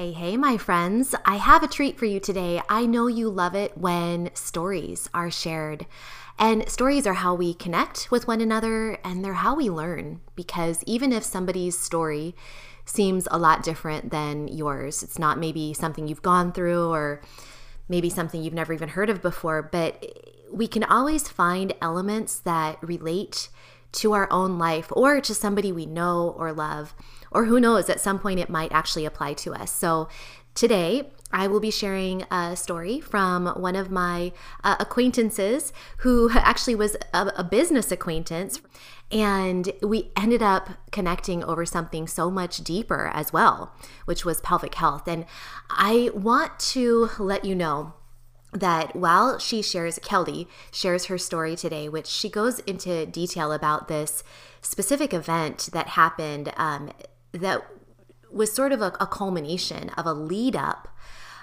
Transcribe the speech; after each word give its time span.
Hey, 0.00 0.12
hey, 0.12 0.38
my 0.38 0.56
friends. 0.56 1.14
I 1.26 1.36
have 1.36 1.62
a 1.62 1.68
treat 1.68 1.98
for 1.98 2.06
you 2.06 2.20
today. 2.20 2.62
I 2.70 2.86
know 2.86 3.06
you 3.06 3.28
love 3.28 3.54
it 3.54 3.76
when 3.76 4.30
stories 4.32 5.10
are 5.12 5.30
shared. 5.30 5.84
And 6.38 6.66
stories 6.70 7.06
are 7.06 7.12
how 7.12 7.34
we 7.34 7.52
connect 7.52 8.10
with 8.10 8.26
one 8.26 8.40
another 8.40 8.92
and 9.04 9.22
they're 9.22 9.34
how 9.34 9.54
we 9.56 9.68
learn. 9.68 10.22
Because 10.34 10.82
even 10.86 11.12
if 11.12 11.22
somebody's 11.22 11.78
story 11.78 12.34
seems 12.86 13.28
a 13.30 13.36
lot 13.36 13.62
different 13.62 14.10
than 14.10 14.48
yours, 14.48 15.02
it's 15.02 15.18
not 15.18 15.38
maybe 15.38 15.74
something 15.74 16.08
you've 16.08 16.22
gone 16.22 16.52
through 16.52 16.88
or 16.88 17.20
maybe 17.86 18.08
something 18.08 18.42
you've 18.42 18.54
never 18.54 18.72
even 18.72 18.88
heard 18.88 19.10
of 19.10 19.20
before, 19.20 19.62
but 19.62 20.02
we 20.50 20.66
can 20.66 20.82
always 20.82 21.28
find 21.28 21.74
elements 21.82 22.38
that 22.38 22.82
relate 22.82 23.50
to 23.92 24.14
our 24.14 24.32
own 24.32 24.56
life 24.56 24.90
or 24.92 25.20
to 25.20 25.34
somebody 25.34 25.72
we 25.72 25.84
know 25.84 26.34
or 26.38 26.54
love 26.54 26.94
or 27.30 27.44
who 27.44 27.60
knows, 27.60 27.88
at 27.88 28.00
some 28.00 28.18
point 28.18 28.40
it 28.40 28.50
might 28.50 28.72
actually 28.72 29.04
apply 29.04 29.34
to 29.34 29.54
us. 29.54 29.72
So 29.72 30.08
today, 30.54 31.10
I 31.32 31.46
will 31.46 31.60
be 31.60 31.70
sharing 31.70 32.24
a 32.30 32.56
story 32.56 33.00
from 33.00 33.46
one 33.46 33.76
of 33.76 33.90
my 33.90 34.32
uh, 34.64 34.76
acquaintances 34.80 35.72
who 35.98 36.30
actually 36.32 36.74
was 36.74 36.96
a, 37.14 37.32
a 37.36 37.44
business 37.44 37.92
acquaintance. 37.92 38.60
And 39.12 39.72
we 39.82 40.10
ended 40.16 40.42
up 40.42 40.70
connecting 40.92 41.42
over 41.44 41.64
something 41.66 42.06
so 42.06 42.30
much 42.30 42.58
deeper 42.58 43.10
as 43.12 43.32
well, 43.32 43.74
which 44.04 44.24
was 44.24 44.40
pelvic 44.40 44.74
health. 44.76 45.08
And 45.08 45.24
I 45.68 46.10
want 46.14 46.58
to 46.60 47.10
let 47.18 47.44
you 47.44 47.54
know 47.54 47.94
that 48.52 48.96
while 48.96 49.38
she 49.38 49.62
shares, 49.62 49.98
Kelly 50.02 50.48
shares 50.72 51.06
her 51.06 51.18
story 51.18 51.54
today, 51.56 51.88
which 51.88 52.06
she 52.06 52.28
goes 52.28 52.58
into 52.60 53.06
detail 53.06 53.52
about 53.52 53.88
this 53.88 54.24
specific 54.60 55.14
event 55.14 55.70
that 55.72 55.88
happened 55.88 56.52
um, 56.56 56.90
that 57.32 57.66
was 58.30 58.52
sort 58.52 58.72
of 58.72 58.80
a, 58.80 58.96
a 59.00 59.06
culmination 59.06 59.90
of 59.90 60.06
a 60.06 60.12
lead 60.12 60.54
up 60.56 60.88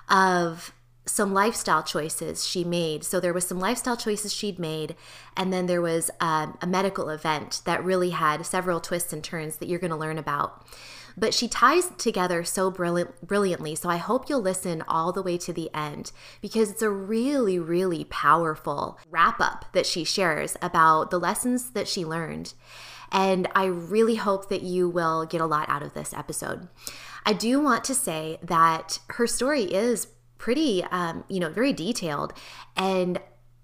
of 0.09 0.73
some 1.05 1.33
lifestyle 1.33 1.83
choices 1.83 2.45
she 2.45 2.63
made. 2.63 3.03
So 3.03 3.19
there 3.19 3.33
was 3.33 3.47
some 3.47 3.59
lifestyle 3.59 3.97
choices 3.97 4.33
she'd 4.33 4.59
made, 4.59 4.95
and 5.35 5.51
then 5.51 5.65
there 5.65 5.81
was 5.81 6.11
a, 6.19 6.49
a 6.61 6.67
medical 6.67 7.09
event 7.09 7.61
that 7.65 7.83
really 7.83 8.11
had 8.11 8.45
several 8.45 8.79
twists 8.79 9.13
and 9.13 9.23
turns 9.23 9.57
that 9.57 9.67
you're 9.67 9.79
going 9.79 9.91
to 9.91 9.97
learn 9.97 10.17
about. 10.17 10.65
But 11.19 11.33
she 11.33 11.47
ties 11.47 11.89
together 11.97 12.43
so 12.43 12.69
brilliant, 12.69 13.25
brilliantly. 13.25 13.73
So 13.73 13.89
I 13.89 13.97
hope 13.97 14.29
you'll 14.29 14.41
listen 14.41 14.83
all 14.87 15.11
the 15.11 15.23
way 15.23 15.37
to 15.39 15.53
the 15.53 15.73
end 15.73 16.11
because 16.41 16.69
it's 16.69 16.83
a 16.83 16.91
really, 16.91 17.57
really 17.57 18.03
powerful 18.03 18.99
wrap 19.09 19.41
up 19.41 19.65
that 19.73 19.87
she 19.87 20.03
shares 20.03 20.57
about 20.61 21.09
the 21.09 21.19
lessons 21.19 21.71
that 21.71 21.87
she 21.87 22.05
learned. 22.05 22.53
And 23.11 23.47
I 23.55 23.65
really 23.65 24.15
hope 24.15 24.49
that 24.49 24.63
you 24.63 24.89
will 24.89 25.25
get 25.25 25.41
a 25.41 25.45
lot 25.45 25.69
out 25.69 25.83
of 25.83 25.93
this 25.93 26.13
episode. 26.13 26.67
I 27.25 27.33
do 27.33 27.59
want 27.59 27.83
to 27.85 27.95
say 27.95 28.39
that 28.43 28.99
her 29.09 29.27
story 29.27 29.63
is 29.63 30.07
pretty, 30.37 30.83
um, 30.83 31.23
you 31.27 31.39
know, 31.39 31.49
very 31.49 31.73
detailed. 31.73 32.33
And 32.75 33.19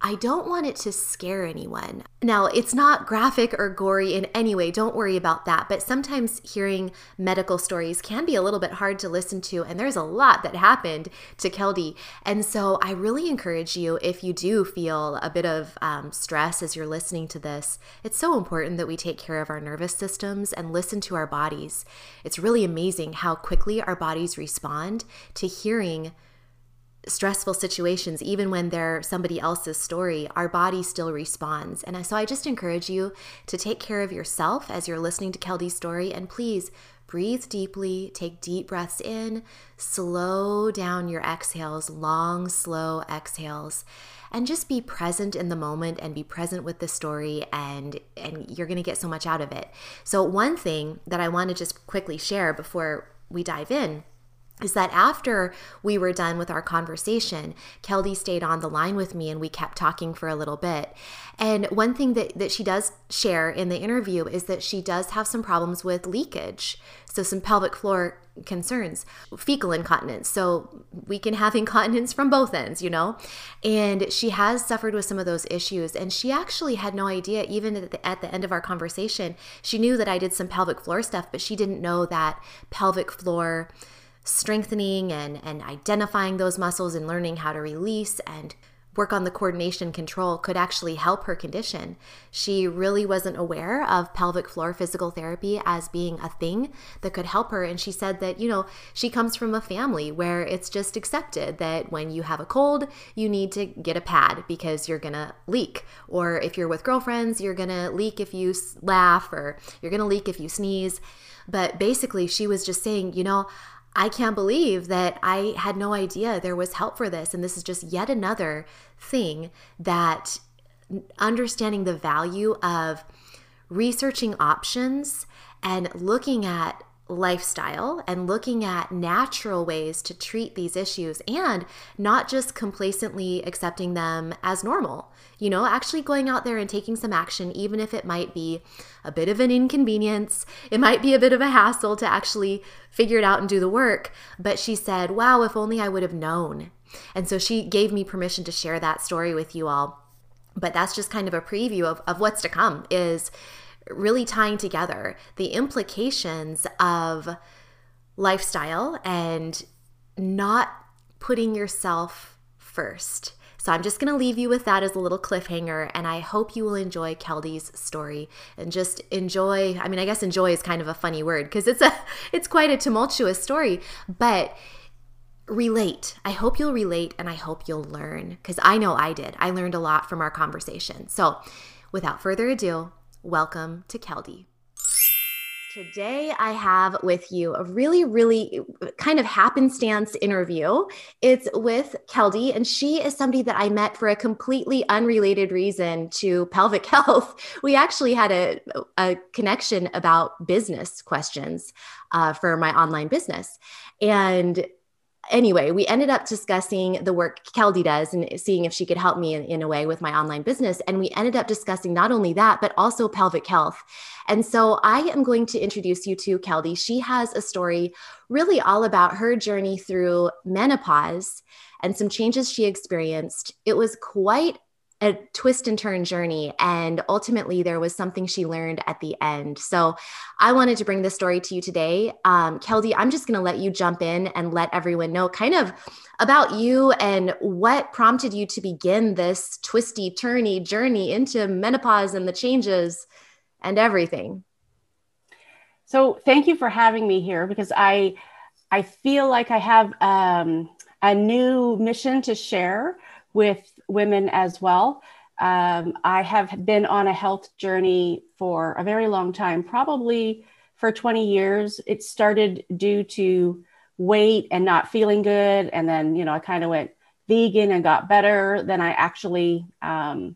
I 0.05 0.15
don't 0.15 0.49
want 0.49 0.65
it 0.65 0.75
to 0.77 0.91
scare 0.91 1.45
anyone. 1.45 2.03
Now, 2.21 2.47
it's 2.47 2.73
not 2.73 3.07
graphic 3.07 3.55
or 3.57 3.69
gory 3.69 4.13
in 4.13 4.25
any 4.35 4.53
way, 4.53 4.69
don't 4.69 4.97
worry 4.97 5.15
about 5.15 5.45
that. 5.45 5.69
But 5.69 5.81
sometimes 5.81 6.41
hearing 6.43 6.91
medical 7.17 7.57
stories 7.57 8.01
can 8.01 8.25
be 8.25 8.35
a 8.35 8.41
little 8.41 8.59
bit 8.59 8.73
hard 8.73 8.99
to 8.99 9.07
listen 9.07 9.39
to, 9.41 9.63
and 9.63 9.79
there's 9.79 9.95
a 9.95 10.03
lot 10.03 10.43
that 10.43 10.57
happened 10.57 11.07
to 11.37 11.49
Keldy. 11.49 11.95
And 12.23 12.43
so 12.43 12.79
I 12.81 12.91
really 12.91 13.29
encourage 13.29 13.77
you, 13.77 13.97
if 14.01 14.25
you 14.25 14.33
do 14.33 14.65
feel 14.65 15.15
a 15.21 15.29
bit 15.29 15.45
of 15.45 15.77
um, 15.81 16.11
stress 16.11 16.61
as 16.61 16.75
you're 16.75 16.85
listening 16.85 17.29
to 17.29 17.39
this, 17.39 17.79
it's 18.03 18.17
so 18.17 18.37
important 18.37 18.75
that 18.75 18.87
we 18.87 18.97
take 18.97 19.17
care 19.17 19.41
of 19.41 19.49
our 19.49 19.61
nervous 19.61 19.95
systems 19.95 20.51
and 20.51 20.73
listen 20.73 20.99
to 20.99 21.15
our 21.15 21.27
bodies. 21.27 21.85
It's 22.25 22.37
really 22.37 22.65
amazing 22.65 23.13
how 23.13 23.35
quickly 23.35 23.81
our 23.81 23.95
bodies 23.95 24.37
respond 24.37 25.05
to 25.35 25.47
hearing 25.47 26.11
stressful 27.07 27.53
situations, 27.53 28.21
even 28.21 28.49
when 28.49 28.69
they're 28.69 29.01
somebody 29.03 29.39
else's 29.39 29.77
story, 29.77 30.27
our 30.35 30.47
body 30.47 30.83
still 30.83 31.11
responds. 31.11 31.83
And 31.83 32.05
so 32.05 32.15
I 32.15 32.25
just 32.25 32.47
encourage 32.47 32.89
you 32.89 33.13
to 33.47 33.57
take 33.57 33.79
care 33.79 34.01
of 34.01 34.11
yourself 34.11 34.71
as 34.71 34.87
you're 34.87 34.99
listening 34.99 35.31
to 35.33 35.39
Keldy's 35.39 35.75
story. 35.75 36.13
And 36.13 36.29
please 36.29 36.71
breathe 37.07 37.47
deeply, 37.47 38.11
take 38.13 38.41
deep 38.41 38.67
breaths 38.67 38.99
in, 38.99 39.43
slow 39.77 40.71
down 40.71 41.07
your 41.07 41.21
exhales, 41.21 41.89
long, 41.89 42.49
slow 42.49 43.03
exhales. 43.09 43.85
And 44.31 44.47
just 44.47 44.67
be 44.67 44.81
present 44.81 45.35
in 45.35 45.49
the 45.49 45.55
moment 45.55 45.99
and 46.01 46.15
be 46.15 46.23
present 46.23 46.63
with 46.63 46.79
the 46.79 46.87
story, 46.87 47.45
and, 47.53 47.99
and 48.17 48.49
you're 48.49 48.65
gonna 48.65 48.81
get 48.81 48.97
so 48.97 49.07
much 49.07 49.27
out 49.27 49.41
of 49.41 49.51
it. 49.51 49.69
So, 50.03 50.23
one 50.23 50.57
thing 50.57 51.01
that 51.05 51.19
I 51.19 51.27
want 51.27 51.49
to 51.49 51.55
just 51.55 51.85
quickly 51.85 52.17
share 52.17 52.51
before 52.51 53.11
we 53.29 53.43
dive 53.43 53.69
in 53.69 54.03
is 54.61 54.73
that 54.73 54.91
after 54.93 55.53
we 55.81 55.97
were 55.97 56.13
done 56.13 56.37
with 56.37 56.51
our 56.51 56.61
conversation, 56.61 57.53
Keldy 57.81 58.15
stayed 58.15 58.43
on 58.43 58.59
the 58.59 58.69
line 58.69 58.95
with 58.95 59.15
me 59.15 59.29
and 59.29 59.41
we 59.41 59.49
kept 59.49 59.77
talking 59.77 60.13
for 60.13 60.29
a 60.29 60.35
little 60.35 60.57
bit. 60.57 60.93
And 61.39 61.65
one 61.67 61.93
thing 61.93 62.13
that, 62.13 62.37
that 62.37 62.51
she 62.51 62.63
does 62.63 62.91
share 63.09 63.49
in 63.49 63.69
the 63.69 63.79
interview 63.79 64.25
is 64.25 64.43
that 64.43 64.61
she 64.61 64.81
does 64.81 65.11
have 65.11 65.27
some 65.27 65.43
problems 65.43 65.83
with 65.83 66.05
leakage. 66.05 66.79
So, 67.11 67.23
some 67.23 67.41
pelvic 67.41 67.75
floor 67.75 68.19
concerns, 68.45 69.05
fecal 69.37 69.71
incontinence. 69.71 70.29
So, 70.29 70.85
we 71.07 71.17
can 71.17 71.33
have 71.33 71.55
incontinence 71.55 72.13
from 72.13 72.29
both 72.29 72.53
ends, 72.53 72.81
you 72.81 72.89
know? 72.89 73.17
And 73.63 74.13
she 74.13 74.29
has 74.29 74.65
suffered 74.65 74.93
with 74.93 75.05
some 75.05 75.19
of 75.19 75.25
those 75.25 75.47
issues. 75.49 75.95
And 75.95 76.13
she 76.13 76.31
actually 76.31 76.75
had 76.75 76.93
no 76.93 77.07
idea, 77.07 77.45
even 77.45 77.75
at 77.75 77.91
the, 77.91 78.05
at 78.05 78.21
the 78.21 78.33
end 78.33 78.43
of 78.43 78.51
our 78.51 78.61
conversation, 78.61 79.35
she 79.63 79.79
knew 79.79 79.97
that 79.97 80.07
I 80.07 80.19
did 80.19 80.33
some 80.33 80.47
pelvic 80.47 80.81
floor 80.81 81.01
stuff, 81.01 81.31
but 81.31 81.41
she 81.41 81.55
didn't 81.55 81.81
know 81.81 82.05
that 82.05 82.41
pelvic 82.69 83.11
floor 83.11 83.69
strengthening 84.23 85.11
and, 85.11 85.39
and 85.43 85.61
identifying 85.61 86.37
those 86.37 86.57
muscles 86.57 86.95
and 86.95 87.07
learning 87.07 87.37
how 87.37 87.53
to 87.53 87.59
release 87.59 88.19
and 88.21 88.55
work 88.95 89.11
on 89.11 89.23
the 89.23 89.31
coordination 89.31 89.91
control 89.91 90.37
could 90.37 90.57
actually 90.57 90.95
help 90.95 91.23
her 91.23 91.35
condition. 91.35 91.95
She 92.29 92.67
really 92.67 93.05
wasn't 93.05 93.37
aware 93.37 93.83
of 93.83 94.13
pelvic 94.13 94.47
floor 94.47 94.73
physical 94.73 95.11
therapy 95.11 95.59
as 95.65 95.87
being 95.87 96.19
a 96.19 96.29
thing 96.29 96.71
that 97.01 97.13
could 97.13 97.25
help 97.25 97.51
her. 97.51 97.63
And 97.63 97.79
she 97.79 97.91
said 97.91 98.19
that, 98.19 98.39
you 98.39 98.47
know, 98.47 98.65
she 98.93 99.09
comes 99.09 99.35
from 99.35 99.55
a 99.55 99.61
family 99.61 100.11
where 100.11 100.43
it's 100.43 100.69
just 100.69 100.95
accepted 100.95 101.57
that 101.57 101.91
when 101.91 102.11
you 102.11 102.23
have 102.23 102.39
a 102.39 102.45
cold, 102.45 102.87
you 103.15 103.27
need 103.27 103.51
to 103.53 103.65
get 103.65 103.97
a 103.97 104.01
pad 104.01 104.43
because 104.47 104.87
you're 104.87 104.99
going 104.99 105.13
to 105.13 105.33
leak. 105.47 105.85
Or 106.07 106.39
if 106.39 106.57
you're 106.57 106.67
with 106.67 106.83
girlfriends, 106.83 107.41
you're 107.41 107.53
going 107.53 107.69
to 107.69 107.89
leak 107.89 108.19
if 108.19 108.33
you 108.33 108.53
laugh 108.81 109.31
or 109.31 109.57
you're 109.81 109.91
going 109.91 109.99
to 109.99 110.05
leak 110.05 110.27
if 110.29 110.39
you 110.39 110.49
sneeze. 110.49 111.01
But 111.47 111.77
basically, 111.77 112.27
she 112.27 112.47
was 112.47 112.65
just 112.65 112.83
saying, 112.83 113.13
you 113.13 113.23
know, 113.23 113.47
I 113.95 114.09
can't 114.09 114.35
believe 114.35 114.87
that 114.87 115.19
I 115.21 115.53
had 115.57 115.77
no 115.77 115.93
idea 115.93 116.39
there 116.39 116.55
was 116.55 116.73
help 116.73 116.97
for 116.97 117.09
this. 117.09 117.33
And 117.33 117.43
this 117.43 117.57
is 117.57 117.63
just 117.63 117.83
yet 117.83 118.09
another 118.09 118.65
thing 118.97 119.51
that 119.79 120.39
understanding 121.19 121.83
the 121.83 121.95
value 121.95 122.55
of 122.63 123.03
researching 123.69 124.35
options 124.39 125.25
and 125.61 125.93
looking 125.95 126.45
at 126.45 126.83
lifestyle 127.07 128.03
and 128.07 128.27
looking 128.27 128.63
at 128.63 128.91
natural 128.91 129.65
ways 129.65 130.01
to 130.01 130.17
treat 130.17 130.55
these 130.55 130.75
issues 130.75 131.21
and 131.27 131.65
not 131.97 132.27
just 132.27 132.55
complacently 132.55 133.43
accepting 133.45 133.93
them 133.93 134.33
as 134.41 134.63
normal. 134.63 135.11
You 135.39 135.49
know, 135.49 135.65
actually 135.65 136.01
going 136.01 136.29
out 136.29 136.45
there 136.45 136.57
and 136.57 136.69
taking 136.69 136.95
some 136.95 137.13
action, 137.13 137.51
even 137.51 137.79
if 137.79 137.93
it 137.93 138.05
might 138.05 138.33
be 138.33 138.61
a 139.03 139.11
bit 139.11 139.27
of 139.27 139.39
an 139.39 139.51
inconvenience, 139.51 140.45
it 140.71 140.79
might 140.79 141.01
be 141.01 141.13
a 141.13 141.19
bit 141.19 141.33
of 141.33 141.41
a 141.41 141.49
hassle 141.49 141.95
to 141.97 142.05
actually 142.05 142.63
figure 142.89 143.17
it 143.17 143.23
out 143.23 143.39
and 143.39 143.49
do 143.49 143.59
the 143.59 143.69
work. 143.69 144.11
But 144.39 144.59
she 144.59 144.75
said, 144.75 145.11
Wow, 145.11 145.41
if 145.41 145.57
only 145.57 145.81
I 145.81 145.89
would 145.89 146.03
have 146.03 146.13
known. 146.13 146.71
And 147.15 147.27
so 147.27 147.37
she 147.37 147.63
gave 147.63 147.91
me 147.91 148.03
permission 148.03 148.43
to 148.45 148.51
share 148.51 148.79
that 148.79 149.01
story 149.01 149.33
with 149.33 149.55
you 149.55 149.67
all. 149.67 150.03
But 150.55 150.73
that's 150.73 150.95
just 150.95 151.09
kind 151.09 151.27
of 151.27 151.33
a 151.33 151.41
preview 151.41 151.83
of, 151.83 152.01
of 152.07 152.19
what's 152.19 152.41
to 152.43 152.49
come 152.49 152.85
is 152.89 153.31
really 153.89 154.25
tying 154.25 154.57
together 154.57 155.17
the 155.35 155.47
implications 155.47 156.67
of 156.79 157.35
lifestyle 158.15 158.99
and 159.03 159.65
not 160.17 160.69
putting 161.19 161.55
yourself 161.55 162.37
first. 162.57 163.33
So 163.63 163.71
I'm 163.71 163.81
just 163.81 163.97
going 163.97 164.11
to 164.11 164.17
leave 164.17 164.37
you 164.37 164.49
with 164.49 164.65
that 164.65 164.83
as 164.83 164.93
a 164.93 164.99
little 164.99 165.17
cliffhanger, 165.17 165.89
and 165.93 166.05
I 166.05 166.19
hope 166.19 166.53
you 166.53 166.65
will 166.65 166.75
enjoy 166.75 167.15
Keldy's 167.15 167.71
story 167.73 168.27
and 168.57 168.73
just 168.73 168.99
enjoy. 169.09 169.79
I 169.79 169.87
mean, 169.87 170.01
I 170.01 170.05
guess 170.05 170.21
enjoy 170.21 170.51
is 170.51 170.61
kind 170.61 170.81
of 170.81 170.89
a 170.89 170.93
funny 170.93 171.23
word 171.23 171.45
because 171.45 171.65
it's 171.65 171.81
a 171.81 171.93
it's 172.33 172.45
quite 172.45 172.69
a 172.69 172.75
tumultuous 172.75 173.41
story, 173.41 173.79
but 174.09 174.53
relate. 175.47 176.19
I 176.25 176.31
hope 176.31 176.59
you'll 176.59 176.73
relate 176.73 177.13
and 177.17 177.29
I 177.29 177.35
hope 177.35 177.65
you'll 177.65 177.85
learn 177.85 178.31
because 178.31 178.59
I 178.61 178.77
know 178.77 178.95
I 178.95 179.13
did. 179.13 179.33
I 179.39 179.49
learned 179.49 179.75
a 179.75 179.79
lot 179.79 180.09
from 180.09 180.19
our 180.19 180.31
conversation. 180.31 181.07
So, 181.07 181.37
without 181.89 182.21
further 182.21 182.49
ado, 182.49 182.91
welcome 183.21 183.85
to 183.87 183.97
Keldy. 183.97 184.47
Today, 185.73 186.31
I 186.37 186.51
have 186.51 186.97
with 187.01 187.31
you 187.31 187.55
a 187.55 187.63
really, 187.63 188.05
really 188.05 188.61
kind 188.97 189.19
of 189.19 189.25
happenstance 189.25 190.15
interview. 190.21 190.83
It's 191.23 191.49
with 191.51 191.95
Keldy, 192.07 192.55
and 192.55 192.67
she 192.67 193.01
is 193.01 193.17
somebody 193.17 193.41
that 193.41 193.55
I 193.57 193.69
met 193.69 193.97
for 193.97 194.07
a 194.07 194.15
completely 194.15 194.87
unrelated 194.87 195.51
reason 195.51 196.11
to 196.11 196.45
pelvic 196.47 196.85
health. 196.95 197.57
We 197.63 197.75
actually 197.75 198.13
had 198.13 198.31
a, 198.31 198.59
a 198.99 199.17
connection 199.33 199.89
about 199.95 200.45
business 200.45 201.01
questions 201.01 201.73
uh, 202.11 202.33
for 202.33 202.55
my 202.55 202.71
online 202.79 203.07
business. 203.07 203.57
And 203.99 204.67
anyway, 205.29 205.71
we 205.71 205.85
ended 205.87 206.09
up 206.09 206.27
discussing 206.27 207.03
the 207.03 207.13
work 207.13 207.43
Keldy 207.45 207.83
does 207.83 208.13
and 208.13 208.27
seeing 208.39 208.65
if 208.65 208.73
she 208.73 208.85
could 208.85 208.97
help 208.97 209.17
me 209.17 209.33
in, 209.33 209.43
in, 209.45 209.61
a 209.61 209.67
way 209.67 209.85
with 209.85 210.01
my 210.01 210.17
online 210.17 210.41
business. 210.41 210.81
And 210.87 210.99
we 210.99 211.09
ended 211.11 211.35
up 211.35 211.47
discussing 211.47 211.93
not 211.93 212.11
only 212.11 212.33
that, 212.33 212.61
but 212.61 212.73
also 212.77 213.07
pelvic 213.07 213.47
health. 213.47 213.81
And 214.27 214.45
so 214.45 214.79
I 214.83 214.99
am 215.01 215.23
going 215.23 215.45
to 215.47 215.59
introduce 215.59 216.05
you 216.05 216.15
to 216.17 216.39
Keldy. 216.39 216.77
She 216.77 216.99
has 216.99 217.33
a 217.33 217.41
story 217.41 217.93
really 218.29 218.59
all 218.61 218.83
about 218.83 219.17
her 219.17 219.35
journey 219.35 219.77
through 219.77 220.29
menopause 220.45 221.41
and 221.81 221.97
some 221.97 222.09
changes 222.09 222.51
she 222.51 222.65
experienced. 222.65 223.53
It 223.65 223.77
was 223.77 223.97
quite 224.01 224.57
a 225.03 225.19
twist 225.33 225.67
and 225.67 225.77
turn 225.77 226.05
journey. 226.05 226.53
And 226.59 227.01
ultimately, 227.09 227.61
there 227.61 227.79
was 227.79 227.95
something 227.95 228.25
she 228.25 228.45
learned 228.45 228.81
at 228.87 228.99
the 229.01 229.15
end. 229.21 229.59
So 229.59 229.95
I 230.39 230.53
wanted 230.53 230.77
to 230.77 230.85
bring 230.85 231.01
this 231.01 231.13
story 231.15 231.39
to 231.41 231.55
you 231.55 231.61
today. 231.61 232.13
Um, 232.23 232.59
Keldy, 232.59 232.93
I'm 232.95 233.11
just 233.11 233.27
going 233.27 233.37
to 233.37 233.41
let 233.41 233.57
you 233.57 233.69
jump 233.69 234.01
in 234.01 234.27
and 234.27 234.53
let 234.53 234.69
everyone 234.73 235.11
know 235.11 235.27
kind 235.27 235.55
of 235.55 235.73
about 236.19 236.53
you 236.53 236.91
and 236.93 237.35
what 237.41 237.91
prompted 237.91 238.33
you 238.33 238.45
to 238.47 238.61
begin 238.61 239.15
this 239.15 239.57
twisty, 239.61 240.11
turny 240.11 240.65
journey 240.65 241.11
into 241.11 241.47
menopause 241.47 242.13
and 242.13 242.27
the 242.27 242.33
changes 242.33 243.05
and 243.61 243.77
everything. 243.77 244.43
So 245.85 246.19
thank 246.25 246.47
you 246.47 246.55
for 246.55 246.69
having 246.69 247.07
me 247.07 247.21
here 247.21 247.45
because 247.45 247.71
I 247.75 248.15
I 248.71 248.81
feel 248.81 249.29
like 249.29 249.51
I 249.51 249.59
have 249.59 249.93
um, 250.01 250.69
a 251.01 251.13
new 251.13 251.77
mission 251.77 252.21
to 252.23 252.33
share 252.33 252.97
with 253.33 253.72
women 253.87 254.29
as 254.29 254.61
well. 254.61 255.01
Um, 255.39 255.93
I 256.03 256.21
have 256.21 256.65
been 256.65 256.85
on 256.85 257.07
a 257.07 257.13
health 257.13 257.49
journey 257.57 258.23
for 258.37 258.73
a 258.73 258.83
very 258.83 259.07
long 259.07 259.33
time, 259.33 259.63
probably 259.63 260.45
for 260.75 260.91
20 260.91 261.27
years. 261.27 261.81
It 261.87 262.03
started 262.03 262.65
due 262.75 263.03
to 263.03 263.63
weight 263.97 264.47
and 264.51 264.65
not 264.65 264.89
feeling 264.89 265.21
good. 265.21 265.69
And 265.69 265.87
then, 265.87 266.15
you 266.15 266.25
know, 266.25 266.33
I 266.33 266.39
kind 266.39 266.63
of 266.63 266.69
went 266.69 266.91
vegan 267.27 267.71
and 267.71 267.83
got 267.83 268.09
better. 268.09 268.63
Then 268.63 268.81
I 268.81 268.91
actually, 268.91 269.65
um, 269.81 270.35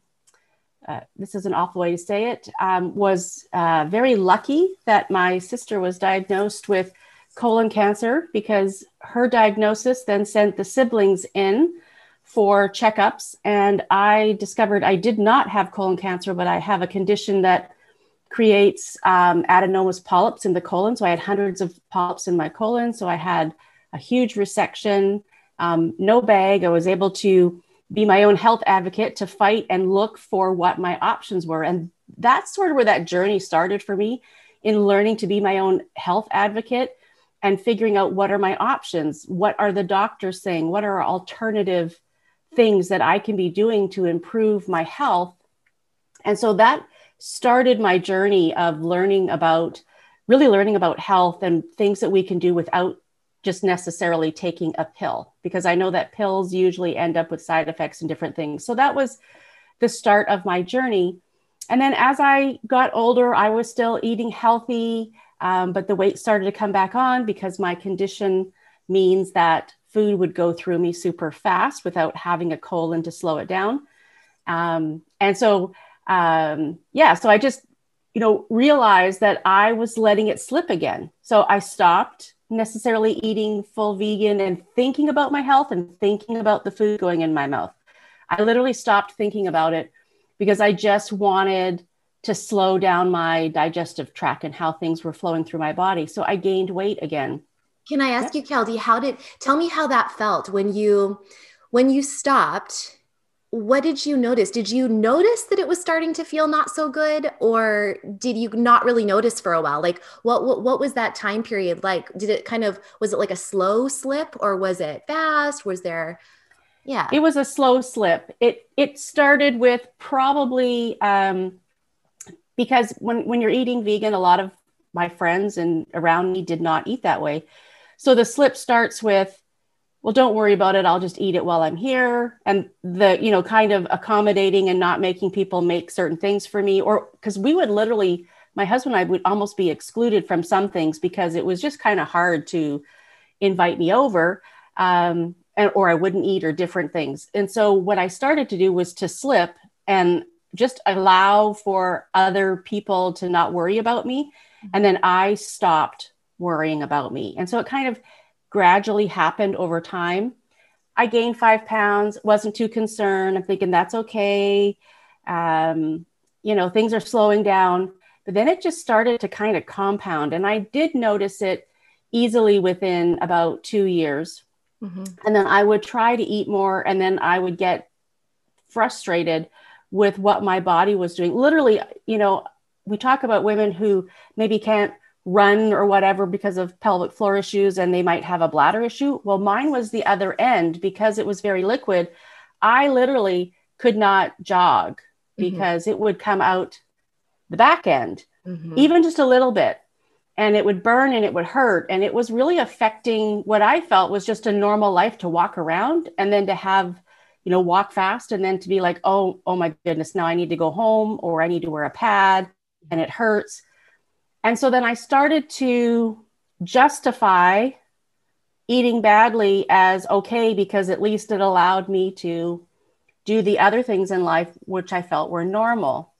uh, 0.87 1.01
this 1.15 1.35
is 1.35 1.45
an 1.45 1.53
awful 1.53 1.81
way 1.81 1.91
to 1.91 1.97
say 1.97 2.31
it, 2.31 2.47
um, 2.61 2.95
was 2.95 3.45
uh, 3.53 3.85
very 3.89 4.15
lucky 4.15 4.75
that 4.85 5.11
my 5.11 5.37
sister 5.37 5.79
was 5.79 5.99
diagnosed 5.99 6.69
with 6.69 6.93
colon 7.35 7.69
cancer 7.69 8.29
because 8.33 8.83
her 9.01 9.27
diagnosis 9.27 10.03
then 10.05 10.25
sent 10.25 10.57
the 10.57 10.63
siblings 10.63 11.25
in 11.33 11.73
for 12.27 12.69
checkups, 12.69 13.35
and 13.43 13.83
I 13.89 14.37
discovered 14.39 14.83
I 14.83 14.95
did 14.95 15.17
not 15.17 15.49
have 15.49 15.71
colon 15.71 15.97
cancer, 15.97 16.33
but 16.33 16.45
I 16.45 16.59
have 16.59 16.81
a 16.81 16.87
condition 16.87 17.41
that 17.43 17.71
creates 18.29 18.97
um, 19.03 19.43
adenomatous 19.43 20.03
polyps 20.03 20.45
in 20.45 20.53
the 20.53 20.61
colon. 20.61 20.95
So 20.95 21.05
I 21.05 21.09
had 21.09 21.19
hundreds 21.19 21.61
of 21.61 21.79
polyps 21.89 22.27
in 22.27 22.35
my 22.35 22.49
colon. 22.49 22.93
So 22.93 23.07
I 23.07 23.15
had 23.15 23.55
a 23.93 23.97
huge 23.97 24.35
resection, 24.35 25.23
um, 25.57 25.93
no 25.97 26.21
bag. 26.21 26.63
I 26.63 26.69
was 26.69 26.85
able 26.85 27.11
to 27.11 27.63
be 27.91 28.03
my 28.03 28.23
own 28.23 28.35
health 28.35 28.61
advocate 28.67 29.15
to 29.17 29.27
fight 29.27 29.65
and 29.69 29.93
look 29.93 30.17
for 30.17 30.53
what 30.53 30.77
my 30.77 30.99
options 30.99 31.47
were. 31.47 31.63
And 31.63 31.91
that's 32.17 32.53
sort 32.53 32.71
of 32.71 32.75
where 32.75 32.85
that 32.85 33.05
journey 33.05 33.39
started 33.39 33.81
for 33.81 33.95
me 33.95 34.21
in 34.61 34.85
learning 34.85 35.17
to 35.17 35.27
be 35.27 35.39
my 35.39 35.59
own 35.59 35.83
health 35.95 36.27
advocate 36.31 36.91
and 37.41 37.61
figuring 37.61 37.95
out 37.95 38.13
what 38.13 38.31
are 38.31 38.37
my 38.37 38.57
options? 38.57 39.23
What 39.23 39.55
are 39.59 39.71
the 39.71 39.83
doctors 39.83 40.41
saying? 40.41 40.67
What 40.67 40.83
are 40.83 41.01
alternative 41.01 41.97
things 42.57 42.89
that 42.89 43.01
I 43.01 43.19
can 43.19 43.37
be 43.37 43.49
doing 43.49 43.87
to 43.91 44.05
improve 44.05 44.67
my 44.67 44.83
health. 44.83 45.35
And 46.25 46.37
so 46.37 46.53
that 46.55 46.85
started 47.19 47.79
my 47.79 47.99
journey 47.99 48.53
of 48.55 48.81
learning 48.81 49.29
about 49.29 49.81
really 50.27 50.47
learning 50.47 50.75
about 50.75 50.99
health 50.99 51.43
and 51.43 51.63
things 51.77 51.99
that 52.01 52.09
we 52.09 52.23
can 52.23 52.39
do 52.39 52.55
without 52.55 52.97
just 53.43 53.63
necessarily 53.63 54.31
taking 54.31 54.73
a 54.77 54.85
pill 54.85 55.33
because 55.43 55.65
I 55.65 55.75
know 55.75 55.91
that 55.91 56.11
pills 56.11 56.51
usually 56.51 56.97
end 56.97 57.15
up 57.15 57.29
with 57.29 57.43
side 57.43 57.69
effects 57.69 58.01
and 58.01 58.09
different 58.09 58.35
things. 58.35 58.65
So 58.65 58.73
that 58.73 58.95
was 58.95 59.19
the 59.79 59.87
start 59.87 60.27
of 60.27 60.43
my 60.43 60.63
journey. 60.63 61.19
And 61.69 61.79
then 61.79 61.93
as 61.95 62.19
I 62.19 62.57
got 62.65 62.89
older, 62.93 63.35
I 63.35 63.49
was 63.49 63.69
still 63.69 63.99
eating 64.01 64.31
healthy, 64.31 65.13
um, 65.39 65.73
but 65.73 65.87
the 65.87 65.95
weight 65.95 66.17
started 66.17 66.45
to 66.45 66.51
come 66.51 66.71
back 66.71 66.95
on 66.95 67.27
because 67.27 67.59
my 67.59 67.75
condition 67.75 68.51
means 68.89 69.33
that 69.33 69.73
food 69.89 70.19
would 70.19 70.33
go 70.33 70.53
through 70.53 70.79
me 70.79 70.93
super 70.93 71.31
fast 71.31 71.85
without 71.85 72.15
having 72.15 72.53
a 72.53 72.57
colon 72.57 73.03
to 73.03 73.11
slow 73.11 73.37
it 73.37 73.47
down. 73.47 73.81
Um, 74.45 75.01
and 75.19 75.37
so, 75.37 75.73
um, 76.07 76.79
yeah, 76.93 77.13
so 77.13 77.29
I 77.29 77.37
just, 77.37 77.61
you 78.13 78.21
know, 78.21 78.45
realized 78.49 79.19
that 79.19 79.41
I 79.45 79.73
was 79.73 79.97
letting 79.97 80.27
it 80.27 80.39
slip 80.39 80.69
again. 80.69 81.11
So 81.21 81.45
I 81.47 81.59
stopped 81.59 82.33
necessarily 82.49 83.13
eating 83.13 83.63
full 83.63 83.95
vegan 83.95 84.39
and 84.39 84.63
thinking 84.75 85.09
about 85.09 85.31
my 85.31 85.41
health 85.41 85.71
and 85.71 85.99
thinking 85.99 86.37
about 86.37 86.63
the 86.63 86.71
food 86.71 86.99
going 86.99 87.21
in 87.21 87.33
my 87.33 87.47
mouth. 87.47 87.73
I 88.29 88.41
literally 88.41 88.73
stopped 88.73 89.13
thinking 89.13 89.47
about 89.47 89.73
it 89.73 89.91
because 90.37 90.59
I 90.59 90.71
just 90.71 91.11
wanted 91.11 91.85
to 92.23 92.35
slow 92.35 92.77
down 92.77 93.11
my 93.11 93.47
digestive 93.49 94.13
tract 94.13 94.43
and 94.43 94.53
how 94.53 94.71
things 94.71 95.03
were 95.03 95.13
flowing 95.13 95.45
through 95.45 95.59
my 95.59 95.73
body. 95.73 96.07
So 96.07 96.23
I 96.25 96.35
gained 96.35 96.69
weight 96.69 96.99
again. 97.01 97.43
Can 97.89 98.01
I 98.01 98.09
ask 98.09 98.33
yeah. 98.33 98.41
you, 98.41 98.47
Keldy, 98.47 98.77
how 98.77 98.99
did 98.99 99.17
tell 99.39 99.57
me 99.57 99.69
how 99.69 99.87
that 99.87 100.11
felt 100.11 100.49
when 100.49 100.73
you 100.73 101.19
when 101.71 101.89
you 101.89 102.03
stopped? 102.03 102.97
What 103.49 103.81
did 103.81 104.05
you 104.05 104.17
notice? 104.17 104.51
Did 104.51 104.69
you 104.69 104.89
notice 104.89 105.43
that 105.43 105.57
it 105.57 105.69
was 105.69 105.79
starting 105.79 106.13
to 106.15 106.25
feel 106.25 106.47
not 106.47 106.69
so 106.69 106.89
good, 106.89 107.31
or 107.39 107.95
did 108.17 108.35
you 108.35 108.49
not 108.49 108.83
really 108.83 109.05
notice 109.05 109.39
for 109.39 109.53
a 109.53 109.61
while? 109.61 109.81
Like, 109.81 110.03
what 110.23 110.43
what, 110.45 110.63
what 110.63 110.79
was 110.79 110.93
that 110.93 111.15
time 111.15 111.43
period 111.43 111.83
like? 111.83 112.11
Did 112.17 112.29
it 112.29 112.43
kind 112.43 112.63
of 112.65 112.79
was 112.99 113.13
it 113.13 113.19
like 113.19 113.31
a 113.31 113.37
slow 113.37 113.87
slip, 113.87 114.35
or 114.39 114.57
was 114.57 114.81
it 114.81 115.03
fast? 115.07 115.65
Was 115.65 115.81
there 115.81 116.19
yeah 116.87 117.07
it 117.11 117.19
was 117.19 117.35
a 117.35 117.45
slow 117.45 117.81
slip 117.81 118.35
it 118.39 118.67
it 118.75 118.97
started 118.97 119.59
with 119.59 119.85
probably 119.99 120.99
um 121.01 121.59
because 122.55 122.93
when 122.97 123.27
when 123.27 123.41
you're 123.41 123.51
eating 123.51 123.83
vegan 123.83 124.13
a 124.13 124.19
lot 124.19 124.39
of 124.39 124.51
my 124.93 125.09
friends 125.09 125.57
and 125.57 125.85
around 125.93 126.31
me 126.31 126.41
did 126.41 126.61
not 126.61 126.87
eat 126.87 127.03
that 127.03 127.21
way 127.21 127.43
so 127.97 128.15
the 128.15 128.25
slip 128.25 128.55
starts 128.55 129.03
with, 129.03 129.39
well, 130.01 130.13
don't 130.13 130.35
worry 130.35 130.53
about 130.53 130.75
it. 130.75 130.85
I'll 130.85 130.99
just 130.99 131.19
eat 131.19 131.35
it 131.35 131.43
while 131.43 131.61
I'm 131.61 131.75
here. 131.75 132.39
And 132.45 132.69
the, 132.83 133.19
you 133.21 133.31
know, 133.31 133.43
kind 133.43 133.73
of 133.73 133.87
accommodating 133.89 134.69
and 134.69 134.79
not 134.79 135.01
making 135.01 135.31
people 135.31 135.61
make 135.61 135.91
certain 135.91 136.17
things 136.17 136.45
for 136.45 136.61
me. 136.61 136.79
Or 136.79 137.09
because 137.11 137.37
we 137.37 137.53
would 137.55 137.69
literally, 137.69 138.27
my 138.55 138.63
husband 138.63 138.95
and 138.95 139.01
I 139.01 139.09
would 139.09 139.21
almost 139.25 139.57
be 139.57 139.69
excluded 139.69 140.27
from 140.27 140.43
some 140.43 140.69
things 140.69 140.99
because 140.99 141.35
it 141.35 141.45
was 141.45 141.59
just 141.59 141.79
kind 141.79 141.99
of 141.99 142.07
hard 142.07 142.47
to 142.47 142.83
invite 143.41 143.79
me 143.79 143.91
over. 143.91 144.43
Um, 144.77 145.35
and, 145.57 145.71
or 145.73 145.89
I 145.89 145.95
wouldn't 145.95 146.25
eat 146.25 146.43
or 146.43 146.51
different 146.51 146.93
things. 146.93 147.27
And 147.33 147.49
so 147.49 147.73
what 147.73 147.97
I 147.97 148.07
started 148.07 148.49
to 148.49 148.57
do 148.57 148.71
was 148.71 148.93
to 148.95 149.09
slip 149.09 149.55
and 149.87 150.23
just 150.53 150.79
allow 150.85 151.53
for 151.53 152.07
other 152.13 152.57
people 152.57 153.13
to 153.13 153.27
not 153.27 153.53
worry 153.53 153.79
about 153.79 154.05
me. 154.05 154.31
And 154.73 154.85
then 154.85 154.99
I 155.01 155.33
stopped 155.33 156.13
worrying 156.39 156.83
about 156.83 157.13
me. 157.13 157.35
And 157.37 157.49
so 157.49 157.59
it 157.59 157.67
kind 157.67 157.87
of 157.87 157.99
gradually 158.49 159.07
happened 159.07 159.55
over 159.55 159.81
time. 159.81 160.33
I 160.95 161.05
gained 161.05 161.37
five 161.37 161.65
pounds, 161.65 162.17
wasn't 162.23 162.55
too 162.55 162.69
concerned. 162.69 163.37
I'm 163.37 163.43
thinking 163.43 163.71
that's 163.71 163.93
okay. 163.93 164.77
Um, 165.27 166.05
you 166.43 166.55
know, 166.55 166.69
things 166.69 166.93
are 166.93 166.99
slowing 166.99 167.43
down. 167.43 167.91
But 168.25 168.33
then 168.33 168.47
it 168.47 168.61
just 168.61 168.79
started 168.79 169.21
to 169.21 169.27
kind 169.27 169.55
of 169.55 169.65
compound. 169.65 170.33
And 170.33 170.45
I 170.45 170.59
did 170.59 170.95
notice 170.95 171.41
it 171.41 171.67
easily 172.11 172.59
within 172.59 173.19
about 173.21 173.63
two 173.63 173.85
years. 173.85 174.43
Mm-hmm. 174.83 175.05
And 175.25 175.35
then 175.35 175.47
I 175.47 175.63
would 175.63 175.81
try 175.83 176.15
to 176.15 176.23
eat 176.23 176.47
more, 176.47 176.85
and 176.85 177.01
then 177.01 177.19
I 177.19 177.39
would 177.39 177.57
get 177.57 177.89
frustrated 178.69 179.49
with 179.91 180.19
what 180.19 180.43
my 180.43 180.59
body 180.59 180.93
was 180.93 181.15
doing. 181.15 181.33
Literally, 181.33 181.81
you 182.05 182.17
know, 182.17 182.43
we 182.85 182.97
talk 182.97 183.23
about 183.23 183.43
women 183.43 183.71
who 183.71 184.09
maybe 184.35 184.59
can't 184.59 184.93
run 185.27 185.73
or 185.73 185.85
whatever 185.85 186.25
because 186.25 186.57
of 186.57 186.79
pelvic 186.79 187.11
floor 187.11 187.35
issues 187.35 187.77
and 187.77 187.93
they 187.93 188.01
might 188.01 188.23
have 188.23 188.41
a 188.41 188.47
bladder 188.47 188.81
issue. 188.81 189.19
Well, 189.25 189.37
mine 189.37 189.71
was 189.71 189.91
the 189.91 190.05
other 190.05 190.33
end 190.39 190.79
because 190.79 191.17
it 191.17 191.25
was 191.25 191.41
very 191.41 191.65
liquid. 191.65 192.09
I 192.61 192.87
literally 192.87 193.53
could 193.77 193.97
not 193.97 194.41
jog 194.41 195.01
mm-hmm. 195.01 195.49
because 195.49 195.85
it 195.85 195.99
would 195.99 196.17
come 196.17 196.41
out 196.41 196.79
the 197.49 197.57
back 197.57 197.87
end, 197.87 198.23
mm-hmm. 198.47 198.73
even 198.77 199.03
just 199.03 199.19
a 199.19 199.25
little 199.25 199.51
bit. 199.51 199.77
and 200.37 200.55
it 200.55 200.63
would 200.63 200.83
burn 200.83 201.13
and 201.13 201.25
it 201.25 201.33
would 201.33 201.45
hurt 201.45 201.87
and 201.89 202.03
it 202.03 202.13
was 202.13 202.29
really 202.29 202.59
affecting 202.59 203.39
what 203.41 203.61
i 203.61 203.81
felt 203.81 204.11
was 204.11 204.25
just 204.25 204.45
a 204.47 204.51
normal 204.51 204.91
life 204.93 205.17
to 205.17 205.27
walk 205.27 205.57
around 205.57 206.09
and 206.17 206.31
then 206.31 206.45
to 206.47 206.55
have 206.55 207.01
you 207.43 207.49
know 207.49 207.59
walk 207.59 207.91
fast 207.91 208.31
and 208.31 208.43
then 208.45 208.59
to 208.59 208.69
be 208.69 208.79
like 208.79 208.99
oh 209.03 209.41
oh 209.45 209.55
my 209.55 209.73
goodness 209.83 210.13
now 210.15 210.25
i 210.25 210.35
need 210.35 210.49
to 210.49 210.55
go 210.55 210.69
home 210.69 211.19
or 211.23 211.41
i 211.41 211.47
need 211.47 211.63
to 211.63 211.71
wear 211.71 211.85
a 211.85 211.89
pad 211.89 212.49
and 212.91 213.01
it 213.01 213.09
hurts 213.09 213.63
and 214.47 214.57
so 214.57 214.69
then 214.69 214.83
i 214.83 214.93
started 214.93 215.49
to 215.49 216.23
justify 216.63 217.69
eating 218.67 219.01
badly 219.01 219.65
as 219.69 220.07
okay 220.09 220.53
because 220.53 220.89
at 220.89 221.01
least 221.01 221.31
it 221.31 221.41
allowed 221.41 221.87
me 221.87 222.11
to 222.11 222.65
do 223.25 223.41
the 223.41 223.59
other 223.59 223.83
things 223.83 224.11
in 224.11 224.23
life 224.23 224.49
which 224.61 224.91
i 224.91 225.01
felt 225.01 225.29
were 225.29 225.45
normal 225.45 226.13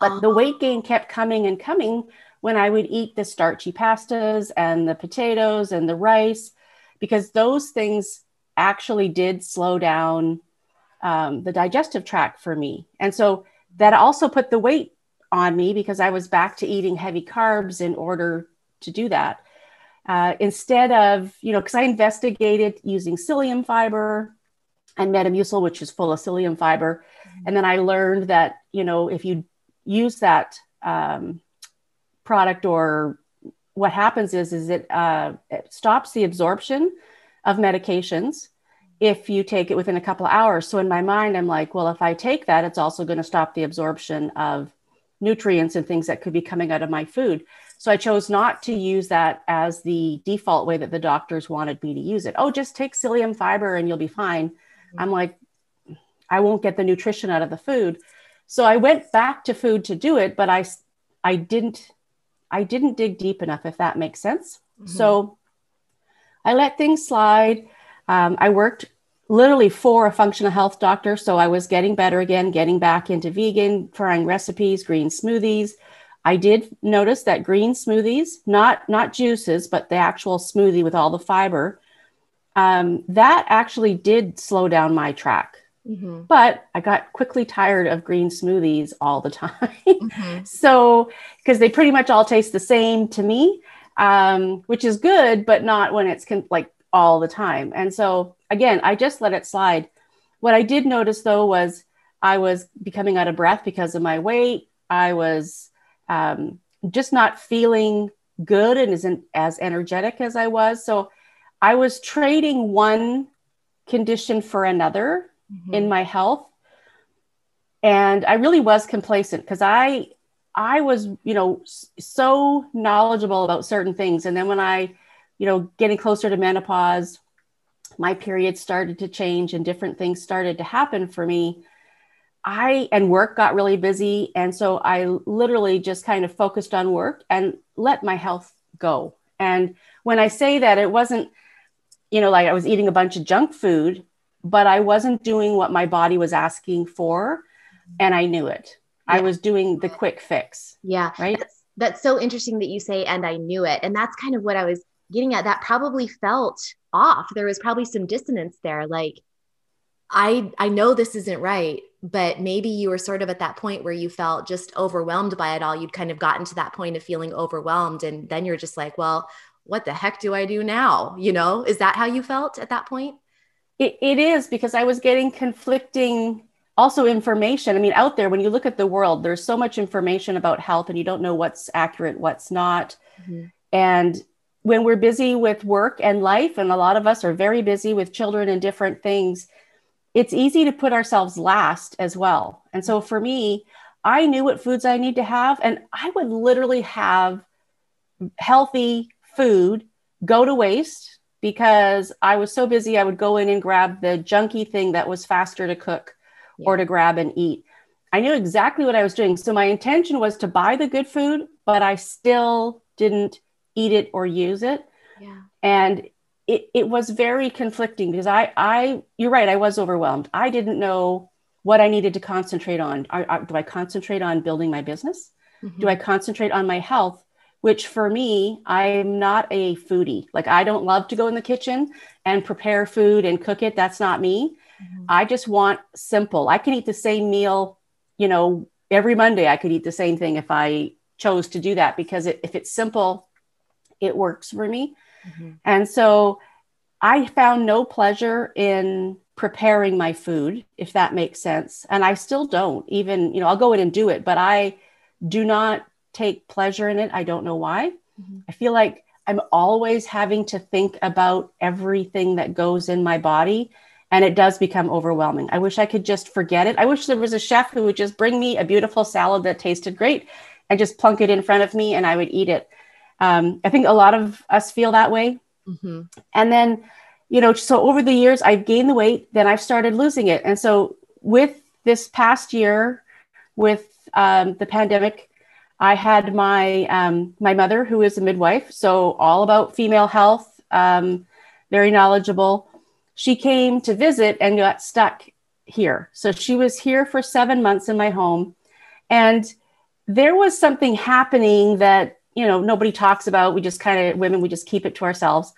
but 0.00 0.20
the 0.20 0.30
weight 0.30 0.58
gain 0.58 0.82
kept 0.82 1.08
coming 1.08 1.46
and 1.46 1.60
coming 1.60 2.04
when 2.40 2.56
I 2.56 2.70
would 2.70 2.86
eat 2.88 3.16
the 3.16 3.24
starchy 3.24 3.72
pastas 3.72 4.50
and 4.56 4.88
the 4.88 4.94
potatoes 4.94 5.72
and 5.72 5.88
the 5.88 5.96
rice, 5.96 6.52
because 6.98 7.30
those 7.30 7.70
things 7.70 8.20
actually 8.56 9.08
did 9.08 9.44
slow 9.44 9.78
down 9.78 10.40
um, 11.02 11.42
the 11.42 11.52
digestive 11.52 12.04
tract 12.04 12.40
for 12.40 12.54
me. 12.54 12.86
And 12.98 13.14
so 13.14 13.46
that 13.76 13.92
also 13.92 14.28
put 14.28 14.50
the 14.50 14.58
weight 14.58 14.92
on 15.32 15.56
me 15.56 15.72
because 15.72 16.00
I 16.00 16.10
was 16.10 16.28
back 16.28 16.58
to 16.58 16.66
eating 16.66 16.96
heavy 16.96 17.22
carbs 17.22 17.80
in 17.80 17.94
order 17.94 18.48
to 18.80 18.90
do 18.90 19.08
that. 19.08 19.40
Uh, 20.08 20.34
instead 20.38 20.92
of, 20.92 21.34
you 21.40 21.52
know, 21.52 21.60
because 21.60 21.74
I 21.74 21.82
investigated 21.82 22.80
using 22.84 23.16
psyllium 23.16 23.66
fiber 23.66 24.34
and 24.96 25.12
Metamucil, 25.14 25.60
which 25.60 25.82
is 25.82 25.90
full 25.90 26.12
of 26.12 26.20
psyllium 26.20 26.56
fiber. 26.56 27.04
And 27.44 27.56
then 27.56 27.64
I 27.64 27.78
learned 27.78 28.28
that, 28.28 28.56
you 28.72 28.84
know, 28.84 29.08
if 29.08 29.24
you 29.24 29.44
use 29.84 30.20
that 30.20 30.58
um, 30.82 31.40
product 32.24 32.64
or 32.64 33.18
what 33.74 33.92
happens 33.92 34.32
is 34.32 34.52
is 34.52 34.70
it, 34.70 34.86
uh, 34.90 35.34
it 35.50 35.72
stops 35.72 36.12
the 36.12 36.24
absorption 36.24 36.92
of 37.44 37.56
medications 37.56 38.48
if 38.98 39.28
you 39.28 39.44
take 39.44 39.70
it 39.70 39.76
within 39.76 39.96
a 39.96 40.00
couple 40.00 40.26
of 40.26 40.32
hours 40.32 40.66
so 40.66 40.78
in 40.78 40.88
my 40.88 41.02
mind 41.02 41.36
i'm 41.36 41.46
like 41.46 41.74
well 41.74 41.88
if 41.88 42.00
i 42.00 42.14
take 42.14 42.46
that 42.46 42.64
it's 42.64 42.78
also 42.78 43.04
going 43.04 43.18
to 43.18 43.22
stop 43.22 43.54
the 43.54 43.62
absorption 43.62 44.30
of 44.30 44.72
nutrients 45.20 45.76
and 45.76 45.86
things 45.86 46.06
that 46.06 46.20
could 46.20 46.32
be 46.32 46.42
coming 46.42 46.70
out 46.70 46.82
of 46.82 46.90
my 46.90 47.04
food 47.04 47.44
so 47.78 47.90
i 47.90 47.96
chose 47.96 48.28
not 48.28 48.62
to 48.62 48.72
use 48.72 49.08
that 49.08 49.42
as 49.48 49.82
the 49.82 50.20
default 50.24 50.66
way 50.66 50.76
that 50.76 50.90
the 50.90 50.98
doctors 50.98 51.48
wanted 51.48 51.82
me 51.82 51.94
to 51.94 52.00
use 52.00 52.26
it 52.26 52.34
oh 52.38 52.50
just 52.50 52.76
take 52.76 52.94
psyllium 52.94 53.34
fiber 53.34 53.76
and 53.76 53.88
you'll 53.88 53.96
be 53.96 54.08
fine 54.08 54.50
mm-hmm. 54.50 55.00
i'm 55.00 55.10
like 55.10 55.36
i 56.28 56.40
won't 56.40 56.62
get 56.62 56.76
the 56.76 56.84
nutrition 56.84 57.30
out 57.30 57.42
of 57.42 57.50
the 57.50 57.56
food 57.56 57.98
so 58.46 58.64
i 58.64 58.76
went 58.76 59.10
back 59.12 59.44
to 59.44 59.54
food 59.54 59.84
to 59.84 59.94
do 59.94 60.16
it 60.18 60.36
but 60.36 60.48
i 60.48 60.64
i 61.24 61.34
didn't 61.34 61.90
I 62.50 62.62
didn't 62.62 62.96
dig 62.96 63.18
deep 63.18 63.42
enough, 63.42 63.66
if 63.66 63.78
that 63.78 63.98
makes 63.98 64.20
sense. 64.20 64.60
Mm-hmm. 64.80 64.88
So 64.88 65.38
I 66.44 66.54
let 66.54 66.78
things 66.78 67.06
slide. 67.06 67.68
Um, 68.08 68.36
I 68.38 68.50
worked 68.50 68.86
literally 69.28 69.68
for 69.68 70.06
a 70.06 70.12
functional 70.12 70.52
health 70.52 70.78
doctor. 70.78 71.16
So 71.16 71.36
I 71.36 71.48
was 71.48 71.66
getting 71.66 71.94
better 71.94 72.20
again, 72.20 72.50
getting 72.50 72.78
back 72.78 73.10
into 73.10 73.30
vegan, 73.30 73.90
trying 73.92 74.24
recipes, 74.24 74.84
green 74.84 75.08
smoothies. 75.08 75.72
I 76.24 76.36
did 76.36 76.76
notice 76.82 77.22
that 77.24 77.44
green 77.44 77.72
smoothies, 77.72 78.28
not 78.46 78.88
not 78.88 79.12
juices, 79.12 79.68
but 79.68 79.88
the 79.88 79.96
actual 79.96 80.38
smoothie 80.38 80.82
with 80.82 80.94
all 80.94 81.10
the 81.10 81.18
fiber, 81.18 81.80
um, 82.56 83.04
that 83.08 83.46
actually 83.48 83.94
did 83.94 84.38
slow 84.38 84.68
down 84.68 84.94
my 84.94 85.12
track. 85.12 85.58
Mm-hmm. 85.88 86.22
But 86.22 86.66
I 86.74 86.80
got 86.80 87.12
quickly 87.12 87.44
tired 87.44 87.86
of 87.86 88.02
green 88.02 88.28
smoothies 88.28 88.92
all 89.00 89.20
the 89.20 89.30
time. 89.42 89.52
mm-hmm. 89.86 90.44
So, 90.44 91.10
because 91.38 91.58
they 91.58 91.68
pretty 91.68 91.90
much 91.90 92.10
all 92.10 92.24
taste 92.24 92.52
the 92.52 92.60
same 92.60 93.08
to 93.08 93.22
me, 93.22 93.62
um, 93.96 94.62
which 94.66 94.84
is 94.84 94.96
good, 94.96 95.46
but 95.46 95.62
not 95.62 95.92
when 95.92 96.06
it's 96.06 96.24
con- 96.24 96.48
like 96.50 96.72
all 96.92 97.20
the 97.20 97.28
time. 97.28 97.72
And 97.74 97.92
so, 97.94 98.35
again, 98.50 98.80
I 98.82 98.94
just 98.94 99.20
let 99.20 99.32
it 99.32 99.46
slide. 99.46 99.88
What 100.40 100.54
I 100.54 100.62
did 100.62 100.86
notice 100.86 101.22
though 101.22 101.46
was 101.46 101.84
I 102.22 102.38
was 102.38 102.66
becoming 102.82 103.16
out 103.16 103.28
of 103.28 103.36
breath 103.36 103.62
because 103.64 103.94
of 103.94 104.02
my 104.02 104.18
weight. 104.18 104.68
I 104.88 105.12
was 105.12 105.70
um, 106.08 106.60
just 106.88 107.12
not 107.12 107.40
feeling 107.40 108.10
good 108.44 108.76
and 108.76 108.92
isn't 108.92 109.24
as 109.34 109.58
energetic 109.58 110.20
as 110.20 110.36
I 110.36 110.48
was. 110.48 110.84
So, 110.84 111.10
I 111.60 111.76
was 111.76 112.00
trading 112.00 112.72
one 112.72 113.28
condition 113.86 114.42
for 114.42 114.64
another 114.64 115.30
mm-hmm. 115.52 115.74
in 115.74 115.88
my 115.88 116.02
health 116.02 116.46
and 117.82 118.24
i 118.24 118.34
really 118.34 118.60
was 118.60 118.86
complacent 118.86 119.42
because 119.42 119.62
i 119.62 120.06
i 120.54 120.80
was 120.80 121.06
you 121.22 121.34
know 121.34 121.62
so 121.98 122.66
knowledgeable 122.72 123.44
about 123.44 123.64
certain 123.64 123.94
things 123.94 124.26
and 124.26 124.36
then 124.36 124.48
when 124.48 124.60
i 124.60 124.92
you 125.38 125.46
know 125.46 125.70
getting 125.78 125.96
closer 125.96 126.28
to 126.28 126.36
menopause 126.36 127.18
my 127.98 128.14
period 128.14 128.58
started 128.58 128.98
to 128.98 129.08
change 129.08 129.54
and 129.54 129.64
different 129.64 129.98
things 129.98 130.22
started 130.22 130.58
to 130.58 130.64
happen 130.64 131.08
for 131.08 131.24
me 131.26 131.64
i 132.44 132.88
and 132.92 133.10
work 133.10 133.36
got 133.36 133.54
really 133.54 133.76
busy 133.76 134.32
and 134.34 134.54
so 134.54 134.78
i 134.78 135.04
literally 135.26 135.78
just 135.78 136.04
kind 136.04 136.24
of 136.24 136.34
focused 136.34 136.74
on 136.74 136.92
work 136.92 137.24
and 137.30 137.56
let 137.76 138.02
my 138.02 138.14
health 138.14 138.52
go 138.78 139.14
and 139.38 139.74
when 140.02 140.18
i 140.18 140.28
say 140.28 140.58
that 140.58 140.78
it 140.78 140.90
wasn't 140.90 141.30
you 142.10 142.20
know 142.20 142.30
like 142.30 142.46
i 142.46 142.52
was 142.52 142.66
eating 142.66 142.88
a 142.88 142.92
bunch 142.92 143.16
of 143.16 143.24
junk 143.24 143.52
food 143.52 144.04
but 144.50 144.66
I 144.66 144.80
wasn't 144.80 145.24
doing 145.24 145.56
what 145.56 145.72
my 145.72 145.86
body 145.86 146.18
was 146.18 146.32
asking 146.32 146.86
for. 146.86 147.42
And 148.00 148.14
I 148.14 148.26
knew 148.26 148.46
it. 148.46 148.76
Yeah. 149.08 149.16
I 149.16 149.20
was 149.20 149.38
doing 149.38 149.78
the 149.78 149.88
quick 149.88 150.20
fix. 150.20 150.76
Yeah. 150.82 151.12
Right. 151.18 151.38
That's, 151.38 151.62
that's 151.76 152.02
so 152.02 152.20
interesting 152.20 152.58
that 152.60 152.68
you 152.68 152.80
say, 152.80 153.04
and 153.04 153.26
I 153.26 153.36
knew 153.36 153.64
it. 153.64 153.80
And 153.82 153.94
that's 153.94 154.16
kind 154.16 154.34
of 154.34 154.42
what 154.42 154.56
I 154.56 154.64
was 154.64 154.82
getting 155.12 155.34
at. 155.34 155.44
That 155.44 155.60
probably 155.60 156.08
felt 156.08 156.60
off. 156.96 157.26
There 157.34 157.46
was 157.46 157.58
probably 157.58 157.84
some 157.84 158.06
dissonance 158.06 158.56
there. 158.62 158.86
Like, 158.86 159.20
I 160.10 160.52
I 160.58 160.68
know 160.68 160.94
this 160.94 161.14
isn't 161.14 161.40
right, 161.40 161.82
but 162.02 162.40
maybe 162.40 162.68
you 162.68 162.90
were 162.90 162.98
sort 162.98 163.22
of 163.22 163.30
at 163.30 163.40
that 163.40 163.56
point 163.56 163.84
where 163.84 163.92
you 163.92 164.08
felt 164.08 164.46
just 164.46 164.76
overwhelmed 164.76 165.36
by 165.36 165.56
it 165.56 165.62
all. 165.62 165.76
You'd 165.76 165.92
kind 165.92 166.10
of 166.10 166.18
gotten 166.18 166.44
to 166.46 166.54
that 166.56 166.72
point 166.72 166.96
of 166.96 167.02
feeling 167.02 167.34
overwhelmed. 167.34 168.02
And 168.02 168.28
then 168.28 168.44
you're 168.44 168.56
just 168.56 168.76
like, 168.76 168.96
well, 168.96 169.28
what 169.64 169.84
the 169.84 169.92
heck 169.92 170.20
do 170.20 170.34
I 170.34 170.46
do 170.46 170.62
now? 170.62 171.16
You 171.18 171.32
know, 171.32 171.64
is 171.64 171.78
that 171.78 171.96
how 171.96 172.06
you 172.06 172.22
felt 172.22 172.58
at 172.58 172.70
that 172.70 172.86
point? 172.86 173.16
It, 173.78 173.98
it 174.00 174.18
is 174.18 174.46
because 174.46 174.74
I 174.74 174.84
was 174.84 175.00
getting 175.00 175.30
conflicting 175.30 176.46
also 176.78 177.06
information. 177.06 177.76
I 177.76 177.80
mean, 177.80 177.92
out 177.94 178.16
there, 178.16 178.28
when 178.28 178.40
you 178.40 178.50
look 178.50 178.66
at 178.66 178.76
the 178.76 178.86
world, 178.86 179.22
there's 179.22 179.42
so 179.42 179.56
much 179.56 179.78
information 179.78 180.36
about 180.36 180.60
health 180.60 180.88
and 180.88 180.96
you 180.96 181.04
don't 181.04 181.22
know 181.22 181.34
what's 181.34 181.70
accurate, 181.74 182.20
what's 182.20 182.50
not. 182.50 182.96
Mm-hmm. 183.22 183.46
And 183.72 184.22
when 184.66 184.82
we're 184.82 184.96
busy 184.96 185.36
with 185.36 185.62
work 185.62 186.00
and 186.02 186.22
life, 186.22 186.58
and 186.58 186.72
a 186.72 186.76
lot 186.76 186.96
of 186.96 187.06
us 187.06 187.22
are 187.22 187.32
very 187.32 187.62
busy 187.62 187.94
with 187.94 188.12
children 188.12 188.48
and 188.48 188.60
different 188.60 189.00
things, 189.00 189.46
it's 190.12 190.32
easy 190.32 190.64
to 190.64 190.72
put 190.72 190.92
ourselves 190.92 191.38
last 191.38 191.94
as 192.00 192.16
well. 192.16 192.64
And 192.72 192.84
so 192.84 193.00
for 193.00 193.20
me, 193.20 193.64
I 194.02 194.26
knew 194.26 194.42
what 194.42 194.60
foods 194.60 194.84
I 194.84 194.96
need 194.96 195.14
to 195.16 195.22
have, 195.22 195.60
and 195.62 195.78
I 195.92 196.10
would 196.16 196.30
literally 196.30 196.80
have 196.80 197.44
healthy 198.40 199.10
food 199.36 199.86
go 200.24 200.44
to 200.44 200.52
waste 200.52 201.20
because 201.40 202.12
I 202.20 202.34
was 202.34 202.52
so 202.52 202.66
busy, 202.66 202.98
I 202.98 203.04
would 203.04 203.18
go 203.18 203.36
in 203.36 203.48
and 203.48 203.62
grab 203.62 204.00
the 204.00 204.18
junky 204.18 204.68
thing 204.68 204.92
that 204.92 205.08
was 205.08 205.24
faster 205.24 205.68
to 205.68 205.76
cook 205.76 206.16
yeah. 206.58 206.66
or 206.66 206.76
to 206.76 206.84
grab 206.84 207.18
and 207.18 207.32
eat. 207.36 207.64
I 208.12 208.18
knew 208.18 208.34
exactly 208.34 208.84
what 208.84 208.96
I 208.96 209.04
was 209.04 209.14
doing. 209.14 209.36
So 209.36 209.52
my 209.52 209.66
intention 209.66 210.18
was 210.18 210.38
to 210.38 210.48
buy 210.48 210.74
the 210.74 210.88
good 210.88 211.06
food, 211.06 211.46
but 211.64 211.82
I 211.82 211.94
still 211.94 212.82
didn't 212.96 213.38
eat 213.76 213.92
it 213.92 214.10
or 214.12 214.26
use 214.26 214.64
it. 214.64 214.84
Yeah. 215.20 215.42
And 215.62 216.08
it, 216.48 216.68
it 216.74 216.88
was 216.88 217.10
very 217.10 217.50
conflicting 217.50 218.10
because 218.10 218.26
I, 218.26 218.52
I, 218.56 219.02
you're 219.16 219.30
right, 219.30 219.48
I 219.48 219.56
was 219.56 219.78
overwhelmed. 219.78 220.28
I 220.34 220.50
didn't 220.50 220.78
know 220.78 221.30
what 221.62 221.80
I 221.80 221.88
needed 221.88 222.14
to 222.14 222.20
concentrate 222.20 222.80
on. 222.80 223.06
I, 223.10 223.24
I, 223.28 223.38
do 223.44 223.54
I 223.54 223.62
concentrate 223.62 224.22
on 224.22 224.40
building 224.40 224.70
my 224.70 224.82
business? 224.82 225.30
Mm-hmm. 225.62 225.80
Do 225.80 225.88
I 225.88 225.96
concentrate 225.96 226.50
on 226.50 226.66
my 226.66 226.80
health? 226.80 227.22
which 227.66 227.88
for 227.88 228.08
me, 228.08 228.60
I'm 228.64 229.18
not 229.18 229.48
a 229.50 229.74
foodie. 229.74 230.26
Like, 230.32 230.46
I 230.46 230.62
don't 230.62 230.84
love 230.84 231.08
to 231.08 231.16
go 231.16 231.26
in 231.26 231.34
the 231.34 231.42
kitchen 231.42 231.90
and 232.24 232.44
prepare 232.44 232.86
food 232.86 233.24
and 233.24 233.42
cook 233.42 233.60
it. 233.60 233.74
That's 233.74 233.98
not 233.98 234.20
me. 234.20 234.56
Mm-hmm. 234.80 235.04
I 235.08 235.24
just 235.24 235.48
want 235.48 235.80
simple. 235.96 236.48
I 236.48 236.58
can 236.58 236.74
eat 236.74 236.86
the 236.86 236.92
same 236.92 237.28
meal, 237.28 237.80
you 238.18 238.28
know, 238.28 238.68
every 238.88 239.16
Monday. 239.16 239.48
I 239.48 239.56
could 239.56 239.72
eat 239.72 239.82
the 239.82 239.90
same 239.90 240.16
thing 240.16 240.36
if 240.36 240.48
I 240.48 240.92
chose 241.18 241.48
to 241.48 241.58
do 241.58 241.74
that 241.74 241.96
because 241.96 242.26
it, 242.26 242.38
if 242.44 242.54
it's 242.54 242.70
simple, 242.70 243.26
it 244.00 244.16
works 244.16 244.50
for 244.50 244.66
me. 244.66 244.94
Mm-hmm. 245.26 245.52
And 245.64 245.88
so 245.88 246.40
I 247.00 247.26
found 247.26 247.66
no 247.66 247.84
pleasure 247.84 248.52
in 248.54 249.18
preparing 249.36 249.98
my 249.98 250.12
food, 250.12 250.64
if 250.76 250.94
that 250.94 251.14
makes 251.14 251.40
sense. 251.40 251.84
And 251.90 252.04
I 252.04 252.14
still 252.14 252.46
don't 252.46 252.88
even, 252.88 253.34
you 253.34 253.40
know, 253.40 253.48
I'll 253.48 253.56
go 253.56 253.72
in 253.74 253.80
and 253.80 253.92
do 253.92 254.08
it, 254.08 254.24
but 254.24 254.38
I 254.38 254.76
do 255.26 255.44
not 255.44 255.86
take 256.12 256.48
pleasure 256.48 256.88
in 256.88 256.98
it. 256.98 257.10
I 257.12 257.24
don't 257.24 257.44
know 257.44 257.56
why. 257.56 257.90
Mm-hmm. 258.20 258.38
I 258.48 258.52
feel 258.52 258.72
like 258.72 259.04
I'm 259.26 259.40
always 259.52 260.06
having 260.06 260.46
to 260.46 260.58
think 260.58 260.98
about 261.02 261.52
everything 261.60 262.36
that 262.36 262.54
goes 262.54 262.88
in 262.88 263.02
my 263.02 263.18
body. 263.18 263.70
And 264.10 264.24
it 264.24 264.36
does 264.36 264.56
become 264.56 264.88
overwhelming. 264.88 265.48
I 265.50 265.58
wish 265.58 265.78
I 265.78 265.86
could 265.86 266.04
just 266.04 266.32
forget 266.32 266.68
it. 266.68 266.78
I 266.78 266.86
wish 266.86 267.06
there 267.06 267.16
was 267.16 267.32
a 267.32 267.40
chef 267.40 267.72
who 267.72 267.82
would 267.84 267.96
just 267.96 268.16
bring 268.16 268.38
me 268.38 268.56
a 268.56 268.64
beautiful 268.64 269.04
salad 269.04 269.42
that 269.42 269.58
tasted 269.58 269.96
great 269.96 270.28
and 270.70 270.78
just 270.78 270.96
plunk 270.96 271.20
it 271.20 271.28
in 271.28 271.42
front 271.42 271.64
of 271.64 271.74
me 271.74 271.94
and 271.94 272.06
I 272.06 272.16
would 272.16 272.28
eat 272.30 272.48
it. 272.48 272.68
Um, 273.20 273.60
I 273.64 273.70
think 273.70 273.86
a 273.86 273.92
lot 273.92 274.14
of 274.14 274.42
us 274.48 274.70
feel 274.70 274.92
that 274.92 275.10
way. 275.10 275.38
Mm-hmm. 275.66 276.02
And 276.34 276.52
then, 276.52 276.84
you 277.28 277.40
know, 277.40 277.52
so 277.52 277.88
over 277.88 278.02
the 278.02 278.12
years, 278.12 278.42
I've 278.42 278.66
gained 278.66 278.88
the 278.88 278.94
weight, 278.94 279.32
then 279.32 279.46
I've 279.46 279.60
started 279.60 279.94
losing 279.94 280.28
it. 280.28 280.42
And 280.44 280.58
so 280.58 280.96
with 281.20 281.60
this 281.84 282.08
past 282.08 282.52
year, 282.52 283.02
with 283.56 283.86
um, 284.14 284.54
the 284.54 284.66
pandemic, 284.66 285.28
I 285.78 285.94
had 285.94 286.34
my 286.34 286.84
um, 286.84 287.34
my 287.38 287.52
mother, 287.52 287.84
who 287.84 288.02
is 288.02 288.16
a 288.16 288.22
midwife, 288.22 288.70
so 288.70 289.12
all 289.12 289.42
about 289.42 289.76
female 289.76 290.06
health, 290.06 290.60
um, 290.70 291.26
very 291.70 291.90
knowledgeable. 291.90 292.68
She 293.14 293.36
came 293.36 293.80
to 293.82 293.94
visit 293.94 294.38
and 294.40 294.56
got 294.56 294.82
stuck 294.82 295.28
here. 295.64 296.08
So 296.12 296.32
she 296.32 296.56
was 296.56 296.78
here 296.78 297.04
for 297.04 297.20
seven 297.22 297.62
months 297.62 297.88
in 297.88 297.96
my 297.96 298.10
home, 298.10 298.54
and 299.10 299.44
there 300.06 300.34
was 300.34 300.58
something 300.58 300.94
happening 300.94 301.78
that 301.78 302.15
you 302.36 302.46
know 302.46 302.60
nobody 302.60 302.92
talks 302.92 303.26
about. 303.26 303.54
We 303.54 303.60
just 303.60 303.80
kind 303.80 304.12
of 304.12 304.18
women, 304.18 304.40
we 304.40 304.48
just 304.48 304.68
keep 304.68 304.86
it 304.86 304.94
to 304.96 305.04
ourselves. 305.04 305.52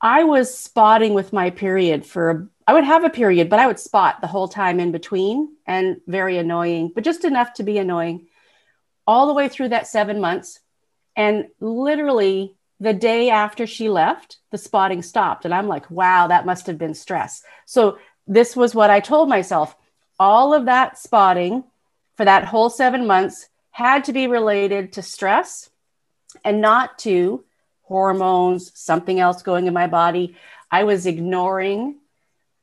I 0.00 0.24
was 0.24 0.56
spotting 0.56 1.14
with 1.14 1.32
my 1.32 1.50
period 1.50 2.04
for 2.06 2.48
I 2.66 2.74
would 2.74 2.84
have 2.84 3.04
a 3.04 3.10
period, 3.10 3.48
but 3.48 3.58
I 3.58 3.66
would 3.66 3.78
spot 3.78 4.20
the 4.20 4.26
whole 4.26 4.48
time 4.48 4.80
in 4.80 4.92
between 4.92 5.56
and 5.66 6.00
very 6.06 6.38
annoying, 6.38 6.92
but 6.94 7.04
just 7.04 7.24
enough 7.24 7.54
to 7.54 7.62
be 7.62 7.78
annoying 7.78 8.26
all 9.06 9.26
the 9.26 9.34
way 9.34 9.48
through 9.48 9.70
that 9.70 9.86
seven 9.86 10.20
months. 10.20 10.60
And 11.16 11.48
literally 11.60 12.54
the 12.78 12.92
day 12.92 13.30
after 13.30 13.66
she 13.66 13.88
left, 13.88 14.36
the 14.52 14.58
spotting 14.58 15.02
stopped. 15.02 15.44
And 15.44 15.54
I'm 15.54 15.66
like, 15.66 15.90
wow, 15.90 16.28
that 16.28 16.46
must 16.46 16.66
have 16.66 16.78
been 16.78 16.94
stress. 16.94 17.42
So 17.64 17.98
this 18.26 18.54
was 18.54 18.74
what 18.74 18.90
I 18.90 19.00
told 19.00 19.28
myself. 19.28 19.74
All 20.20 20.54
of 20.54 20.66
that 20.66 20.98
spotting 20.98 21.64
for 22.16 22.24
that 22.24 22.44
whole 22.44 22.70
seven 22.70 23.06
months 23.06 23.48
had 23.70 24.04
to 24.04 24.12
be 24.12 24.26
related 24.26 24.92
to 24.92 25.02
stress 25.02 25.70
and 26.44 26.60
not 26.60 26.98
to 27.00 27.44
hormones, 27.82 28.70
something 28.78 29.18
else 29.18 29.42
going 29.42 29.66
in 29.66 29.74
my 29.74 29.86
body. 29.86 30.36
I 30.70 30.84
was 30.84 31.06
ignoring 31.06 31.96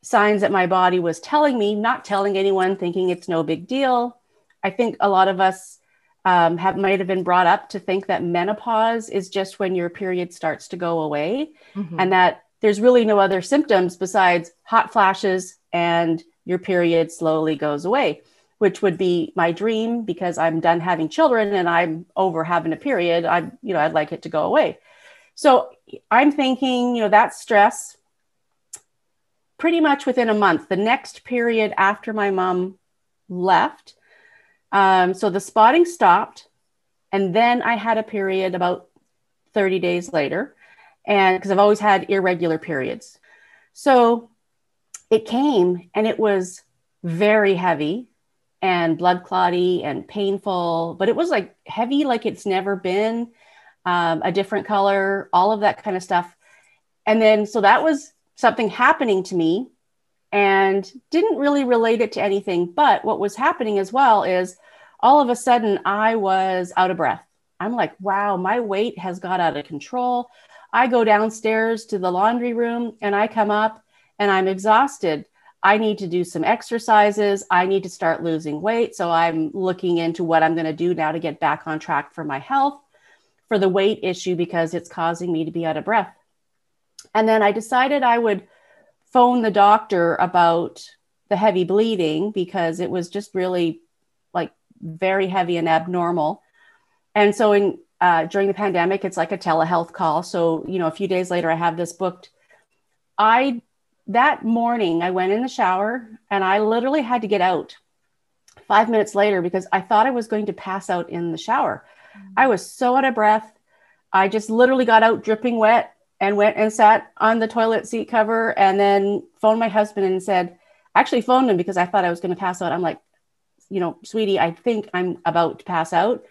signs 0.04 0.42
that 0.42 0.52
my 0.52 0.68
body 0.68 1.00
was 1.00 1.20
telling 1.20 1.58
me, 1.58 1.74
not 1.74 2.06
telling 2.06 2.38
anyone, 2.38 2.78
thinking 2.78 3.10
it's 3.10 3.28
no 3.28 3.42
big 3.42 3.68
deal. 3.68 4.18
I 4.64 4.70
think 4.70 4.98
a 5.00 5.10
lot 5.10 5.28
of 5.28 5.40
us 5.40 5.80
um, 6.26 6.58
have 6.58 6.78
might 6.78 7.00
have 7.00 7.08
been 7.08 7.24
brought 7.24 7.48
up 7.48 7.70
to 7.70 7.80
think 7.80 8.08
that 8.08 8.24
menopause 8.24 9.10
is 9.10 9.30
just 9.30 9.60
when 9.60 9.76
your 9.76 9.90
period 9.90 10.34
starts 10.34 10.68
to 10.70 10.78
go 10.78 11.02
away, 11.02 11.52
mm-hmm. 11.76 12.00
and 12.00 12.12
that 12.12 12.44
there's 12.62 12.82
really 12.82 13.06
no 13.06 13.20
other 13.20 13.42
symptoms 13.42 13.96
besides 13.98 14.52
hot 14.64 14.92
flashes 14.92 15.58
and 15.72 16.24
your 16.46 16.58
period 16.58 17.12
slowly 17.12 17.56
goes 17.56 17.86
away, 17.86 18.22
which 18.58 18.82
would 18.82 18.98
be 18.98 19.34
my 19.36 19.52
dream 19.52 20.04
because 20.04 20.38
I'm 20.38 20.60
done 20.60 20.80
having 20.80 21.10
children 21.10 21.54
and 21.54 21.68
I'm 21.68 22.06
over 22.16 22.44
having 22.44 22.74
a 22.74 22.78
period. 22.78 23.26
I, 23.26 23.52
you 23.62 23.74
know, 23.74 23.80
I'd 23.80 23.94
like 23.94 24.12
it 24.12 24.24
to 24.24 24.30
go 24.30 24.44
away. 24.44 24.80
So 25.36 25.70
I'm 26.10 26.32
thinking, 26.32 26.96
you 26.96 27.04
know, 27.04 27.10
that 27.10 27.34
stress 27.34 27.98
pretty 29.58 29.82
much 29.82 30.06
within 30.06 30.30
a 30.30 30.34
month, 30.34 30.70
the 30.70 30.78
next 30.78 31.24
period 31.24 31.74
after 31.78 32.14
my 32.14 32.32
mom 32.32 32.78
left. 33.30 33.96
Um, 34.72 35.14
so 35.14 35.30
the 35.30 35.40
spotting 35.40 35.86
stopped. 35.86 36.48
And 37.12 37.34
then 37.36 37.62
I 37.62 37.76
had 37.76 37.98
a 37.98 38.04
period 38.04 38.56
about 38.56 38.88
30 39.54 39.80
days 39.80 40.12
later. 40.12 40.56
And 41.06 41.38
because 41.38 41.52
I've 41.52 41.60
always 41.60 41.80
had 41.80 42.10
irregular 42.10 42.58
periods. 42.58 43.20
So 43.74 44.30
it 45.10 45.26
came 45.26 45.90
and 45.94 46.08
it 46.08 46.18
was 46.18 46.62
very 47.04 47.54
heavy 47.54 48.08
and 48.66 48.98
blood 48.98 49.24
clotty 49.24 49.84
and 49.84 50.08
painful, 50.08 50.96
but 50.98 51.08
it 51.08 51.16
was 51.16 51.30
like 51.30 51.56
heavy, 51.68 52.04
like 52.04 52.26
it's 52.26 52.48
never 52.48 52.76
been, 52.76 53.30
um, 53.86 54.24
a 54.26 54.32
different 54.32 54.66
color, 54.66 55.30
all 55.32 55.52
of 55.52 55.60
that 55.60 55.84
kind 55.84 55.96
of 55.96 56.02
stuff. 56.02 56.36
And 57.06 57.22
then, 57.22 57.46
so 57.46 57.62
that 57.62 57.84
was 57.84 58.12
something 58.34 58.68
happening 58.68 59.22
to 59.26 59.36
me 59.36 59.68
and 60.32 60.92
didn't 61.12 61.38
really 61.38 61.64
relate 61.64 62.02
it 62.02 62.14
to 62.14 62.24
anything. 62.24 62.72
But 62.72 63.06
what 63.06 63.20
was 63.20 63.36
happening 63.36 63.78
as 63.78 63.94
well 63.94 64.24
is 64.24 64.58
all 65.00 65.22
of 65.22 65.30
a 65.30 65.36
sudden 65.36 65.82
I 65.86 66.16
was 66.16 66.74
out 66.76 66.90
of 66.90 66.98
breath. 66.98 67.22
I'm 67.60 67.74
like, 67.74 67.94
wow, 68.00 68.36
my 68.36 68.62
weight 68.62 68.98
has 68.98 69.20
got 69.20 69.40
out 69.40 69.58
of 69.58 69.66
control. 69.66 70.28
I 70.74 70.88
go 70.88 71.04
downstairs 71.04 71.86
to 71.86 72.00
the 72.00 72.12
laundry 72.12 72.54
room 72.54 72.98
and 73.00 73.16
I 73.16 73.28
come 73.28 73.52
up 73.52 73.84
and 74.18 74.32
I'm 74.32 74.48
exhausted. 74.48 75.26
I 75.66 75.80
need 75.80 75.98
to 75.98 76.08
do 76.08 76.24
some 76.24 76.44
exercises. 76.44 77.44
I 77.50 77.66
need 77.66 77.82
to 77.84 77.90
start 77.90 78.22
losing 78.22 78.62
weight. 78.62 78.96
So 78.96 79.10
I'm 79.10 79.50
looking 79.52 79.98
into 79.98 80.24
what 80.24 80.44
I'm 80.44 80.54
going 80.54 80.68
to 80.68 80.74
do 80.74 80.94
now 80.94 81.12
to 81.12 81.18
get 81.18 81.40
back 81.40 81.64
on 81.66 81.80
track 81.80 82.14
for 82.14 82.24
my 82.24 82.38
health, 82.38 82.80
for 83.48 83.58
the 83.58 83.68
weight 83.68 84.02
issue, 84.04 84.36
because 84.36 84.76
it's 84.76 84.88
causing 84.88 85.34
me 85.34 85.46
to 85.46 85.52
be 85.52 85.66
out 85.66 85.76
of 85.76 85.84
breath. 85.84 86.16
And 87.16 87.28
then 87.28 87.42
I 87.42 87.52
decided 87.52 88.04
I 88.04 88.16
would 88.16 88.48
phone 89.12 89.42
the 89.42 89.50
doctor 89.50 90.14
about 90.18 90.88
the 91.30 91.36
heavy 91.36 91.64
bleeding 91.64 92.30
because 92.30 92.80
it 92.80 92.92
was 92.92 93.10
just 93.10 93.34
really 93.34 93.82
like 94.36 94.52
very 94.80 95.26
heavy 95.26 95.58
and 95.58 95.68
abnormal. 95.68 96.44
And 97.16 97.34
so 97.34 97.54
in 97.54 97.80
uh, 98.00 98.26
during 98.26 98.48
the 98.48 98.54
pandemic, 98.54 99.04
it's 99.04 99.18
like 99.18 99.32
a 99.32 99.38
telehealth 99.38 99.94
call. 99.94 100.22
So 100.22 100.64
you 100.68 100.78
know, 100.78 100.86
a 100.86 100.92
few 100.92 101.08
days 101.08 101.32
later, 101.32 101.50
I 101.50 101.56
have 101.56 101.76
this 101.76 101.94
booked. 101.94 102.30
I 103.18 103.64
that 104.08 104.44
morning 104.44 105.02
I 105.02 105.12
went 105.12 105.32
in 105.32 105.42
the 105.42 105.48
shower 105.48 106.08
and 106.30 106.44
I 106.44 106.60
literally 106.60 107.02
had 107.02 107.22
to 107.22 107.28
get 107.28 107.42
out 107.42 107.76
five 108.68 108.90
minutes 108.90 109.16
later 109.16 109.42
because 109.42 109.68
I 109.72 109.82
thought 109.82 110.08
I 110.08 110.12
was 110.12 110.28
going 110.28 110.48
to 110.48 110.54
pass 110.54 110.90
out 110.90 111.10
in 111.10 111.32
the 111.32 111.38
shower. 111.38 111.86
Mm-hmm. 112.16 112.28
I 112.38 112.48
was 112.48 112.70
so 112.70 112.96
out 112.96 113.06
of 113.06 113.16
breath. 113.16 113.52
I 114.12 114.28
just 114.28 114.50
literally 114.50 114.86
got 114.86 115.04
out 115.04 115.24
dripping 115.24 115.58
wet 115.58 115.94
and 116.20 116.38
went 116.38 116.58
and 116.58 116.72
sat 116.72 117.12
on 117.18 117.40
the 117.40 117.48
toilet 117.48 117.88
seat 117.88 118.06
cover 118.06 118.58
and 118.58 118.80
then 118.80 119.24
phoned 119.42 119.60
my 119.60 119.68
husband 119.68 120.06
and 120.06 120.24
said, 120.24 120.58
actually 120.96 121.22
phoned 121.22 121.50
him 121.50 121.58
because 121.58 121.78
I 121.78 121.86
thought 121.86 122.06
I 122.06 122.10
was 122.10 122.22
going 122.22 122.34
to 122.34 122.40
pass 122.40 122.62
out. 122.62 122.72
I'm 122.72 122.82
like, 122.82 123.00
you 123.70 123.80
know, 123.80 123.98
sweetie, 124.04 124.40
I 124.40 124.52
think 124.52 124.90
I'm 124.94 125.18
about 125.26 125.60
to 125.60 125.66
pass 125.66 125.92
out. 125.92 126.24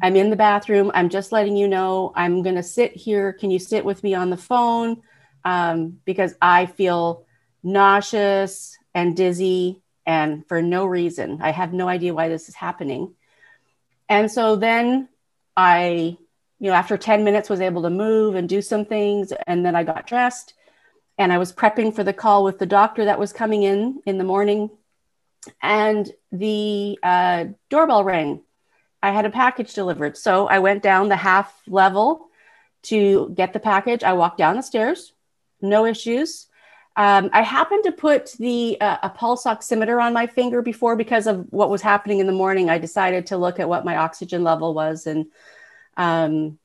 I'm 0.00 0.16
in 0.16 0.30
the 0.30 0.36
bathroom. 0.36 0.90
I'm 0.94 1.08
just 1.08 1.32
letting 1.32 1.56
you 1.56 1.68
know 1.68 2.12
I'm 2.14 2.42
going 2.42 2.54
to 2.56 2.62
sit 2.62 2.94
here. 2.94 3.32
Can 3.32 3.50
you 3.50 3.58
sit 3.58 3.84
with 3.84 4.02
me 4.02 4.14
on 4.14 4.30
the 4.30 4.36
phone? 4.36 5.02
Um, 5.44 6.00
because 6.04 6.34
I 6.40 6.66
feel 6.66 7.26
nauseous 7.62 8.76
and 8.94 9.16
dizzy 9.16 9.82
and 10.06 10.46
for 10.46 10.62
no 10.62 10.84
reason. 10.84 11.40
I 11.42 11.50
have 11.50 11.72
no 11.72 11.88
idea 11.88 12.14
why 12.14 12.28
this 12.28 12.48
is 12.48 12.54
happening. 12.54 13.14
And 14.08 14.30
so 14.30 14.56
then 14.56 15.08
I 15.56 16.16
you 16.62 16.68
know, 16.68 16.74
after 16.74 16.96
10 16.96 17.24
minutes 17.24 17.50
was 17.50 17.60
able 17.60 17.82
to 17.82 17.90
move 17.90 18.36
and 18.36 18.48
do 18.48 18.62
some 18.62 18.84
things. 18.84 19.32
And 19.48 19.66
then 19.66 19.74
I 19.74 19.82
got 19.82 20.06
dressed 20.06 20.54
and 21.18 21.32
I 21.32 21.38
was 21.38 21.52
prepping 21.52 21.92
for 21.92 22.04
the 22.04 22.12
call 22.12 22.44
with 22.44 22.60
the 22.60 22.66
doctor 22.66 23.06
that 23.06 23.18
was 23.18 23.32
coming 23.32 23.64
in 23.64 24.00
in 24.06 24.16
the 24.16 24.22
morning. 24.24 24.70
And 25.60 26.08
the 26.30 27.00
uh, 27.02 27.46
doorbell 27.68 28.04
rang. 28.04 28.42
I 29.02 29.10
had 29.10 29.26
a 29.26 29.30
package 29.30 29.74
delivered. 29.74 30.16
So 30.16 30.46
I 30.46 30.60
went 30.60 30.84
down 30.84 31.08
the 31.08 31.16
half 31.16 31.52
level 31.66 32.28
to 32.84 33.32
get 33.34 33.52
the 33.52 33.58
package. 33.58 34.04
I 34.04 34.12
walked 34.12 34.38
down 34.38 34.54
the 34.54 34.62
stairs, 34.62 35.12
no 35.62 35.86
issues. 35.86 36.46
Um, 36.94 37.30
I 37.32 37.42
happened 37.42 37.84
to 37.84 37.92
put 37.92 38.32
the 38.38 38.78
uh, 38.80 38.98
a 39.02 39.08
pulse 39.08 39.44
oximeter 39.44 40.02
on 40.02 40.12
my 40.12 40.26
finger 40.26 40.60
before 40.60 40.94
because 40.94 41.26
of 41.26 41.46
what 41.50 41.70
was 41.70 41.80
happening 41.80 42.18
in 42.18 42.26
the 42.26 42.32
morning. 42.32 42.68
I 42.68 42.78
decided 42.78 43.26
to 43.28 43.38
look 43.38 43.58
at 43.58 43.68
what 43.68 43.84
my 43.84 43.96
oxygen 43.96 44.44
level 44.44 44.74
was 44.74 45.06
and 45.06 45.26
um, 45.96 46.58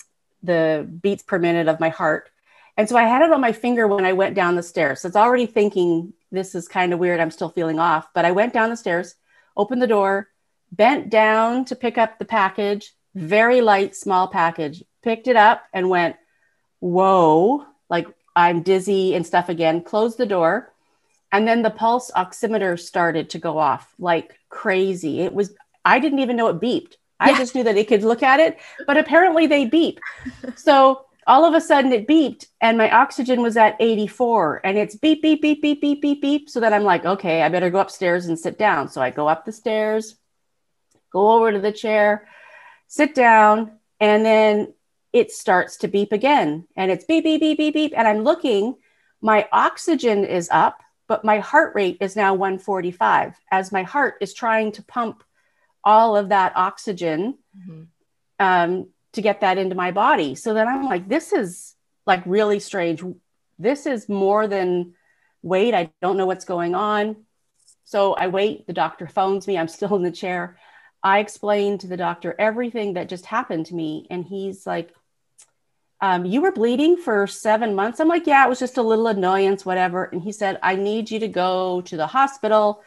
the 0.44 0.88
beats 1.02 1.24
per 1.24 1.40
minute 1.40 1.68
of 1.70 1.80
my 1.80 1.90
heart. 1.90 2.30
And 2.76 2.88
so 2.88 2.96
I 2.96 3.04
had 3.04 3.22
it 3.22 3.32
on 3.32 3.42
my 3.42 3.54
finger 3.54 3.88
when 3.88 4.06
I 4.06 4.14
went 4.14 4.36
down 4.36 4.56
the 4.56 4.64
stairs. 4.64 5.02
So 5.02 5.08
it's 5.08 5.18
already 5.18 5.46
thinking 5.46 6.14
this 6.32 6.56
is 6.56 6.68
kind 6.68 6.94
of 6.94 7.00
weird. 7.00 7.20
I'm 7.20 7.32
still 7.32 7.50
feeling 7.50 7.80
off. 7.80 8.10
But 8.14 8.26
I 8.26 8.32
went 8.32 8.54
down 8.54 8.70
the 8.70 8.78
stairs, 8.78 9.16
opened 9.56 9.82
the 9.82 9.88
door, 9.88 10.30
bent 10.72 11.10
down 11.10 11.66
to 11.66 11.76
pick 11.76 11.98
up 11.98 12.20
the 12.20 12.26
package, 12.26 12.94
very 13.16 13.62
light, 13.62 13.96
small 13.96 14.28
package, 14.28 14.84
picked 15.02 15.28
it 15.28 15.36
up 15.36 15.64
and 15.74 15.90
went, 15.90 16.18
whoa, 16.80 17.66
like 17.90 18.08
I'm 18.38 18.62
dizzy 18.62 19.16
and 19.16 19.26
stuff 19.26 19.50
again, 19.50 19.82
closed 19.82 20.20
the 20.20 20.28
door. 20.28 20.72
And 21.32 21.48
then 21.48 21.64
the 21.64 21.72
pulse 21.72 22.12
oximeter 22.16 22.80
started 22.80 23.32
to 23.32 23.40
go 23.40 23.58
off 23.58 23.92
like 23.98 24.40
crazy. 24.50 25.22
It 25.22 25.34
was, 25.34 25.54
I 25.84 26.00
didn't 26.00 26.20
even 26.20 26.38
know 26.38 26.48
it 26.48 26.62
beeped. 26.62 26.94
I 27.20 27.32
yeah. 27.32 27.38
just 27.40 27.56
knew 27.56 27.64
that 27.64 27.78
it 27.78 27.88
could 27.88 28.04
look 28.04 28.22
at 28.22 28.40
it, 28.40 28.60
but 28.86 28.96
apparently 28.96 29.48
they 29.48 29.66
beep. 29.66 30.00
so 30.56 31.06
all 31.26 31.46
of 31.46 31.56
a 31.56 31.60
sudden 31.60 31.92
it 31.92 32.08
beeped 32.08 32.46
and 32.62 32.78
my 32.78 32.92
oxygen 32.92 33.42
was 33.42 33.58
at 33.58 33.76
84 33.80 34.62
and 34.64 34.78
it's 34.78 34.96
beep, 34.96 35.24
beep, 35.24 35.42
beep, 35.42 35.60
beep, 35.60 35.82
beep, 35.82 36.00
beep, 36.00 36.22
beep. 36.22 36.50
So 36.50 36.60
then 36.60 36.76
I'm 36.76 36.84
like, 36.84 37.06
okay, 37.06 37.42
I 37.42 37.50
better 37.50 37.72
go 37.72 37.80
upstairs 37.80 38.28
and 38.28 38.38
sit 38.38 38.60
down. 38.60 38.88
So 38.88 39.02
I 39.02 39.10
go 39.10 39.28
up 39.28 39.46
the 39.46 39.52
stairs, 39.52 40.16
go 41.12 41.32
over 41.32 41.52
to 41.52 41.60
the 41.60 41.72
chair, 41.72 42.28
sit 42.88 43.16
down, 43.16 43.72
and 44.00 44.24
then 44.24 44.74
it 45.14 45.32
starts 45.32 45.78
to 45.78 45.88
beep 45.88 46.12
again. 46.12 46.68
And 46.76 46.92
it's 46.92 47.06
beep, 47.06 47.24
beep, 47.24 47.42
beep, 47.42 47.58
beep, 47.58 47.74
beep. 47.74 47.94
And 47.96 48.08
I'm 48.08 48.24
looking, 48.24 48.76
my 49.22 49.48
oxygen 49.52 50.26
is 50.26 50.50
up, 50.52 50.82
but 51.08 51.26
my 51.26 51.40
heart 51.40 51.74
rate 51.76 51.98
is 52.02 52.16
now 52.16 52.34
145 52.34 53.36
as 53.52 53.72
my 53.72 53.84
heart 53.84 54.16
is 54.22 54.34
trying 54.34 54.72
to 54.74 54.84
pump 54.84 55.24
all 55.84 56.18
of 56.18 56.30
that 56.30 56.52
oxygen 56.56 57.38
mm-hmm. 57.58 57.84
um, 58.40 58.90
to 59.14 59.22
get 59.22 59.42
that 59.42 59.58
into 59.58 59.76
my 59.76 59.92
body. 59.92 60.36
So 60.36 60.54
then 60.54 60.68
I'm 60.68 60.84
like, 60.86 61.08
this 61.08 61.32
is 61.32 61.76
like 62.06 62.24
really 62.26 62.60
strange. 62.60 63.04
This 63.58 63.86
is 63.86 64.10
more 64.10 64.48
than 64.48 64.94
wait. 65.42 65.74
I 65.74 65.92
don't 66.02 66.18
know 66.18 66.26
what's 66.26 66.46
going 66.46 66.76
on. 66.76 67.16
So 67.86 68.14
I 68.14 68.28
wait. 68.28 68.68
The 68.68 68.74
doctor 68.74 69.08
phones 69.08 69.48
me. 69.48 69.58
I'm 69.58 69.70
still 69.70 69.96
in 69.96 70.04
the 70.04 70.12
chair. 70.12 70.58
I 71.08 71.20
explained 71.20 71.80
to 71.80 71.88
the 71.88 71.96
doctor 71.96 72.36
everything 72.38 72.96
that 72.96 73.08
just 73.08 73.26
happened 73.26 73.68
to 73.68 73.76
me. 73.76 74.08
And 74.10 74.26
he's 74.26 74.68
like, 74.68 74.94
um, 76.02 76.26
You 76.26 76.42
were 76.42 76.52
bleeding 76.52 76.98
for 76.98 77.26
seven 77.28 77.76
months. 77.76 78.02
I'm 78.02 78.10
like, 78.10 78.28
Yeah, 78.28 78.46
it 78.46 78.50
was 78.50 78.60
just 78.60 78.78
a 78.78 78.82
little 78.82 79.08
annoyance, 79.08 79.66
whatever. 79.66 80.04
And 80.04 80.22
he 80.22 80.34
said, 80.34 80.60
I 80.62 80.76
need 80.76 81.10
you 81.10 81.20
to 81.22 81.30
go 81.30 81.80
to 81.82 81.96
the 81.96 82.08
hospital 82.08 82.84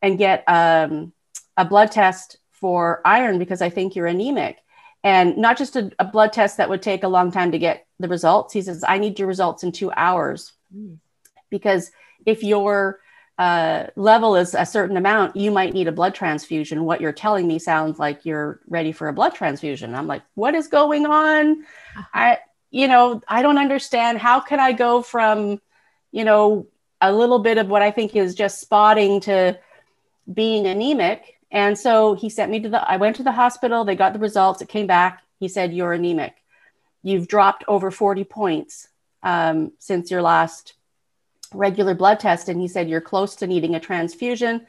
and 0.00 0.16
get 0.16 0.44
um, 0.46 1.12
a 1.56 1.64
blood 1.64 1.90
test 1.90 2.36
for 2.52 3.02
iron 3.04 3.40
because 3.40 3.60
I 3.60 3.70
think 3.70 3.96
you're 3.96 4.06
anemic. 4.06 4.58
And 5.02 5.36
not 5.36 5.58
just 5.58 5.74
a, 5.74 5.90
a, 5.98 6.04
blood 6.04 6.32
test 6.32 6.58
that 6.58 6.68
would 6.68 6.82
take 6.82 7.02
a 7.02 7.08
long 7.08 7.32
time 7.32 7.50
to 7.52 7.58
get 7.58 7.86
the 7.98 8.08
results. 8.08 8.52
He 8.52 8.62
says, 8.62 8.84
I 8.86 8.98
need 8.98 9.18
your 9.18 9.26
results 9.26 9.64
in 9.64 9.72
two 9.72 9.90
hours. 9.96 10.52
Mm. 10.74 10.98
Because 11.50 11.90
if 12.24 12.44
your 12.44 13.00
uh, 13.38 13.86
level 13.94 14.34
is 14.34 14.54
a 14.54 14.66
certain 14.66 14.96
amount, 14.96 15.36
you 15.36 15.52
might 15.52 15.72
need 15.72 15.86
a 15.86 15.92
blood 15.92 16.14
transfusion. 16.14 16.84
What 16.84 17.00
you're 17.00 17.12
telling 17.12 17.46
me 17.46 17.60
sounds 17.60 17.98
like 17.98 18.26
you're 18.26 18.60
ready 18.66 18.90
for 18.90 19.06
a 19.06 19.12
blood 19.12 19.34
transfusion. 19.34 19.94
I'm 19.94 20.08
like, 20.08 20.22
what 20.34 20.56
is 20.56 20.66
going 20.66 21.06
on? 21.06 21.62
Uh-huh. 21.62 22.02
I, 22.12 22.38
you 22.70 22.88
know, 22.88 23.22
I 23.28 23.42
don't 23.42 23.58
understand. 23.58 24.18
How 24.18 24.40
can 24.40 24.58
I 24.58 24.72
go 24.72 25.02
from, 25.02 25.60
you 26.10 26.24
know, 26.24 26.66
a 27.00 27.12
little 27.12 27.38
bit 27.38 27.58
of 27.58 27.68
what 27.68 27.80
I 27.80 27.92
think 27.92 28.16
is 28.16 28.34
just 28.34 28.60
spotting 28.60 29.20
to 29.20 29.56
being 30.32 30.66
anemic? 30.66 31.36
And 31.52 31.78
so 31.78 32.14
he 32.14 32.28
sent 32.28 32.50
me 32.50 32.58
to 32.60 32.68
the, 32.68 32.90
I 32.90 32.96
went 32.96 33.16
to 33.16 33.22
the 33.22 33.32
hospital. 33.32 33.84
They 33.84 33.94
got 33.94 34.14
the 34.14 34.18
results. 34.18 34.60
It 34.62 34.68
came 34.68 34.88
back. 34.88 35.22
He 35.38 35.46
said, 35.46 35.72
You're 35.72 35.92
anemic. 35.92 36.34
You've 37.04 37.28
dropped 37.28 37.64
over 37.68 37.92
40 37.92 38.24
points 38.24 38.88
um, 39.22 39.72
since 39.78 40.10
your 40.10 40.22
last 40.22 40.74
regular 41.52 41.94
blood 41.94 42.20
test. 42.20 42.48
And 42.48 42.60
he 42.60 42.68
said, 42.68 42.88
You're 42.88 43.00
close 43.00 43.34
to 43.36 43.46
needing 43.46 43.74
a 43.74 43.80
transfusion. 43.80 44.66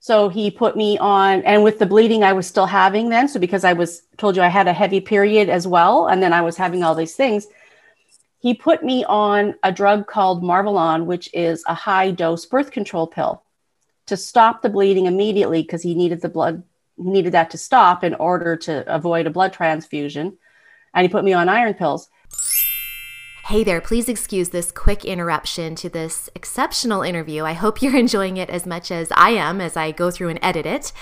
So 0.00 0.28
he 0.28 0.50
put 0.50 0.76
me 0.76 0.98
on, 0.98 1.42
and 1.42 1.62
with 1.62 1.78
the 1.78 1.86
bleeding 1.86 2.24
I 2.24 2.32
was 2.32 2.46
still 2.46 2.66
having 2.66 3.08
then. 3.08 3.28
So 3.28 3.38
because 3.38 3.62
I 3.62 3.72
was 3.72 4.02
told 4.16 4.34
you 4.34 4.42
I 4.42 4.48
had 4.48 4.66
a 4.66 4.72
heavy 4.72 5.00
period 5.00 5.48
as 5.48 5.66
well, 5.66 6.08
and 6.08 6.20
then 6.22 6.32
I 6.32 6.42
was 6.42 6.56
having 6.56 6.82
all 6.82 6.96
these 6.96 7.14
things, 7.14 7.46
he 8.40 8.54
put 8.54 8.82
me 8.82 9.04
on 9.04 9.54
a 9.62 9.70
drug 9.70 10.08
called 10.08 10.42
Marvelon, 10.42 11.04
which 11.04 11.32
is 11.32 11.62
a 11.68 11.74
high 11.74 12.10
dose 12.10 12.44
birth 12.46 12.72
control 12.72 13.06
pill 13.06 13.44
to 14.06 14.16
stop 14.16 14.62
the 14.62 14.68
bleeding 14.68 15.06
immediately 15.06 15.62
because 15.62 15.82
he 15.82 15.94
needed 15.94 16.20
the 16.20 16.28
blood 16.28 16.62
needed 16.98 17.32
that 17.32 17.50
to 17.50 17.58
stop 17.58 18.04
in 18.04 18.14
order 18.14 18.56
to 18.56 18.94
avoid 18.94 19.26
a 19.26 19.30
blood 19.30 19.52
transfusion 19.52 20.36
and 20.94 21.04
he 21.04 21.08
put 21.08 21.24
me 21.24 21.32
on 21.32 21.48
iron 21.48 21.74
pills 21.74 22.08
Hey 23.46 23.64
there, 23.64 23.80
please 23.80 24.08
excuse 24.08 24.50
this 24.50 24.70
quick 24.70 25.04
interruption 25.04 25.74
to 25.74 25.88
this 25.88 26.30
exceptional 26.32 27.02
interview. 27.02 27.42
I 27.42 27.54
hope 27.54 27.82
you're 27.82 27.96
enjoying 27.98 28.36
it 28.36 28.48
as 28.48 28.66
much 28.66 28.92
as 28.92 29.10
I 29.16 29.30
am 29.30 29.60
as 29.60 29.76
I 29.76 29.90
go 29.90 30.12
through 30.12 30.28
and 30.28 30.38
edit 30.40 30.64
it. 30.64 30.92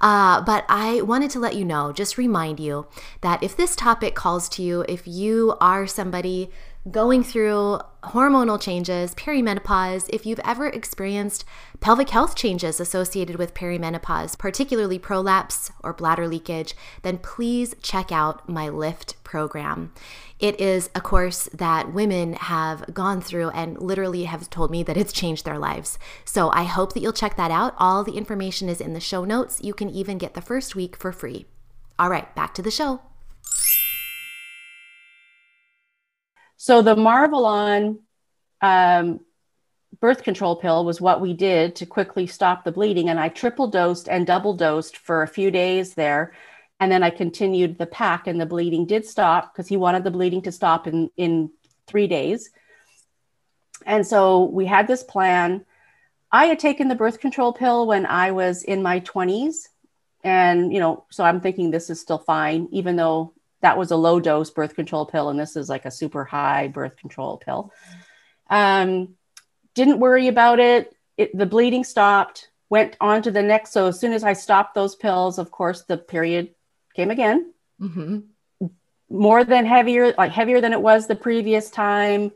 Uh, 0.00 0.40
but 0.42 0.64
I 0.68 1.02
wanted 1.02 1.32
to 1.32 1.40
let 1.40 1.56
you 1.56 1.64
know, 1.64 1.92
just 1.92 2.16
remind 2.16 2.60
you 2.60 2.86
that 3.22 3.42
if 3.42 3.56
this 3.56 3.74
topic 3.74 4.14
calls 4.14 4.48
to 4.50 4.62
you, 4.62 4.84
if 4.88 5.08
you 5.08 5.56
are 5.60 5.88
somebody 5.88 6.52
going 6.90 7.24
through 7.24 7.80
hormonal 8.02 8.60
changes, 8.60 9.14
perimenopause, 9.14 10.08
if 10.12 10.24
you've 10.24 10.40
ever 10.44 10.66
experienced 10.68 11.44
pelvic 11.80 12.10
health 12.10 12.34
changes 12.34 12.80
associated 12.80 13.36
with 13.36 13.54
perimenopause, 13.54 14.38
particularly 14.38 14.98
prolapse 14.98 15.70
or 15.82 15.92
bladder 15.92 16.28
leakage, 16.28 16.74
then 17.02 17.18
please 17.18 17.74
check 17.82 18.12
out 18.12 18.48
my 18.48 18.68
LIFT 18.68 19.22
program. 19.24 19.92
It 20.38 20.60
is 20.60 20.88
a 20.94 21.00
course 21.00 21.48
that 21.52 21.92
women 21.92 22.34
have 22.34 22.94
gone 22.94 23.20
through 23.20 23.50
and 23.50 23.80
literally 23.80 24.24
have 24.24 24.48
told 24.48 24.70
me 24.70 24.82
that 24.84 24.96
it's 24.96 25.12
changed 25.12 25.44
their 25.44 25.58
lives. 25.58 25.98
So 26.24 26.50
I 26.50 26.62
hope 26.62 26.92
that 26.92 27.00
you'll 27.00 27.12
check 27.12 27.36
that 27.36 27.50
out. 27.50 27.74
All 27.78 28.04
the 28.04 28.16
information 28.16 28.68
is 28.68 28.80
in 28.80 28.94
the 28.94 29.00
show 29.00 29.24
notes. 29.24 29.60
You 29.62 29.74
can 29.74 29.90
even 29.90 30.16
get 30.16 30.34
the 30.34 30.40
first 30.40 30.76
week 30.76 30.96
for 30.96 31.12
free. 31.12 31.46
All 31.98 32.08
right, 32.08 32.32
back 32.36 32.54
to 32.54 32.62
the 32.62 32.70
show. 32.70 33.00
So 36.58 36.82
the 36.82 36.96
Marvelon 36.96 38.00
um, 38.60 39.20
birth 40.00 40.24
control 40.24 40.56
pill 40.56 40.84
was 40.84 41.00
what 41.00 41.20
we 41.20 41.32
did 41.32 41.76
to 41.76 41.86
quickly 41.86 42.26
stop 42.26 42.64
the 42.64 42.72
bleeding. 42.72 43.08
And 43.08 43.18
I 43.18 43.28
triple 43.28 43.68
dosed 43.68 44.08
and 44.08 44.26
double 44.26 44.54
dosed 44.54 44.96
for 44.96 45.22
a 45.22 45.28
few 45.28 45.52
days 45.52 45.94
there. 45.94 46.34
And 46.80 46.90
then 46.90 47.02
I 47.02 47.10
continued 47.10 47.78
the 47.78 47.86
pack, 47.86 48.28
and 48.28 48.40
the 48.40 48.46
bleeding 48.46 48.86
did 48.86 49.04
stop 49.04 49.52
because 49.52 49.66
he 49.66 49.76
wanted 49.76 50.04
the 50.04 50.12
bleeding 50.12 50.42
to 50.42 50.52
stop 50.52 50.86
in, 50.86 51.10
in 51.16 51.50
three 51.88 52.06
days. 52.06 52.50
And 53.84 54.06
so 54.06 54.44
we 54.44 54.66
had 54.66 54.86
this 54.86 55.02
plan. 55.02 55.64
I 56.30 56.46
had 56.46 56.58
taken 56.58 56.88
the 56.88 56.94
birth 56.94 57.18
control 57.18 57.52
pill 57.52 57.86
when 57.86 58.06
I 58.06 58.32
was 58.32 58.62
in 58.62 58.82
my 58.82 59.00
20s. 59.00 59.68
And, 60.22 60.72
you 60.72 60.78
know, 60.78 61.04
so 61.10 61.24
I'm 61.24 61.40
thinking 61.40 61.70
this 61.70 61.90
is 61.90 62.00
still 62.00 62.18
fine, 62.18 62.68
even 62.70 62.96
though 62.96 63.32
that 63.60 63.76
was 63.76 63.90
a 63.90 63.96
low 63.96 64.20
dose 64.20 64.50
birth 64.50 64.74
control 64.74 65.06
pill 65.06 65.28
and 65.28 65.38
this 65.38 65.56
is 65.56 65.68
like 65.68 65.84
a 65.84 65.90
super 65.90 66.24
high 66.24 66.68
birth 66.68 66.96
control 66.96 67.38
pill. 67.38 67.72
Um, 68.50 69.14
didn't 69.74 70.00
worry 70.00 70.28
about 70.28 70.60
it. 70.60 70.94
it 71.16 71.36
the 71.36 71.46
bleeding 71.46 71.84
stopped 71.84 72.50
went 72.70 72.96
on 73.00 73.22
to 73.22 73.30
the 73.30 73.42
next. 73.42 73.72
So 73.72 73.86
as 73.88 73.98
soon 73.98 74.12
as 74.12 74.24
i 74.24 74.32
stopped 74.32 74.74
those 74.74 74.94
pills 74.94 75.38
of 75.38 75.50
course 75.50 75.82
the 75.82 75.96
period 75.96 76.54
came 76.94 77.10
again. 77.10 77.52
Mm-hmm. 77.80 78.66
more 79.08 79.44
than 79.44 79.64
heavier 79.64 80.12
like 80.18 80.32
heavier 80.32 80.60
than 80.60 80.72
it 80.72 80.82
was 80.82 81.06
the 81.06 81.16
previous 81.16 81.70
time. 81.70 82.32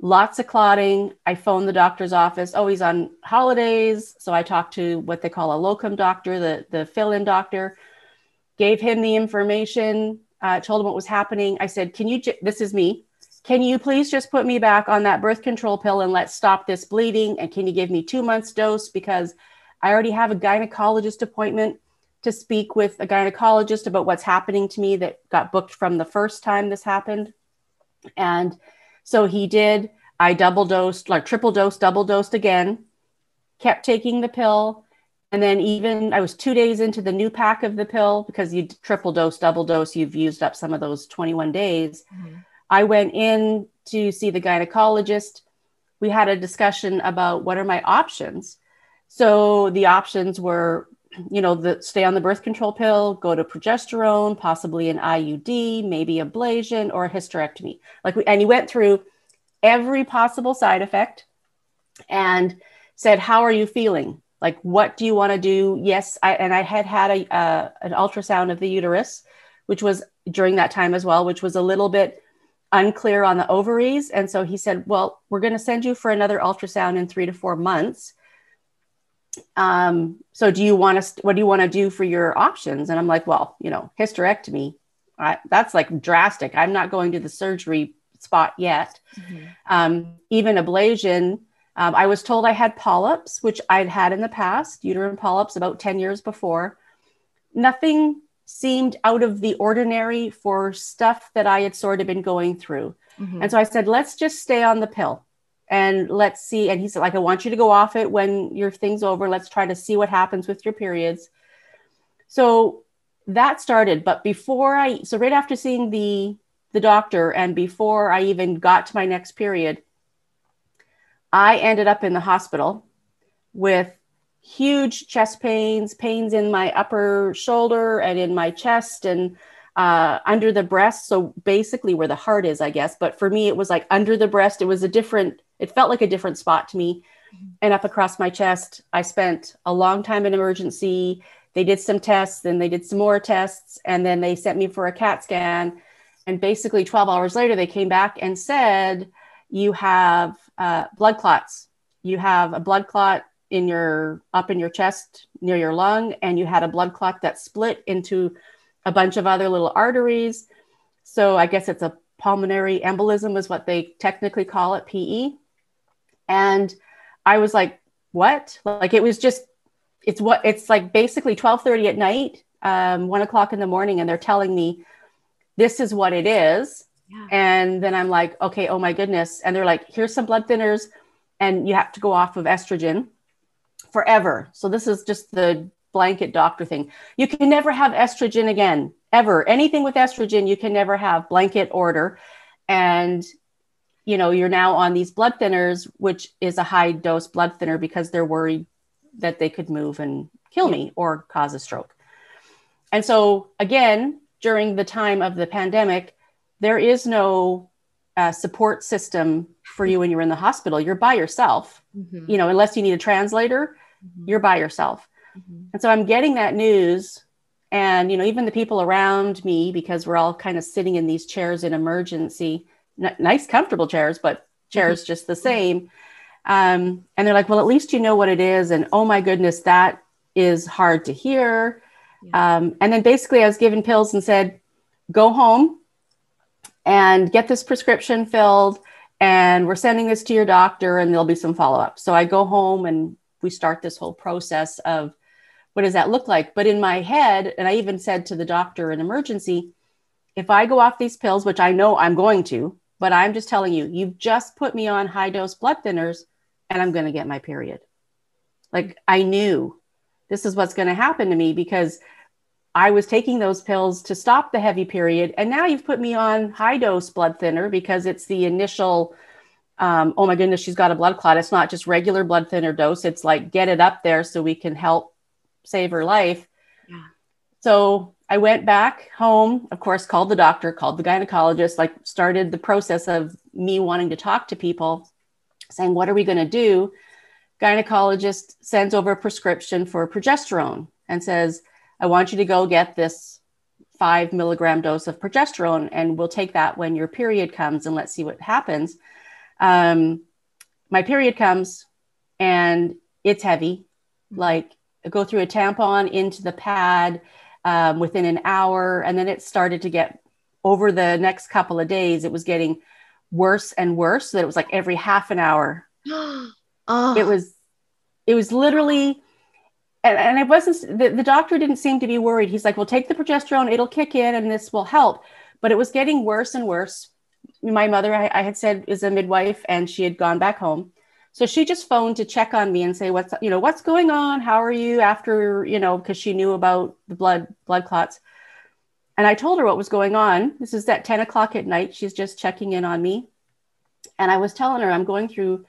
Lots 0.00 0.38
of 0.38 0.46
clotting. 0.46 1.12
I 1.26 1.34
phoned 1.34 1.66
the 1.66 1.72
doctor's 1.72 2.12
office. 2.12 2.52
Oh 2.54 2.66
he's 2.66 2.82
on 2.82 3.10
holidays. 3.22 4.14
So 4.18 4.32
i 4.32 4.42
talked 4.42 4.74
to 4.74 4.98
what 5.00 5.22
they 5.22 5.28
call 5.28 5.54
a 5.54 5.58
locum 5.58 5.96
doctor 5.96 6.38
the, 6.38 6.66
the 6.70 6.86
fill-in 6.86 7.24
doctor 7.24 7.76
gave 8.58 8.80
him 8.80 9.00
the 9.02 9.16
information 9.16 10.20
uh, 10.40 10.60
told 10.60 10.80
him 10.80 10.86
what 10.86 10.94
was 10.94 11.06
happening. 11.06 11.56
I 11.60 11.66
said, 11.66 11.94
Can 11.94 12.08
you, 12.08 12.20
j- 12.20 12.38
this 12.42 12.60
is 12.60 12.74
me. 12.74 13.04
Can 13.44 13.62
you 13.62 13.78
please 13.78 14.10
just 14.10 14.30
put 14.30 14.44
me 14.44 14.58
back 14.58 14.88
on 14.88 15.04
that 15.04 15.22
birth 15.22 15.42
control 15.42 15.78
pill 15.78 16.00
and 16.00 16.12
let's 16.12 16.34
stop 16.34 16.66
this 16.66 16.84
bleeding? 16.84 17.38
And 17.38 17.50
can 17.50 17.66
you 17.66 17.72
give 17.72 17.90
me 17.90 18.02
two 18.02 18.22
months 18.22 18.52
dose? 18.52 18.88
Because 18.88 19.34
I 19.80 19.90
already 19.90 20.10
have 20.10 20.30
a 20.30 20.36
gynecologist 20.36 21.22
appointment 21.22 21.78
to 22.22 22.32
speak 22.32 22.74
with 22.74 22.96
a 22.98 23.06
gynecologist 23.06 23.86
about 23.86 24.06
what's 24.06 24.22
happening 24.22 24.68
to 24.68 24.80
me 24.80 24.96
that 24.96 25.20
got 25.30 25.52
booked 25.52 25.72
from 25.72 25.98
the 25.98 26.04
first 26.04 26.42
time 26.42 26.68
this 26.68 26.82
happened. 26.82 27.32
And 28.16 28.58
so 29.04 29.26
he 29.26 29.46
did. 29.46 29.90
I 30.20 30.34
double 30.34 30.64
dosed, 30.64 31.08
like 31.08 31.24
triple 31.24 31.52
dose, 31.52 31.76
double 31.76 32.04
dosed 32.04 32.34
again, 32.34 32.84
kept 33.60 33.84
taking 33.84 34.20
the 34.20 34.28
pill. 34.28 34.84
And 35.30 35.42
then 35.42 35.60
even 35.60 36.14
I 36.14 36.20
was 36.20 36.34
two 36.34 36.54
days 36.54 36.80
into 36.80 37.02
the 37.02 37.12
new 37.12 37.28
pack 37.28 37.62
of 37.62 37.76
the 37.76 37.84
pill 37.84 38.22
because 38.22 38.54
you 38.54 38.66
triple 38.82 39.12
dose, 39.12 39.38
double 39.38 39.64
dose, 39.64 39.94
you've 39.94 40.14
used 40.14 40.42
up 40.42 40.56
some 40.56 40.72
of 40.72 40.80
those 40.80 41.06
21 41.06 41.52
days. 41.52 42.04
Mm-hmm. 42.14 42.36
I 42.70 42.84
went 42.84 43.14
in 43.14 43.66
to 43.86 44.10
see 44.10 44.30
the 44.30 44.40
gynecologist. 44.40 45.42
We 46.00 46.08
had 46.08 46.28
a 46.28 46.36
discussion 46.36 47.00
about 47.00 47.44
what 47.44 47.58
are 47.58 47.64
my 47.64 47.82
options. 47.82 48.56
So 49.08 49.70
the 49.70 49.86
options 49.86 50.40
were, 50.40 50.88
you 51.30 51.42
know, 51.42 51.54
the 51.54 51.82
stay 51.82 52.04
on 52.04 52.14
the 52.14 52.20
birth 52.20 52.42
control 52.42 52.72
pill, 52.72 53.14
go 53.14 53.34
to 53.34 53.44
progesterone, 53.44 54.38
possibly 54.38 54.88
an 54.88 54.98
IUD, 54.98 55.86
maybe 55.88 56.16
ablation 56.16 56.92
or 56.92 57.06
a 57.06 57.10
hysterectomy. 57.10 57.80
Like, 58.04 58.16
we, 58.16 58.24
and 58.24 58.40
he 58.40 58.46
went 58.46 58.70
through 58.70 59.02
every 59.62 60.04
possible 60.04 60.54
side 60.54 60.82
effect 60.82 61.26
and 62.08 62.60
said, 62.96 63.18
"How 63.18 63.42
are 63.42 63.52
you 63.52 63.66
feeling?" 63.66 64.22
Like 64.40 64.58
what 64.62 64.96
do 64.96 65.04
you 65.04 65.14
want 65.14 65.32
to 65.32 65.38
do? 65.38 65.78
Yes 65.82 66.18
I, 66.22 66.34
and 66.34 66.54
i 66.54 66.62
had 66.62 66.86
had 66.86 67.10
a 67.10 67.34
uh, 67.34 67.68
an 67.82 67.92
ultrasound 67.92 68.50
of 68.50 68.60
the 68.60 68.68
uterus 68.68 69.22
which 69.66 69.82
was 69.82 70.02
during 70.30 70.56
that 70.56 70.70
time 70.70 70.94
as 70.94 71.04
well 71.04 71.24
which 71.24 71.42
was 71.42 71.56
a 71.56 71.62
little 71.62 71.88
bit 71.88 72.22
unclear 72.70 73.24
on 73.24 73.38
the 73.38 73.48
ovaries. 73.48 74.10
And 74.10 74.30
so 74.30 74.44
he 74.44 74.56
said 74.56 74.84
well 74.86 75.20
we're 75.30 75.40
going 75.40 75.54
to 75.54 75.58
send 75.58 75.84
you 75.84 75.94
for 75.94 76.10
another 76.10 76.38
ultrasound 76.38 76.96
in 76.96 77.08
three 77.08 77.26
to 77.26 77.32
four 77.32 77.56
months. 77.56 78.14
Um, 79.56 80.18
so 80.32 80.50
do 80.50 80.64
you 80.64 80.74
want 80.74 81.02
to 81.02 81.22
what 81.22 81.36
do 81.36 81.40
you 81.40 81.46
want 81.46 81.62
to 81.62 81.68
do 81.68 81.90
for 81.90 82.04
your 82.04 82.36
options? 82.36 82.90
And 82.90 82.98
i'm 82.98 83.06
like 83.06 83.26
well 83.26 83.56
you 83.60 83.70
know 83.70 83.90
hysterectomy 83.98 84.74
I, 85.18 85.38
that's 85.50 85.74
like 85.74 86.00
drastic. 86.00 86.54
I'm 86.54 86.72
not 86.72 86.90
going 86.90 87.12
to 87.12 87.20
the 87.20 87.28
surgery 87.28 87.94
spot 88.20 88.54
yet. 88.58 88.98
Mm-hmm. 89.16 89.46
um, 89.68 90.14
even 90.30 90.56
ablation 90.56 91.40
um, 91.78 91.94
I 91.94 92.06
was 92.06 92.24
told 92.24 92.44
I 92.44 92.50
had 92.50 92.74
polyps, 92.74 93.40
which 93.40 93.60
I'd 93.70 93.88
had 93.88 94.12
in 94.12 94.20
the 94.20 94.28
past, 94.28 94.84
uterine 94.84 95.16
polyps 95.16 95.54
about 95.54 95.78
10 95.78 96.00
years 96.00 96.20
before. 96.20 96.76
Nothing 97.54 98.20
seemed 98.46 98.96
out 99.04 99.22
of 99.22 99.40
the 99.40 99.54
ordinary 99.54 100.28
for 100.28 100.72
stuff 100.72 101.30
that 101.34 101.46
I 101.46 101.60
had 101.60 101.76
sort 101.76 102.00
of 102.00 102.08
been 102.08 102.20
going 102.20 102.58
through. 102.58 102.96
Mm-hmm. 103.20 103.42
And 103.42 103.50
so 103.52 103.58
I 103.58 103.62
said, 103.62 103.86
let's 103.86 104.16
just 104.16 104.40
stay 104.40 104.64
on 104.64 104.80
the 104.80 104.88
pill 104.88 105.24
and 105.68 106.10
let's 106.10 106.44
see. 106.44 106.68
And 106.68 106.80
he 106.80 106.88
said, 106.88 106.98
like, 106.98 107.14
I 107.14 107.20
want 107.20 107.44
you 107.44 107.52
to 107.52 107.56
go 107.56 107.70
off 107.70 107.94
it 107.94 108.10
when 108.10 108.56
your 108.56 108.72
thing's 108.72 109.04
over. 109.04 109.28
Let's 109.28 109.48
try 109.48 109.64
to 109.64 109.76
see 109.76 109.96
what 109.96 110.08
happens 110.08 110.48
with 110.48 110.64
your 110.64 110.74
periods. 110.74 111.30
So 112.26 112.82
that 113.28 113.60
started. 113.60 114.02
But 114.02 114.24
before 114.24 114.74
I, 114.74 115.02
so 115.02 115.16
right 115.16 115.32
after 115.32 115.54
seeing 115.54 115.90
the 115.90 116.36
the 116.72 116.80
doctor, 116.80 117.30
and 117.30 117.54
before 117.54 118.10
I 118.12 118.24
even 118.24 118.56
got 118.56 118.86
to 118.86 118.96
my 118.96 119.06
next 119.06 119.32
period, 119.32 119.82
I 121.32 121.58
ended 121.58 121.86
up 121.86 122.04
in 122.04 122.12
the 122.12 122.20
hospital 122.20 122.84
with 123.52 123.92
huge 124.40 125.06
chest 125.06 125.40
pains, 125.40 125.94
pains 125.94 126.32
in 126.32 126.50
my 126.50 126.72
upper 126.72 127.32
shoulder 127.34 128.00
and 128.00 128.18
in 128.18 128.34
my 128.34 128.50
chest 128.50 129.04
and 129.04 129.36
uh, 129.76 130.18
under 130.26 130.52
the 130.52 130.62
breast. 130.62 131.06
So 131.06 131.34
basically, 131.44 131.94
where 131.94 132.08
the 132.08 132.14
heart 132.14 132.46
is, 132.46 132.60
I 132.60 132.70
guess. 132.70 132.96
But 132.98 133.18
for 133.18 133.30
me, 133.30 133.48
it 133.48 133.56
was 133.56 133.70
like 133.70 133.86
under 133.90 134.16
the 134.16 134.26
breast. 134.26 134.62
It 134.62 134.66
was 134.66 134.82
a 134.82 134.88
different, 134.88 135.42
it 135.58 135.74
felt 135.74 135.90
like 135.90 136.02
a 136.02 136.06
different 136.06 136.38
spot 136.38 136.68
to 136.68 136.76
me. 136.76 137.04
And 137.60 137.74
up 137.74 137.84
across 137.84 138.18
my 138.18 138.30
chest, 138.30 138.80
I 138.92 139.02
spent 139.02 139.54
a 139.66 139.72
long 139.72 140.02
time 140.02 140.24
in 140.24 140.34
emergency. 140.34 141.22
They 141.52 141.62
did 141.64 141.78
some 141.78 142.00
tests, 142.00 142.40
then 142.40 142.58
they 142.58 142.68
did 142.68 142.86
some 142.86 142.98
more 142.98 143.20
tests, 143.20 143.78
and 143.84 144.04
then 144.04 144.20
they 144.20 144.34
sent 144.34 144.58
me 144.58 144.66
for 144.66 144.86
a 144.86 144.92
CAT 144.92 145.24
scan. 145.24 145.80
And 146.26 146.40
basically, 146.40 146.84
12 146.84 147.08
hours 147.08 147.34
later, 147.34 147.54
they 147.54 147.66
came 147.66 147.88
back 147.88 148.18
and 148.20 148.38
said, 148.38 149.10
You 149.50 149.72
have 149.72 150.36
uh, 150.56 150.84
blood 150.96 151.18
clots. 151.18 151.68
You 152.02 152.18
have 152.18 152.52
a 152.52 152.60
blood 152.60 152.86
clot 152.86 153.24
in 153.50 153.66
your 153.66 154.22
up 154.32 154.50
in 154.50 154.58
your 154.58 154.68
chest 154.68 155.26
near 155.40 155.56
your 155.56 155.72
lung, 155.72 156.14
and 156.22 156.38
you 156.38 156.46
had 156.46 156.62
a 156.62 156.68
blood 156.68 156.92
clot 156.92 157.22
that 157.22 157.38
split 157.38 157.82
into 157.86 158.36
a 158.84 158.92
bunch 158.92 159.16
of 159.16 159.26
other 159.26 159.48
little 159.48 159.72
arteries. 159.74 160.46
So 161.04 161.36
I 161.36 161.46
guess 161.46 161.68
it's 161.68 161.82
a 161.82 161.96
pulmonary 162.18 162.80
embolism, 162.80 163.38
is 163.38 163.48
what 163.48 163.66
they 163.66 163.94
technically 163.98 164.44
call 164.44 164.74
it, 164.74 164.86
PE. 164.86 165.30
And 166.28 166.74
I 167.24 167.38
was 167.38 167.54
like, 167.54 167.80
what? 168.12 168.58
Like 168.64 168.94
it 168.94 169.02
was 169.02 169.18
just, 169.18 169.42
it's 170.04 170.20
what 170.20 170.42
it's 170.44 170.68
like 170.68 170.92
basically 170.92 171.32
1230 171.32 171.88
at 171.88 171.96
night, 171.96 172.44
um, 172.62 173.08
one 173.08 173.22
o'clock 173.22 173.52
in 173.52 173.60
the 173.60 173.66
morning, 173.66 174.00
and 174.00 174.08
they're 174.08 174.18
telling 174.18 174.54
me 174.54 174.84
this 175.56 175.80
is 175.80 175.94
what 175.94 176.12
it 176.12 176.26
is. 176.26 176.84
Yeah. 177.08 177.26
And 177.30 177.82
then 177.82 177.94
I'm 177.94 178.08
like, 178.08 178.40
okay, 178.40 178.68
oh 178.68 178.78
my 178.78 178.92
goodness. 178.92 179.40
And 179.40 179.54
they're 179.54 179.64
like, 179.64 179.92
here's 179.92 180.14
some 180.14 180.26
blood 180.26 180.46
thinners, 180.46 180.86
and 181.40 181.68
you 181.68 181.74
have 181.74 181.92
to 181.92 182.00
go 182.00 182.12
off 182.12 182.36
of 182.36 182.44
estrogen 182.44 183.08
forever. 183.92 184.48
So 184.52 184.68
this 184.68 184.86
is 184.86 185.04
just 185.04 185.30
the 185.30 185.70
blanket 185.92 186.32
doctor 186.32 186.64
thing. 186.64 186.92
You 187.16 187.26
can 187.26 187.48
never 187.48 187.72
have 187.72 187.92
estrogen 187.92 188.48
again, 188.48 188.92
ever. 189.12 189.48
Anything 189.48 189.84
with 189.84 189.94
estrogen, 189.94 190.46
you 190.46 190.56
can 190.56 190.72
never 190.72 190.96
have 190.96 191.28
blanket 191.28 191.70
order. 191.72 192.18
And 192.68 193.24
you 194.08 194.16
know, 194.16 194.30
you're 194.30 194.48
now 194.48 194.76
on 194.76 194.94
these 194.94 195.10
blood 195.10 195.34
thinners, 195.38 195.86
which 195.98 196.30
is 196.40 196.56
a 196.56 196.62
high 196.62 196.92
dose 196.92 197.28
blood 197.28 197.58
thinner 197.58 197.76
because 197.76 198.10
they're 198.10 198.24
worried 198.24 198.64
that 199.18 199.38
they 199.38 199.50
could 199.50 199.68
move 199.68 200.00
and 200.00 200.30
kill 200.50 200.66
me 200.66 200.92
or 200.96 201.26
cause 201.28 201.52
a 201.52 201.58
stroke. 201.58 201.94
And 202.90 203.04
so, 203.04 203.48
again, 203.60 204.22
during 204.40 204.76
the 204.76 204.84
time 204.84 205.20
of 205.20 205.36
the 205.36 205.46
pandemic, 205.46 206.16
there 206.60 206.78
is 206.78 207.06
no 207.06 207.70
uh, 208.16 208.32
support 208.32 208.82
system 208.82 209.48
for 209.62 209.86
you 209.86 210.00
when 210.00 210.10
you're 210.10 210.20
in 210.20 210.28
the 210.28 210.34
hospital. 210.34 210.80
You're 210.80 210.94
by 210.94 211.14
yourself, 211.14 211.82
mm-hmm. 211.96 212.28
you 212.30 212.36
know, 212.36 212.48
unless 212.48 212.76
you 212.76 212.82
need 212.82 212.92
a 212.92 212.98
translator, 212.98 213.76
mm-hmm. 214.04 214.28
you're 214.28 214.40
by 214.40 214.56
yourself. 214.58 215.08
Mm-hmm. 215.38 215.66
And 215.72 215.82
so 215.82 215.88
I'm 215.88 216.04
getting 216.04 216.34
that 216.34 216.54
news. 216.54 217.24
And, 217.70 218.10
you 218.10 218.16
know, 218.16 218.24
even 218.24 218.44
the 218.44 218.50
people 218.50 218.82
around 218.82 219.44
me, 219.44 219.72
because 219.72 220.06
we're 220.06 220.16
all 220.16 220.34
kind 220.34 220.58
of 220.58 220.64
sitting 220.64 220.96
in 220.96 221.06
these 221.06 221.26
chairs 221.26 221.64
in 221.64 221.74
emergency, 221.74 222.66
n- 223.00 223.14
nice, 223.18 223.46
comfortable 223.46 223.86
chairs, 223.86 224.18
but 224.18 224.48
chairs 224.70 225.04
just 225.04 225.26
the 225.26 225.36
same. 225.36 225.90
Um, 226.44 227.04
and 227.16 227.26
they're 227.26 227.34
like, 227.34 227.48
well, 227.48 227.60
at 227.60 227.66
least 227.66 227.92
you 227.92 228.00
know 228.00 228.16
what 228.16 228.30
it 228.30 228.40
is. 228.40 228.70
And 228.70 228.88
oh 228.92 229.04
my 229.04 229.20
goodness, 229.20 229.60
that 229.60 230.02
is 230.34 230.66
hard 230.66 231.04
to 231.04 231.12
hear. 231.12 231.82
Yeah. 232.22 232.56
Um, 232.56 232.76
and 232.80 232.92
then 232.92 233.02
basically, 233.02 233.44
I 233.44 233.46
was 233.46 233.58
given 233.58 233.82
pills 233.82 234.14
and 234.14 234.24
said, 234.24 234.60
go 235.12 235.32
home 235.32 235.78
and 236.88 237.30
get 237.30 237.46
this 237.46 237.62
prescription 237.62 238.24
filled. 238.24 238.78
And 239.20 239.66
we're 239.66 239.76
sending 239.76 240.06
this 240.08 240.22
to 240.24 240.34
your 240.34 240.46
doctor, 240.46 240.98
and 240.98 241.12
there'll 241.12 241.26
be 241.26 241.34
some 241.34 241.54
follow 241.54 241.78
up. 241.78 241.98
So 241.98 242.14
I 242.14 242.24
go 242.24 242.46
home 242.46 242.86
and 242.86 243.16
we 243.42 243.50
start 243.50 243.82
this 243.82 243.98
whole 243.98 244.14
process 244.14 244.78
of 244.80 245.12
what 245.74 245.82
does 245.82 245.92
that 245.92 246.08
look 246.08 246.28
like? 246.28 246.54
But 246.54 246.66
in 246.66 246.80
my 246.80 247.02
head, 247.02 247.54
and 247.58 247.68
I 247.68 247.74
even 247.74 247.98
said 247.98 248.26
to 248.26 248.36
the 248.36 248.44
doctor 248.44 248.90
in 248.90 249.00
emergency, 249.00 249.72
if 250.34 250.50
I 250.50 250.66
go 250.66 250.78
off 250.78 250.98
these 250.98 251.16
pills, 251.16 251.44
which 251.44 251.60
I 251.60 251.72
know 251.72 251.98
I'm 251.98 252.14
going 252.14 252.44
to, 252.44 252.78
but 252.98 253.12
I'm 253.12 253.34
just 253.34 253.48
telling 253.48 253.72
you, 253.72 253.86
you've 253.86 254.16
just 254.16 254.56
put 254.56 254.74
me 254.74 254.88
on 254.88 255.06
high 255.06 255.30
dose 255.30 255.54
blood 255.54 255.78
thinners 255.84 256.22
and 256.70 256.80
I'm 256.80 256.92
going 256.92 257.04
to 257.04 257.12
get 257.12 257.26
my 257.26 257.38
period. 257.38 257.80
Like 258.72 258.96
I 259.06 259.22
knew 259.22 259.80
this 260.30 260.46
is 260.46 260.56
what's 260.56 260.74
going 260.74 260.88
to 260.88 260.94
happen 260.94 261.30
to 261.30 261.36
me 261.36 261.52
because 261.52 261.98
I 262.74 262.90
was 262.90 263.06
taking 263.06 263.38
those 263.38 263.60
pills 263.60 264.02
to 264.04 264.14
stop 264.14 264.52
the 264.52 264.60
heavy 264.60 264.84
period. 264.84 265.34
And 265.36 265.50
now 265.50 265.66
you've 265.66 265.84
put 265.84 266.00
me 266.00 266.14
on 266.14 266.50
high 266.50 266.78
dose 266.78 267.10
blood 267.10 267.38
thinner 267.38 267.68
because 267.68 268.06
it's 268.06 268.26
the 268.26 268.44
initial, 268.44 269.14
um, 269.78 270.14
oh 270.16 270.26
my 270.26 270.36
goodness, 270.36 270.60
she's 270.60 270.74
got 270.74 270.90
a 270.90 270.94
blood 270.94 271.16
clot. 271.16 271.38
It's 271.38 271.52
not 271.52 271.70
just 271.70 271.86
regular 271.86 272.24
blood 272.24 272.50
thinner 272.50 272.72
dose. 272.72 273.04
It's 273.04 273.24
like 273.24 273.50
get 273.50 273.68
it 273.68 273.80
up 273.80 274.02
there 274.02 274.22
so 274.22 274.42
we 274.42 274.54
can 274.54 274.74
help 274.74 275.14
save 275.64 275.90
her 275.90 276.04
life. 276.04 276.46
Yeah. 276.88 277.02
So 277.60 278.14
I 278.28 278.38
went 278.38 278.66
back 278.66 279.10
home, 279.16 279.68
of 279.72 279.80
course, 279.80 280.04
called 280.04 280.28
the 280.28 280.36
doctor, 280.36 280.72
called 280.72 280.98
the 280.98 281.04
gynecologist, 281.04 281.78
like 281.78 281.94
started 282.04 282.50
the 282.50 282.58
process 282.58 283.08
of 283.08 283.34
me 283.54 283.80
wanting 283.80 284.10
to 284.10 284.16
talk 284.16 284.48
to 284.48 284.56
people, 284.56 285.10
saying, 285.70 285.94
What 285.94 286.08
are 286.08 286.14
we 286.14 286.24
going 286.24 286.38
to 286.38 286.44
do? 286.44 286.92
Gynecologist 287.60 288.56
sends 288.60 288.94
over 288.94 289.12
a 289.12 289.16
prescription 289.16 289.86
for 289.86 290.06
progesterone 290.06 290.88
and 291.08 291.24
says, 291.24 291.62
I 292.00 292.06
want 292.06 292.32
you 292.32 292.38
to 292.38 292.44
go 292.44 292.66
get 292.66 292.96
this 292.96 293.40
five 293.98 294.32
milligram 294.32 294.80
dose 294.80 295.06
of 295.06 295.18
progesterone, 295.18 295.88
and 295.90 296.16
we'll 296.16 296.28
take 296.28 296.52
that 296.52 296.78
when 296.78 296.94
your 296.94 297.08
period 297.08 297.52
comes 297.52 297.86
and 297.86 297.94
let's 297.94 298.12
see 298.12 298.24
what 298.24 298.40
happens. 298.40 298.96
Um, 299.60 300.22
my 300.90 301.02
period 301.02 301.36
comes 301.36 301.84
and 302.38 302.94
it's 303.24 303.42
heavy. 303.42 303.86
Like, 304.30 304.72
I 305.04 305.08
go 305.08 305.24
through 305.24 305.40
a 305.40 305.46
tampon 305.46 306.10
into 306.10 306.42
the 306.42 306.52
pad 306.52 307.20
um, 307.64 307.98
within 307.98 308.24
an 308.24 308.40
hour. 308.44 309.00
And 309.00 309.18
then 309.18 309.28
it 309.28 309.42
started 309.42 309.82
to 309.82 309.90
get 309.90 310.20
over 310.64 310.92
the 310.92 311.16
next 311.16 311.48
couple 311.48 311.80
of 311.80 311.88
days, 311.88 312.24
it 312.24 312.32
was 312.32 312.44
getting 312.44 312.80
worse 313.30 313.72
and 313.72 313.96
worse. 313.96 314.30
So 314.30 314.38
that 314.38 314.42
it 314.42 314.46
was 314.46 314.56
like 314.56 314.68
every 314.72 314.94
half 314.96 315.30
an 315.30 315.38
hour. 315.38 315.86
oh. 316.08 317.14
It 317.16 317.26
was, 317.26 317.52
it 318.26 318.34
was 318.34 318.52
literally, 318.52 319.22
and, 320.08 320.18
and 320.18 320.38
it 320.38 320.48
wasn't, 320.48 320.98
the, 320.98 321.10
the 321.10 321.22
doctor 321.22 321.58
didn't 321.58 321.76
seem 321.76 322.00
to 322.00 322.06
be 322.06 322.18
worried. 322.18 322.50
He's 322.50 322.64
like, 322.64 322.76
well, 322.76 322.86
take 322.86 323.08
the 323.08 323.14
progesterone, 323.14 323.72
it'll 323.72 323.88
kick 323.88 324.14
in 324.14 324.34
and 324.34 324.50
this 324.50 324.72
will 324.72 324.84
help. 324.84 325.22
But 325.60 325.72
it 325.72 325.78
was 325.78 325.90
getting 325.90 326.24
worse 326.24 326.54
and 326.54 326.66
worse. 326.66 327.08
My 327.62 327.88
mother, 327.88 328.14
I, 328.14 328.30
I 328.32 328.42
had 328.42 328.56
said, 328.56 328.84
is 328.86 329.02
a 329.02 329.10
midwife 329.10 329.64
and 329.68 329.88
she 329.88 330.04
had 330.04 330.16
gone 330.16 330.38
back 330.38 330.58
home. 330.58 330.92
So 331.32 331.46
she 331.46 331.64
just 331.64 331.88
phoned 331.88 332.16
to 332.16 332.24
check 332.24 332.54
on 332.54 332.72
me 332.72 332.82
and 332.82 332.96
say, 332.96 333.10
what's, 333.10 333.32
you 333.40 333.50
know, 333.50 333.60
what's 333.60 333.82
going 333.82 334.10
on? 334.10 334.40
How 334.40 334.62
are 334.62 334.72
you 334.72 335.00
after, 335.00 335.64
you 335.64 335.78
know, 335.78 335.98
because 335.98 336.16
she 336.16 336.32
knew 336.32 336.52
about 336.52 336.96
the 337.06 337.14
blood, 337.14 337.54
blood 337.66 337.84
clots. 337.84 338.20
And 339.16 339.26
I 339.26 339.34
told 339.34 339.58
her 339.58 339.64
what 339.64 339.76
was 339.76 339.88
going 339.88 340.16
on. 340.16 340.54
This 340.58 340.74
is 340.74 340.88
at 340.88 341.04
10 341.04 341.20
o'clock 341.20 341.54
at 341.56 341.66
night. 341.66 341.94
She's 341.94 342.12
just 342.12 342.38
checking 342.38 342.72
in 342.72 342.84
on 342.84 343.02
me. 343.02 343.28
And 344.18 344.30
I 344.30 344.38
was 344.38 344.54
telling 344.54 344.82
her 344.82 344.90
I'm 344.90 345.04
going 345.04 345.28
through 345.28 345.66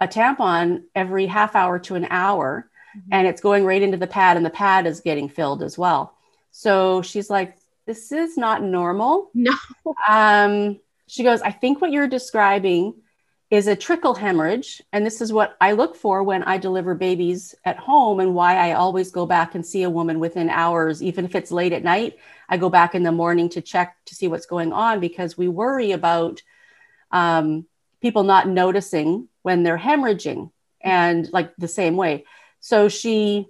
a 0.00 0.08
tampon 0.08 0.84
every 0.94 1.26
half 1.26 1.54
hour 1.54 1.78
to 1.80 1.94
an 1.94 2.06
hour, 2.10 2.68
mm-hmm. 2.96 3.12
and 3.12 3.26
it's 3.26 3.40
going 3.40 3.64
right 3.64 3.82
into 3.82 3.96
the 3.96 4.06
pad, 4.06 4.36
and 4.36 4.46
the 4.46 4.50
pad 4.50 4.86
is 4.86 5.00
getting 5.00 5.28
filled 5.28 5.62
as 5.62 5.76
well. 5.78 6.16
So 6.50 7.02
she's 7.02 7.30
like, 7.30 7.56
This 7.86 8.12
is 8.12 8.36
not 8.36 8.62
normal. 8.62 9.30
No. 9.34 9.52
Um, 10.08 10.80
she 11.06 11.22
goes, 11.22 11.42
I 11.42 11.50
think 11.50 11.80
what 11.80 11.90
you're 11.90 12.08
describing 12.08 12.94
is 13.52 13.66
a 13.66 13.76
trickle 13.76 14.14
hemorrhage. 14.14 14.80
And 14.94 15.04
this 15.04 15.20
is 15.20 15.30
what 15.30 15.58
I 15.60 15.72
look 15.72 15.94
for 15.94 16.22
when 16.22 16.42
I 16.42 16.56
deliver 16.56 16.94
babies 16.94 17.54
at 17.66 17.76
home 17.76 18.18
and 18.18 18.34
why 18.34 18.56
I 18.56 18.72
always 18.72 19.10
go 19.10 19.26
back 19.26 19.54
and 19.54 19.64
see 19.64 19.82
a 19.82 19.90
woman 19.90 20.20
within 20.20 20.48
hours, 20.48 21.02
even 21.02 21.26
if 21.26 21.34
it's 21.34 21.52
late 21.52 21.74
at 21.74 21.84
night. 21.84 22.16
I 22.48 22.56
go 22.56 22.70
back 22.70 22.94
in 22.94 23.02
the 23.02 23.12
morning 23.12 23.50
to 23.50 23.60
check 23.60 23.94
to 24.06 24.14
see 24.14 24.26
what's 24.26 24.46
going 24.46 24.72
on 24.72 25.00
because 25.00 25.36
we 25.36 25.48
worry 25.48 25.92
about 25.92 26.40
um, 27.10 27.66
people 28.00 28.22
not 28.22 28.48
noticing 28.48 29.28
when 29.42 29.64
they're 29.64 29.76
hemorrhaging 29.76 30.50
and 30.80 31.30
like 31.30 31.54
the 31.58 31.68
same 31.68 31.96
way. 31.96 32.24
So 32.62 32.88
she 32.88 33.48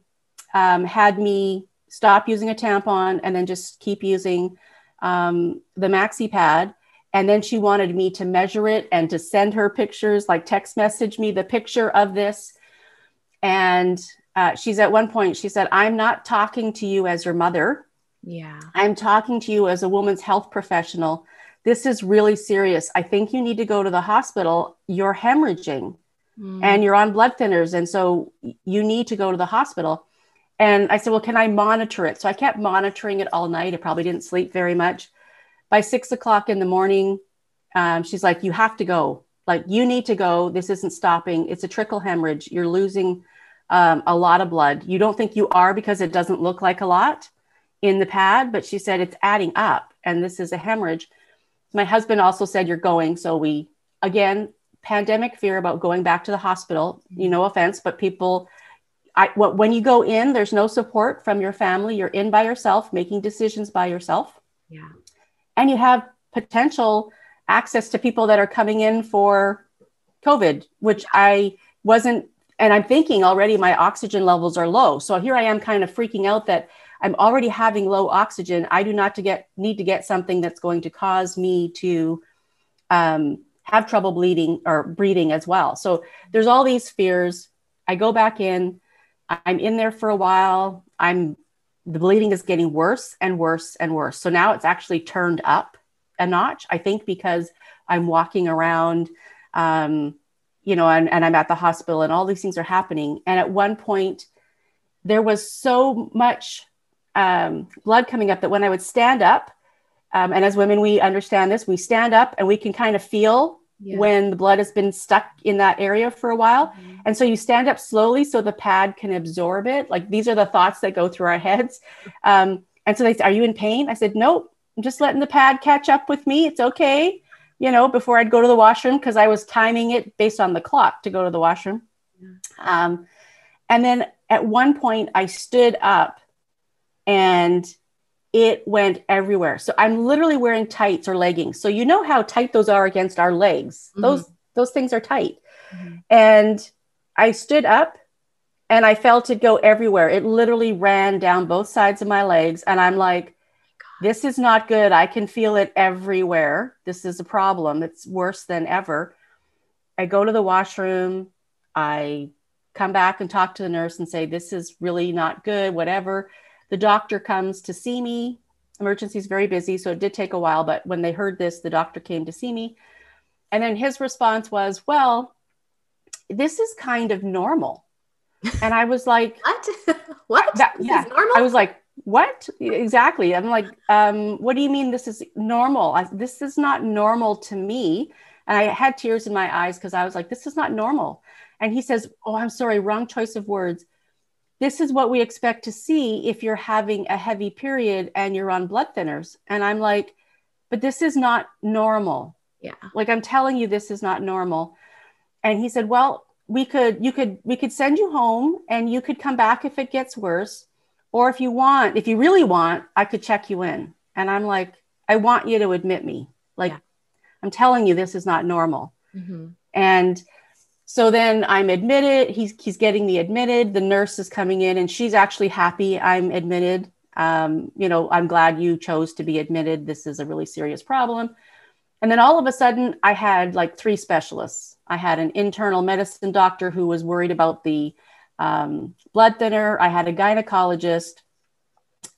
um, 0.52 0.84
had 0.84 1.18
me 1.18 1.68
stop 1.88 2.28
using 2.28 2.50
a 2.50 2.54
tampon 2.54 3.20
and 3.22 3.36
then 3.36 3.46
just 3.46 3.78
keep 3.78 4.02
using 4.02 4.56
um, 5.00 5.60
the 5.76 5.86
maxi 5.86 6.28
pad 6.28 6.74
and 7.12 7.28
then 7.28 7.42
she 7.42 7.58
wanted 7.58 7.94
me 7.94 8.10
to 8.12 8.24
measure 8.24 8.66
it 8.66 8.88
and 8.90 9.10
to 9.10 9.18
send 9.18 9.54
her 9.54 9.68
pictures, 9.68 10.28
like 10.28 10.46
text 10.46 10.76
message 10.76 11.18
me 11.18 11.30
the 11.30 11.44
picture 11.44 11.90
of 11.90 12.14
this. 12.14 12.54
And 13.42 14.00
uh, 14.34 14.54
she's 14.54 14.78
at 14.78 14.92
one 14.92 15.08
point, 15.08 15.36
she 15.36 15.50
said, 15.50 15.68
I'm 15.70 15.96
not 15.96 16.24
talking 16.24 16.72
to 16.74 16.86
you 16.86 17.06
as 17.06 17.24
your 17.24 17.34
mother. 17.34 17.86
Yeah. 18.22 18.60
I'm 18.74 18.94
talking 18.94 19.40
to 19.40 19.52
you 19.52 19.68
as 19.68 19.82
a 19.82 19.88
woman's 19.88 20.22
health 20.22 20.50
professional. 20.50 21.26
This 21.64 21.84
is 21.84 22.02
really 22.02 22.36
serious. 22.36 22.90
I 22.94 23.02
think 23.02 23.32
you 23.32 23.42
need 23.42 23.58
to 23.58 23.66
go 23.66 23.82
to 23.82 23.90
the 23.90 24.00
hospital. 24.00 24.78
You're 24.86 25.14
hemorrhaging 25.14 25.96
mm. 26.38 26.62
and 26.62 26.82
you're 26.82 26.94
on 26.94 27.12
blood 27.12 27.32
thinners. 27.38 27.74
And 27.74 27.88
so 27.88 28.32
you 28.64 28.82
need 28.82 29.08
to 29.08 29.16
go 29.16 29.30
to 29.30 29.36
the 29.36 29.46
hospital. 29.46 30.06
And 30.58 30.90
I 30.90 30.98
said, 30.98 31.10
Well, 31.10 31.20
can 31.20 31.36
I 31.36 31.48
monitor 31.48 32.06
it? 32.06 32.20
So 32.20 32.28
I 32.28 32.32
kept 32.32 32.58
monitoring 32.58 33.20
it 33.20 33.28
all 33.32 33.48
night. 33.48 33.74
I 33.74 33.78
probably 33.78 34.04
didn't 34.04 34.24
sleep 34.24 34.52
very 34.52 34.74
much. 34.74 35.10
By 35.70 35.80
six 35.80 36.12
o'clock 36.12 36.48
in 36.48 36.58
the 36.58 36.66
morning, 36.66 37.18
um, 37.74 38.02
she's 38.02 38.22
like, 38.22 38.42
You 38.42 38.52
have 38.52 38.76
to 38.76 38.84
go. 38.84 39.24
Like, 39.46 39.64
you 39.66 39.84
need 39.84 40.06
to 40.06 40.14
go. 40.14 40.50
This 40.50 40.70
isn't 40.70 40.92
stopping. 40.92 41.48
It's 41.48 41.64
a 41.64 41.68
trickle 41.68 41.98
hemorrhage. 41.98 42.48
You're 42.52 42.68
losing 42.68 43.24
um, 43.70 44.02
a 44.06 44.16
lot 44.16 44.40
of 44.40 44.50
blood. 44.50 44.84
You 44.84 44.98
don't 44.98 45.16
think 45.16 45.34
you 45.34 45.48
are 45.48 45.74
because 45.74 46.00
it 46.00 46.12
doesn't 46.12 46.40
look 46.40 46.62
like 46.62 46.80
a 46.80 46.86
lot 46.86 47.28
in 47.80 47.98
the 47.98 48.06
pad, 48.06 48.52
but 48.52 48.64
she 48.64 48.78
said 48.78 49.00
it's 49.00 49.16
adding 49.22 49.52
up 49.56 49.92
and 50.04 50.22
this 50.22 50.38
is 50.38 50.52
a 50.52 50.56
hemorrhage. 50.56 51.08
My 51.72 51.84
husband 51.84 52.20
also 52.20 52.44
said, 52.44 52.68
You're 52.68 52.76
going. 52.76 53.16
So 53.16 53.36
we, 53.36 53.68
again, 54.00 54.52
pandemic 54.82 55.38
fear 55.38 55.58
about 55.58 55.80
going 55.80 56.02
back 56.02 56.24
to 56.24 56.30
the 56.30 56.36
hospital. 56.36 57.02
You 57.10 57.28
know, 57.28 57.44
offense, 57.44 57.80
but 57.80 57.98
people 57.98 58.48
I, 59.14 59.28
when 59.36 59.72
you 59.72 59.80
go 59.82 60.02
in, 60.02 60.32
there's 60.32 60.52
no 60.52 60.66
support 60.66 61.24
from 61.24 61.40
your 61.40 61.52
family. 61.52 61.96
You're 61.96 62.08
in 62.08 62.30
by 62.30 62.44
yourself, 62.44 62.92
making 62.92 63.20
decisions 63.20 63.70
by 63.70 63.86
yourself. 63.86 64.40
Yeah. 64.70 64.88
And 65.56 65.68
you 65.68 65.76
have 65.76 66.08
potential 66.32 67.12
access 67.46 67.90
to 67.90 67.98
people 67.98 68.28
that 68.28 68.38
are 68.38 68.46
coming 68.46 68.80
in 68.80 69.02
for 69.02 69.66
COVID, 70.24 70.64
which 70.78 71.04
I 71.12 71.56
wasn't, 71.84 72.30
and 72.58 72.72
I'm 72.72 72.84
thinking 72.84 73.22
already 73.22 73.58
my 73.58 73.76
oxygen 73.76 74.24
levels 74.24 74.56
are 74.56 74.68
low. 74.68 74.98
So 74.98 75.20
here 75.20 75.36
I 75.36 75.42
am 75.42 75.60
kind 75.60 75.84
of 75.84 75.92
freaking 75.92 76.26
out 76.26 76.46
that 76.46 76.70
I'm 77.02 77.14
already 77.16 77.48
having 77.48 77.86
low 77.86 78.08
oxygen. 78.08 78.66
I 78.70 78.82
do 78.82 78.94
not 78.94 79.16
to 79.16 79.22
get 79.22 79.48
need 79.56 79.76
to 79.78 79.84
get 79.84 80.06
something 80.06 80.40
that's 80.40 80.60
going 80.60 80.82
to 80.82 80.90
cause 80.90 81.36
me 81.36 81.70
to 81.72 82.22
um, 82.88 83.44
have 83.72 83.88
trouble 83.88 84.12
bleeding 84.12 84.60
or 84.66 84.82
breathing 84.84 85.32
as 85.32 85.46
well. 85.46 85.74
So 85.76 86.04
there's 86.30 86.46
all 86.46 86.62
these 86.62 86.90
fears. 86.90 87.48
I 87.88 87.96
go 87.96 88.12
back 88.12 88.38
in 88.38 88.80
I'm 89.46 89.58
in 89.58 89.76
there 89.76 89.92
for 89.92 90.08
a 90.08 90.16
while. 90.16 90.84
I'm 90.98 91.36
the 91.86 91.98
bleeding 91.98 92.32
is 92.32 92.42
getting 92.42 92.72
worse 92.72 93.16
and 93.20 93.38
worse 93.38 93.76
and 93.76 93.94
worse. 93.94 94.18
So 94.18 94.30
now 94.30 94.52
it's 94.52 94.64
actually 94.64 95.00
turned 95.00 95.40
up 95.42 95.76
a 96.18 96.26
notch, 96.26 96.66
I 96.70 96.78
think, 96.78 97.06
because 97.06 97.50
I'm 97.88 98.06
walking 98.06 98.46
around, 98.46 99.10
um, 99.52 100.14
you 100.62 100.76
know, 100.76 100.88
and, 100.88 101.10
and 101.10 101.24
I'm 101.24 101.34
at 101.34 101.48
the 101.48 101.56
hospital 101.56 102.02
and 102.02 102.12
all 102.12 102.24
these 102.24 102.40
things 102.40 102.56
are 102.56 102.62
happening. 102.62 103.20
And 103.26 103.40
at 103.40 103.50
one 103.50 103.74
point, 103.74 104.26
there 105.04 105.22
was 105.22 105.50
so 105.50 106.10
much 106.14 106.64
um, 107.16 107.68
blood 107.84 108.06
coming 108.06 108.30
up 108.30 108.42
that 108.42 108.50
when 108.50 108.62
I 108.62 108.68
would 108.68 108.82
stand 108.82 109.22
up, 109.22 109.50
um, 110.14 110.32
and 110.32 110.44
as 110.44 110.56
women, 110.56 110.80
we 110.80 111.00
understand 111.00 111.50
this, 111.50 111.66
we 111.66 111.76
stand 111.76 112.14
up 112.14 112.36
and 112.38 112.46
we 112.46 112.58
can 112.58 112.72
kind 112.72 112.94
of 112.94 113.02
feel 113.02 113.58
yeah. 113.82 113.98
when 113.98 114.30
the 114.30 114.36
blood 114.36 114.58
has 114.58 114.70
been 114.70 114.92
stuck 114.92 115.26
in 115.44 115.58
that 115.58 115.80
area 115.80 116.10
for 116.10 116.30
a 116.30 116.36
while. 116.36 116.68
Mm-hmm. 116.68 116.96
And 117.06 117.16
so 117.16 117.24
you 117.24 117.36
stand 117.36 117.68
up 117.68 117.78
slowly 117.78 118.24
so 118.24 118.40
the 118.40 118.52
pad 118.52 118.96
can 118.96 119.12
absorb 119.12 119.66
it. 119.66 119.90
Like 119.90 120.08
these 120.08 120.28
are 120.28 120.34
the 120.34 120.46
thoughts 120.46 120.80
that 120.80 120.94
go 120.94 121.08
through 121.08 121.28
our 121.28 121.38
heads. 121.38 121.80
Um, 122.24 122.64
and 122.86 122.96
so 122.96 123.04
they 123.04 123.14
said, 123.14 123.24
Are 123.24 123.32
you 123.32 123.42
in 123.42 123.54
pain? 123.54 123.88
I 123.88 123.94
said, 123.94 124.14
Nope, 124.14 124.52
I'm 124.76 124.82
just 124.82 125.00
letting 125.00 125.20
the 125.20 125.26
pad 125.26 125.60
catch 125.60 125.88
up 125.88 126.08
with 126.08 126.26
me. 126.26 126.46
It's 126.46 126.60
okay. 126.60 127.22
You 127.58 127.72
know, 127.72 127.88
before 127.88 128.18
I'd 128.18 128.30
go 128.30 128.40
to 128.40 128.48
the 128.48 128.54
washroom 128.54 128.98
because 128.98 129.16
I 129.16 129.28
was 129.28 129.44
timing 129.44 129.90
it 129.90 130.16
based 130.16 130.40
on 130.40 130.52
the 130.52 130.60
clock 130.60 131.02
to 131.02 131.10
go 131.10 131.24
to 131.24 131.30
the 131.30 131.38
washroom. 131.40 131.82
Um, 132.58 133.06
and 133.68 133.84
then 133.84 134.06
at 134.28 134.44
one 134.44 134.78
point, 134.78 135.10
I 135.14 135.26
stood 135.26 135.76
up 135.80 136.20
and 137.06 137.64
it 138.32 138.66
went 138.66 139.02
everywhere. 139.08 139.58
So 139.58 139.74
I'm 139.76 140.04
literally 140.04 140.36
wearing 140.36 140.66
tights 140.66 141.06
or 141.06 141.16
leggings. 141.16 141.60
So 141.60 141.68
you 141.68 141.84
know 141.84 142.02
how 142.02 142.22
tight 142.22 142.52
those 142.52 142.68
are 142.68 142.86
against 142.86 143.18
our 143.18 143.32
legs. 143.32 143.90
Mm-hmm. 143.90 144.02
Those 144.02 144.30
those 144.54 144.70
things 144.70 144.92
are 144.92 145.00
tight. 145.00 145.38
Mm-hmm. 145.74 145.96
And 146.10 146.70
I 147.16 147.32
stood 147.32 147.64
up 147.64 147.96
and 148.70 148.86
I 148.86 148.94
felt 148.94 149.30
it 149.30 149.42
go 149.42 149.56
everywhere. 149.56 150.08
It 150.08 150.24
literally 150.24 150.72
ran 150.72 151.18
down 151.18 151.46
both 151.46 151.68
sides 151.68 152.00
of 152.00 152.08
my 152.08 152.22
legs 152.24 152.62
and 152.62 152.80
I'm 152.80 152.96
like 152.96 153.34
this 154.02 154.24
is 154.24 154.36
not 154.36 154.66
good. 154.66 154.90
I 154.90 155.06
can 155.06 155.28
feel 155.28 155.54
it 155.54 155.72
everywhere. 155.76 156.74
This 156.84 157.04
is 157.04 157.20
a 157.20 157.24
problem. 157.24 157.84
It's 157.84 158.04
worse 158.04 158.44
than 158.44 158.66
ever. 158.66 159.14
I 159.96 160.06
go 160.06 160.24
to 160.24 160.32
the 160.32 160.42
washroom. 160.42 161.28
I 161.72 162.30
come 162.74 162.92
back 162.92 163.20
and 163.20 163.30
talk 163.30 163.54
to 163.54 163.62
the 163.62 163.68
nurse 163.68 164.00
and 164.00 164.08
say, 164.08 164.26
This 164.26 164.52
is 164.52 164.74
really 164.80 165.12
not 165.12 165.44
good, 165.44 165.72
whatever. 165.72 166.30
The 166.72 166.78
doctor 166.78 167.20
comes 167.20 167.60
to 167.62 167.74
see 167.74 168.00
me. 168.00 168.40
Emergency 168.80 169.18
is 169.18 169.26
very 169.26 169.46
busy, 169.46 169.76
so 169.76 169.90
it 169.90 169.98
did 169.98 170.14
take 170.14 170.32
a 170.32 170.38
while. 170.38 170.64
But 170.64 170.86
when 170.86 171.02
they 171.02 171.12
heard 171.12 171.36
this, 171.36 171.60
the 171.60 171.68
doctor 171.68 172.00
came 172.00 172.24
to 172.24 172.32
see 172.32 172.50
me. 172.50 172.76
And 173.52 173.62
then 173.62 173.76
his 173.76 174.00
response 174.00 174.50
was, 174.50 174.80
Well, 174.86 175.34
this 176.30 176.58
is 176.58 176.74
kind 176.78 177.12
of 177.12 177.22
normal. 177.22 177.84
And 178.62 178.72
I 178.72 178.86
was 178.86 179.06
like, 179.06 179.38
What? 179.44 179.68
what? 180.28 180.54
That, 180.54 180.76
yeah. 180.80 181.04
I 181.36 181.42
was 181.42 181.52
like, 181.52 181.76
What? 182.04 182.48
Exactly. 182.58 183.34
I'm 183.34 183.50
like, 183.50 183.66
um, 183.90 184.38
What 184.38 184.56
do 184.56 184.62
you 184.62 184.70
mean 184.70 184.90
this 184.90 185.08
is 185.08 185.22
normal? 185.36 185.92
I, 185.92 186.06
this 186.10 186.40
is 186.40 186.56
not 186.56 186.82
normal 186.82 187.36
to 187.36 187.54
me. 187.54 188.14
And 188.46 188.56
I 188.56 188.62
had 188.62 188.96
tears 188.96 189.26
in 189.26 189.34
my 189.34 189.54
eyes 189.54 189.76
because 189.76 189.92
I 189.92 190.06
was 190.06 190.14
like, 190.14 190.30
This 190.30 190.46
is 190.46 190.56
not 190.56 190.72
normal. 190.72 191.22
And 191.60 191.74
he 191.74 191.82
says, 191.82 192.08
Oh, 192.24 192.34
I'm 192.34 192.48
sorry, 192.48 192.78
wrong 192.78 193.06
choice 193.06 193.36
of 193.36 193.46
words 193.46 193.84
this 194.62 194.80
is 194.80 194.92
what 194.92 195.10
we 195.10 195.20
expect 195.20 195.64
to 195.64 195.72
see 195.72 196.28
if 196.28 196.44
you're 196.44 196.54
having 196.54 197.06
a 197.08 197.16
heavy 197.16 197.50
period 197.50 198.12
and 198.14 198.36
you're 198.36 198.50
on 198.50 198.68
blood 198.68 198.88
thinners. 198.96 199.36
And 199.48 199.64
I'm 199.64 199.80
like, 199.80 200.14
but 200.70 200.80
this 200.80 201.02
is 201.02 201.16
not 201.16 201.48
normal. 201.62 202.36
Yeah. 202.60 202.74
Like 202.94 203.08
I'm 203.08 203.22
telling 203.22 203.56
you, 203.56 203.66
this 203.66 203.90
is 203.90 204.02
not 204.02 204.22
normal. 204.22 204.76
And 205.42 205.58
he 205.58 205.68
said, 205.68 205.88
well, 205.88 206.24
we 206.46 206.64
could, 206.64 207.04
you 207.04 207.10
could, 207.10 207.38
we 207.42 207.56
could 207.56 207.72
send 207.72 207.98
you 207.98 208.12
home 208.12 208.58
and 208.68 208.90
you 208.90 209.00
could 209.00 209.18
come 209.18 209.36
back 209.36 209.64
if 209.64 209.80
it 209.80 209.90
gets 209.90 210.16
worse. 210.16 210.66
Or 211.10 211.28
if 211.28 211.40
you 211.40 211.50
want, 211.50 211.96
if 211.96 212.06
you 212.06 212.16
really 212.16 212.44
want, 212.44 212.84
I 212.94 213.04
could 213.04 213.22
check 213.22 213.50
you 213.50 213.62
in. 213.62 213.94
And 214.14 214.30
I'm 214.30 214.44
like, 214.44 214.74
I 215.08 215.16
want 215.16 215.48
you 215.48 215.58
to 215.58 215.72
admit 215.72 216.04
me. 216.04 216.28
Like, 216.56 216.70
yeah. 216.70 216.78
I'm 217.42 217.50
telling 217.50 217.88
you, 217.88 217.96
this 217.96 218.14
is 218.14 218.26
not 218.26 218.44
normal. 218.44 218.92
Mm-hmm. 219.14 219.48
And 219.74 220.22
so 220.92 221.10
then 221.10 221.46
I'm 221.48 221.70
admitted. 221.70 222.34
He's 222.34 222.52
he's 222.60 222.76
getting 222.76 223.06
me 223.06 223.16
admitted. 223.16 223.72
The 223.72 223.80
nurse 223.80 224.18
is 224.18 224.28
coming 224.28 224.60
in, 224.60 224.76
and 224.76 224.90
she's 224.90 225.14
actually 225.14 225.48
happy 225.48 225.98
I'm 225.98 226.30
admitted. 226.30 226.92
Um, 227.16 227.72
you 227.74 227.88
know, 227.88 228.10
I'm 228.10 228.26
glad 228.26 228.60
you 228.60 228.76
chose 228.76 229.14
to 229.14 229.22
be 229.22 229.38
admitted. 229.38 229.86
This 229.86 230.06
is 230.06 230.20
a 230.20 230.26
really 230.26 230.44
serious 230.44 230.82
problem. 230.82 231.34
And 232.02 232.10
then 232.10 232.18
all 232.18 232.38
of 232.38 232.46
a 232.46 232.52
sudden, 232.52 232.96
I 233.02 233.14
had 233.14 233.54
like 233.54 233.78
three 233.78 233.96
specialists. 233.96 234.76
I 234.86 234.98
had 234.98 235.18
an 235.18 235.32
internal 235.34 235.80
medicine 235.80 236.30
doctor 236.30 236.70
who 236.70 236.86
was 236.86 237.02
worried 237.02 237.30
about 237.30 237.64
the 237.64 237.94
um, 238.38 238.94
blood 239.14 239.38
thinner. 239.38 239.80
I 239.80 239.88
had 239.88 240.08
a 240.08 240.12
gynecologist. 240.12 241.22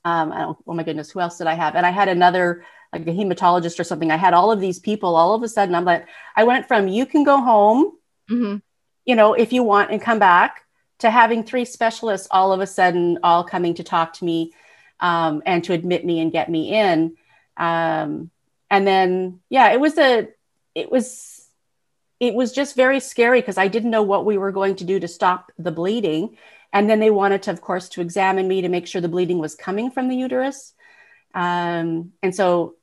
Um, 0.03 0.57
oh 0.67 0.73
my 0.73 0.83
goodness, 0.83 1.11
who 1.11 1.21
else 1.21 1.37
did 1.37 1.47
I 1.47 1.53
have? 1.53 1.75
And 1.75 1.85
I 1.85 1.91
had 1.91 2.09
another 2.09 2.65
like 2.91 3.03
a 3.03 3.11
hematologist 3.11 3.79
or 3.79 3.85
something. 3.85 4.11
I 4.11 4.17
had 4.17 4.33
all 4.33 4.51
of 4.51 4.59
these 4.59 4.79
people. 4.79 5.15
All 5.15 5.33
of 5.33 5.43
a 5.43 5.47
sudden, 5.47 5.75
I'm 5.75 5.85
like, 5.85 6.07
I 6.35 6.43
went 6.43 6.67
from 6.67 6.89
you 6.89 7.05
can 7.05 7.23
go 7.23 7.37
home 7.37 7.93
mm-hmm. 8.29 8.57
you 9.05 9.15
know, 9.15 9.33
if 9.33 9.53
you 9.53 9.63
want 9.63 9.91
and 9.91 10.01
come 10.01 10.19
back 10.19 10.61
to 10.99 11.09
having 11.09 11.43
three 11.43 11.65
specialists 11.65 12.27
all 12.31 12.53
of 12.53 12.61
a 12.61 12.67
sudden 12.67 13.19
all 13.23 13.43
coming 13.43 13.73
to 13.75 13.83
talk 13.83 14.13
to 14.13 14.25
me 14.25 14.53
um, 14.99 15.43
and 15.45 15.63
to 15.65 15.73
admit 15.73 16.05
me 16.05 16.19
and 16.19 16.31
get 16.31 16.49
me 16.49 16.73
in. 16.73 17.15
Um, 17.57 18.31
and 18.69 18.87
then, 18.87 19.39
yeah, 19.49 19.71
it 19.71 19.79
was 19.79 19.97
a, 19.97 20.29
it 20.73 20.91
was, 20.91 21.47
it 22.19 22.33
was 22.33 22.53
just 22.53 22.75
very 22.75 22.99
scary 22.99 23.41
because 23.41 23.57
I 23.57 23.67
didn't 23.67 23.91
know 23.91 24.03
what 24.03 24.25
we 24.25 24.37
were 24.37 24.51
going 24.51 24.77
to 24.77 24.83
do 24.83 24.99
to 24.99 25.07
stop 25.07 25.51
the 25.57 25.71
bleeding. 25.71 26.37
And 26.71 26.89
then 26.89 26.99
they 26.99 27.11
wanted 27.11 27.43
to, 27.43 27.51
of 27.51 27.61
course, 27.61 27.89
to 27.89 28.01
examine 28.01 28.47
me 28.47 28.61
to 28.61 28.69
make 28.69 28.87
sure 28.87 29.01
the 29.01 29.07
bleeding 29.07 29.39
was 29.39 29.55
coming 29.55 29.91
from 29.91 30.07
the 30.07 30.15
uterus. 30.15 30.73
Um, 31.33 32.13
and 32.23 32.33
so, 32.33 32.75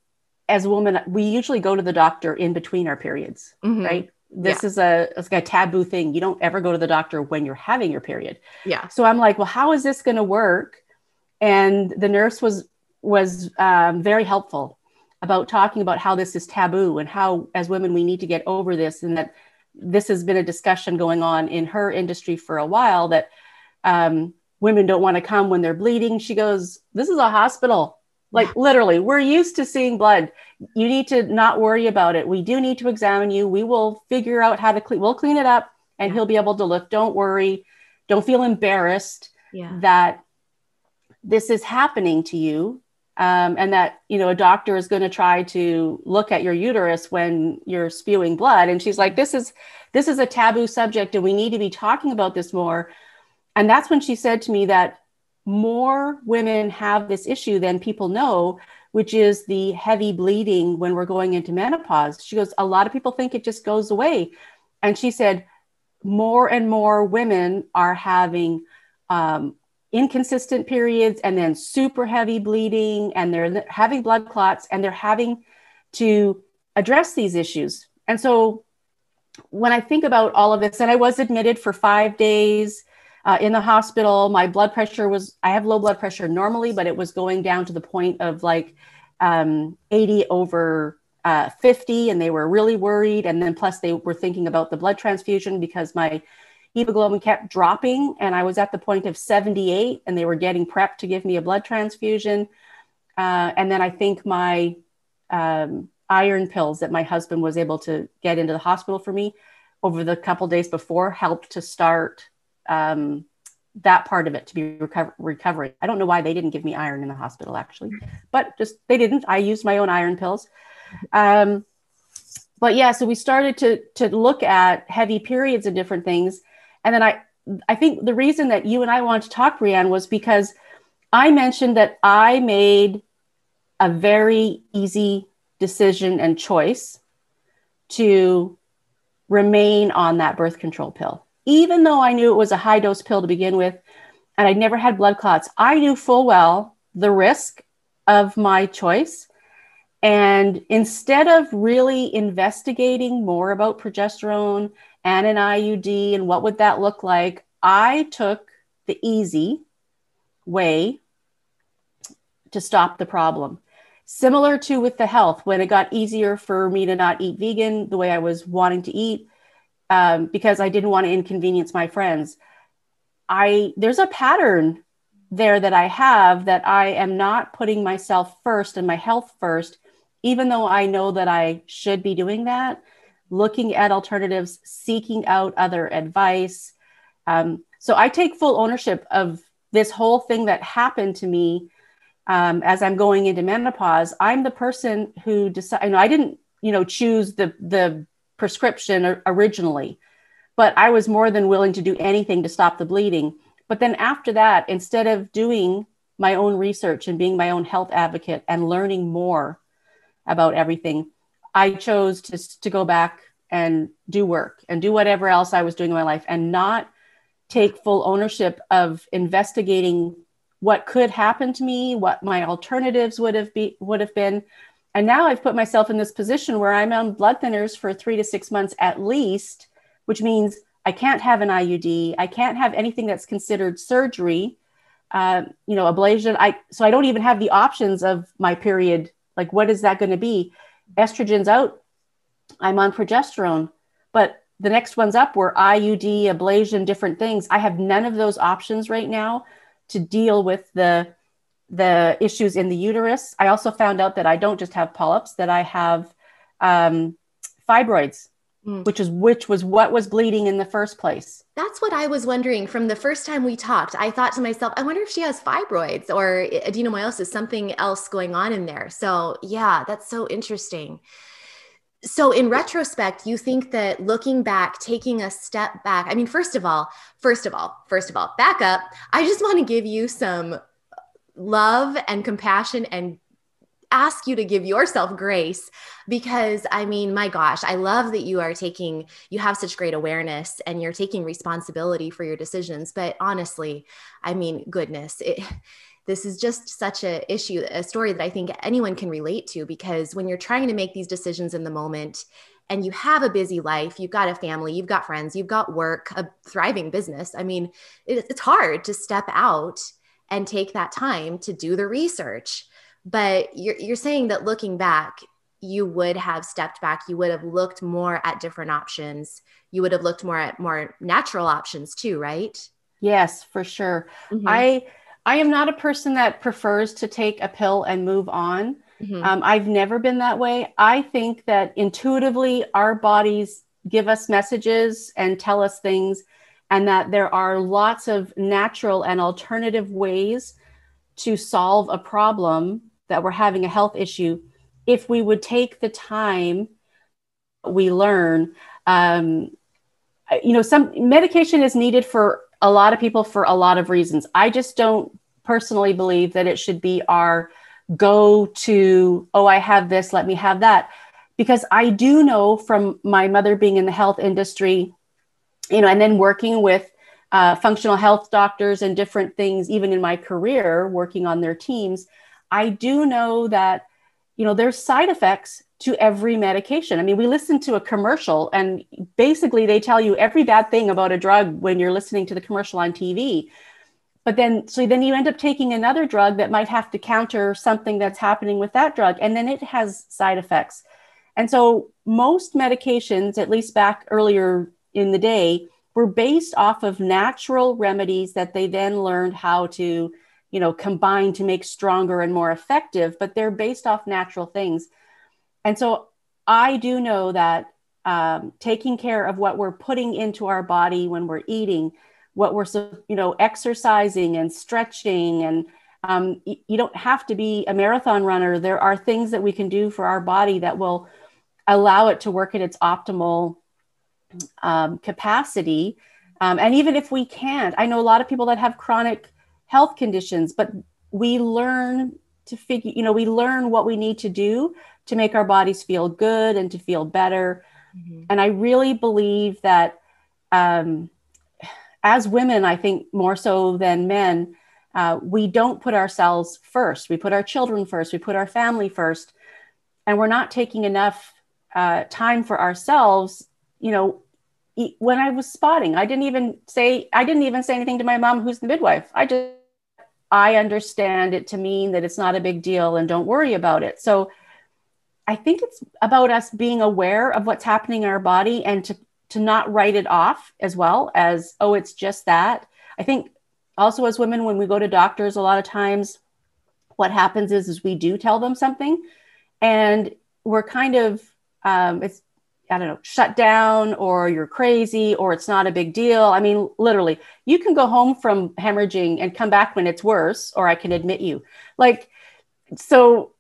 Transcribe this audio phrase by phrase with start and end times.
[0.49, 3.85] as a woman, we usually go to the doctor in between our periods, mm-hmm.
[3.85, 4.11] right?
[4.35, 4.67] This yeah.
[4.67, 6.15] is a it's like a taboo thing.
[6.15, 8.39] You don't ever go to the doctor when you're having your period.
[8.65, 8.89] Yeah.
[8.89, 10.77] So I'm like, well, how is this going to work?
[11.41, 12.69] And the nurse was
[13.03, 14.79] was um, very helpful
[15.21, 18.43] about talking about how this is taboo and how as women we need to get
[18.47, 19.35] over this and that
[19.75, 23.31] this has been a discussion going on in her industry for a while that
[23.85, 26.19] um, women don't want to come when they're bleeding.
[26.19, 27.99] She goes, this is a hospital.
[28.31, 30.33] Like literally, we're used to seeing blood.
[30.75, 32.27] You need to not worry about it.
[32.27, 33.49] We do need to examine you.
[33.49, 35.01] We will figure out how to clean.
[35.01, 36.15] We'll clean it up, and yeah.
[36.15, 36.91] he'll be able to look.
[36.91, 37.67] Don't worry.
[38.09, 39.79] Don't feel embarrassed yeah.
[39.81, 40.25] that
[41.25, 42.83] this is happening to you,
[43.17, 46.55] um, and that you know a doctor is going to try to look at your
[46.55, 48.69] uterus when you're spewing blood.
[48.69, 49.53] And she's like, "This is
[49.93, 52.91] this is a taboo subject, and we need to be talking about this more."
[53.55, 55.01] And that's when she said to me that
[55.45, 58.59] more women have this issue than people know,
[58.93, 62.25] which is the heavy bleeding when we're going into menopause.
[62.25, 64.33] She goes, A lot of people think it just goes away.
[64.83, 65.47] And she said,
[66.05, 68.65] More and more women are having
[69.11, 69.57] um,
[69.91, 75.45] inconsistent periods and then super heavy bleeding, and they're having blood clots, and they're having
[75.93, 76.43] to
[76.77, 77.87] address these issues.
[78.07, 78.65] And so
[79.51, 82.85] when I think about all of this, and I was admitted for five days
[83.25, 84.29] uh, in the hospital.
[84.29, 87.65] My blood pressure was, I have low blood pressure normally, but it was going down
[87.67, 88.75] to the point of like
[89.21, 93.27] um, 80 over uh, 50, and they were really worried.
[93.27, 96.23] And then plus, they were thinking about the blood transfusion because my
[96.75, 100.67] hemoglobin kept dropping, and I was at the point of 78, and they were getting
[100.67, 102.49] prepped to give me a blood transfusion.
[103.17, 104.77] Uh, and then I think my
[105.31, 109.35] um, iron pills that my husband was able to get into the hospital for me
[109.83, 112.29] over the couple days before helped to start
[112.69, 113.25] um,
[113.83, 115.73] that part of it to be recover- recovering.
[115.81, 117.93] I don't know why they didn't give me iron in the hospital actually,
[118.31, 119.25] but just they didn't.
[119.29, 120.47] I used my own iron pills.
[121.13, 121.65] Um,
[122.59, 126.41] but yeah, so we started to to look at heavy periods and different things,
[126.85, 127.23] and then I
[127.69, 130.53] I think the reason that you and I wanted to talk, Brianne, was because
[131.13, 133.03] I mentioned that I made
[133.81, 135.27] a very easy
[135.59, 137.01] decision and choice
[137.91, 138.59] to
[139.29, 141.27] remain on that birth control pill.
[141.45, 143.77] Even though I knew it was a high dose pill to begin with,
[144.39, 147.63] and I never had blood clots, I knew full well the risk
[148.07, 149.29] of my choice.
[150.03, 154.73] And instead of really investigating more about progesterone
[155.05, 158.51] and an IUD and what would that look like, I took
[158.87, 159.63] the easy
[160.45, 161.01] way
[162.51, 163.59] to stop the problem.
[164.05, 167.89] Similar to with the health, when it got easier for me to not eat vegan
[167.89, 169.29] the way I was wanting to eat,
[169.93, 172.39] um, because I didn't want to inconvenience my friends.
[173.29, 174.83] I there's a pattern
[175.31, 179.77] there that I have that I am not putting myself first and my health first,
[180.23, 182.83] even though I know that I should be doing that.
[183.29, 186.73] Looking at alternatives, seeking out other advice.
[187.27, 189.41] Um, so I take full ownership of
[189.73, 191.69] this whole thing that happened to me
[192.27, 195.85] um, as I'm going into menopause, I'm the person who decide.
[195.85, 198.07] You know, I didn't, you know, choose the the
[198.43, 200.01] prescription originally,
[200.57, 203.37] but I was more than willing to do anything to stop the bleeding.
[203.69, 205.87] But then after that, instead of doing
[206.19, 209.61] my own research and being my own health advocate and learning more
[210.27, 211.13] about everything,
[211.55, 215.77] I chose to to go back and do work and do whatever else I was
[215.77, 216.91] doing in my life and not
[217.49, 220.17] take full ownership of investigating
[220.59, 224.43] what could happen to me, what my alternatives would have be would have been.
[224.95, 228.17] And now I've put myself in this position where I'm on blood thinners for three
[228.17, 229.69] to six months at least,
[230.05, 232.15] which means I can't have an IUD.
[232.19, 234.59] I can't have anything that's considered surgery,
[235.11, 236.37] uh, you know, ablation.
[236.39, 239.11] I so I don't even have the options of my period.
[239.37, 240.53] Like, what is that going to be?
[240.97, 241.81] Estrogen's out.
[242.61, 243.71] I'm on progesterone,
[244.13, 247.47] but the next one's up were IUD, ablation, different things.
[247.51, 249.47] I have none of those options right now
[249.89, 251.15] to deal with the
[251.73, 253.35] the issues in the uterus.
[253.39, 256.15] I also found out that I don't just have polyps; that I have
[256.61, 257.17] um,
[257.69, 258.29] fibroids,
[258.67, 258.85] mm.
[258.85, 261.43] which is which was what was bleeding in the first place.
[261.57, 263.97] That's what I was wondering from the first time we talked.
[263.99, 268.35] I thought to myself, I wonder if she has fibroids or adenomyosis, something else going
[268.35, 268.91] on in there.
[268.91, 271.01] So yeah, that's so interesting.
[272.05, 276.57] So, in retrospect, you think that looking back, taking a step back, I mean, first
[276.57, 278.81] of all, first of all, first of all, back up.
[279.13, 280.59] I just want to give you some
[281.37, 283.19] love and compassion and
[283.93, 285.71] ask you to give yourself grace
[286.09, 289.95] because I mean, my gosh, I love that you are taking, you have such great
[289.95, 292.93] awareness and you're taking responsibility for your decisions.
[292.93, 293.87] But honestly,
[294.23, 295.41] I mean, goodness, it,
[296.05, 299.65] this is just such a issue a story that i think anyone can relate to
[299.65, 302.25] because when you're trying to make these decisions in the moment
[302.69, 305.73] and you have a busy life you've got a family you've got friends you've got
[305.73, 307.71] work a thriving business i mean
[308.05, 309.81] it, it's hard to step out
[310.33, 312.67] and take that time to do the research
[313.05, 315.19] but you're, you're saying that looking back
[315.61, 319.93] you would have stepped back you would have looked more at different options you would
[319.93, 322.69] have looked more at more natural options too right
[323.01, 324.49] yes for sure mm-hmm.
[324.49, 324.83] i
[325.25, 328.77] I am not a person that prefers to take a pill and move on.
[329.01, 329.23] Mm-hmm.
[329.23, 330.75] Um, I've never been that way.
[330.79, 336.23] I think that intuitively our bodies give us messages and tell us things,
[336.73, 340.55] and that there are lots of natural and alternative ways
[341.17, 344.41] to solve a problem that we're having a health issue
[344.87, 346.67] if we would take the time
[347.69, 348.55] we learn.
[348.87, 349.51] Um,
[350.43, 353.91] you know, some medication is needed for a lot of people for a lot of
[353.91, 354.27] reasons.
[354.35, 355.13] I just don't
[355.45, 357.51] personally believe that it should be our
[357.95, 360.89] go to, oh, I have this, let me have that.
[361.37, 364.95] Because I do know from my mother being in the health industry,
[365.71, 366.91] you know, and then working with
[367.33, 372.07] uh, functional health doctors and different things, even in my career, working on their teams,
[372.51, 373.87] I do know that,
[374.37, 377.01] you know, there's side effects to every medication.
[377.01, 378.85] I mean, we listen to a commercial and
[379.17, 382.41] basically they tell you every bad thing about a drug when you're listening to the
[382.41, 383.49] commercial on TV.
[384.25, 387.55] But then, so then you end up taking another drug that might have to counter
[387.55, 390.85] something that's happening with that drug, and then it has side effects.
[391.37, 397.01] And so, most medications, at least back earlier in the day, were based off of
[397.01, 400.13] natural remedies that they then learned how to,
[400.51, 403.17] you know, combine to make stronger and more effective.
[403.19, 404.87] But they're based off natural things.
[405.65, 406.09] And so,
[406.47, 407.67] I do know that
[408.05, 411.93] um, taking care of what we're putting into our body when we're eating
[412.35, 412.67] what we're
[413.09, 415.67] you know exercising and stretching and
[416.05, 419.69] um, you don't have to be a marathon runner there are things that we can
[419.69, 421.09] do for our body that will
[421.69, 423.57] allow it to work at its optimal
[424.63, 425.97] um, capacity
[426.41, 429.29] um, and even if we can't i know a lot of people that have chronic
[429.67, 430.71] health conditions but
[431.11, 434.75] we learn to figure you know we learn what we need to do
[435.07, 437.65] to make our bodies feel good and to feel better
[437.97, 438.25] mm-hmm.
[438.31, 439.99] and i really believe that
[440.53, 441.09] um,
[442.03, 444.57] as women, I think more so than men,
[444.95, 447.09] uh, we don't put ourselves first.
[447.09, 448.13] We put our children first.
[448.13, 449.33] We put our family first,
[450.07, 451.33] and we're not taking enough
[451.75, 453.47] uh, time for ourselves.
[453.83, 454.23] You know,
[454.99, 458.17] when I was spotting, I didn't even say I didn't even say anything to my
[458.17, 459.11] mom, who's the midwife.
[459.15, 459.51] I just
[460.31, 463.83] I understand it to mean that it's not a big deal and don't worry about
[463.83, 464.01] it.
[464.01, 464.31] So
[465.29, 468.97] I think it's about us being aware of what's happening in our body and to
[469.33, 472.67] to not write it off as well as oh it's just that
[472.99, 473.31] i think
[473.79, 476.19] also as women when we go to doctors a lot of times
[476.97, 479.03] what happens is is we do tell them something
[479.63, 480.15] and
[480.45, 481.23] we're kind of
[481.65, 482.21] um, it's
[482.73, 486.41] i don't know shut down or you're crazy or it's not a big deal i
[486.41, 490.67] mean literally you can go home from hemorrhaging and come back when it's worse or
[490.67, 491.43] i can admit you
[491.79, 492.09] like
[492.77, 493.33] so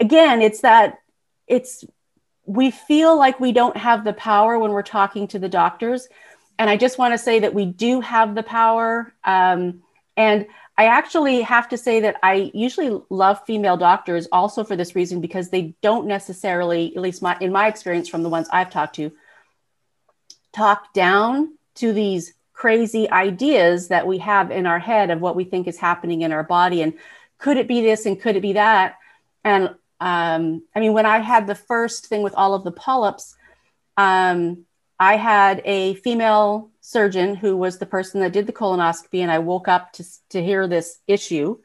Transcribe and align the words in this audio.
again 0.00 0.40
it's 0.40 0.60
that 0.60 1.00
it's 1.46 1.84
we 2.50 2.72
feel 2.72 3.16
like 3.16 3.38
we 3.38 3.52
don't 3.52 3.76
have 3.76 4.02
the 4.02 4.12
power 4.12 4.58
when 4.58 4.72
we're 4.72 4.82
talking 4.82 5.28
to 5.28 5.38
the 5.38 5.48
doctors. 5.48 6.08
And 6.58 6.68
I 6.68 6.76
just 6.76 6.98
want 6.98 7.14
to 7.14 7.18
say 7.18 7.38
that 7.38 7.54
we 7.54 7.64
do 7.64 8.00
have 8.00 8.34
the 8.34 8.42
power. 8.42 9.14
Um, 9.22 9.84
and 10.16 10.46
I 10.80 10.84
actually 10.86 11.42
have 11.42 11.68
to 11.68 11.76
say 11.76 12.00
that 12.00 12.16
I 12.22 12.50
usually 12.54 13.02
love 13.10 13.44
female 13.44 13.76
doctors 13.76 14.26
also 14.32 14.64
for 14.64 14.76
this 14.76 14.96
reason 14.96 15.20
because 15.20 15.50
they 15.50 15.74
don't 15.82 16.06
necessarily, 16.06 16.96
at 16.96 17.02
least 17.02 17.20
my, 17.20 17.36
in 17.38 17.52
my 17.52 17.68
experience 17.68 18.08
from 18.08 18.22
the 18.22 18.30
ones 18.30 18.48
I've 18.50 18.70
talked 18.70 18.94
to, 18.94 19.12
talk 20.54 20.94
down 20.94 21.58
to 21.74 21.92
these 21.92 22.32
crazy 22.54 23.10
ideas 23.10 23.88
that 23.88 24.06
we 24.06 24.16
have 24.20 24.50
in 24.50 24.64
our 24.64 24.78
head 24.78 25.10
of 25.10 25.20
what 25.20 25.36
we 25.36 25.44
think 25.44 25.68
is 25.68 25.76
happening 25.76 26.22
in 26.22 26.32
our 26.32 26.44
body 26.44 26.80
and 26.80 26.94
could 27.36 27.58
it 27.58 27.68
be 27.68 27.82
this 27.82 28.06
and 28.06 28.18
could 28.18 28.36
it 28.36 28.40
be 28.40 28.54
that? 28.54 28.96
And 29.44 29.74
um, 30.00 30.62
I 30.74 30.80
mean, 30.80 30.94
when 30.94 31.04
I 31.04 31.18
had 31.18 31.46
the 31.46 31.54
first 31.54 32.06
thing 32.06 32.22
with 32.22 32.34
all 32.34 32.54
of 32.54 32.64
the 32.64 32.72
polyps, 32.72 33.36
um, 33.98 34.64
I 35.00 35.16
had 35.16 35.62
a 35.64 35.94
female 35.94 36.70
surgeon 36.82 37.34
who 37.34 37.56
was 37.56 37.78
the 37.78 37.86
person 37.86 38.20
that 38.20 38.34
did 38.34 38.46
the 38.46 38.52
colonoscopy, 38.52 39.20
and 39.20 39.30
I 39.30 39.38
woke 39.38 39.66
up 39.66 39.94
to, 39.94 40.04
to 40.28 40.44
hear 40.44 40.68
this 40.68 40.98
issue. 41.06 41.58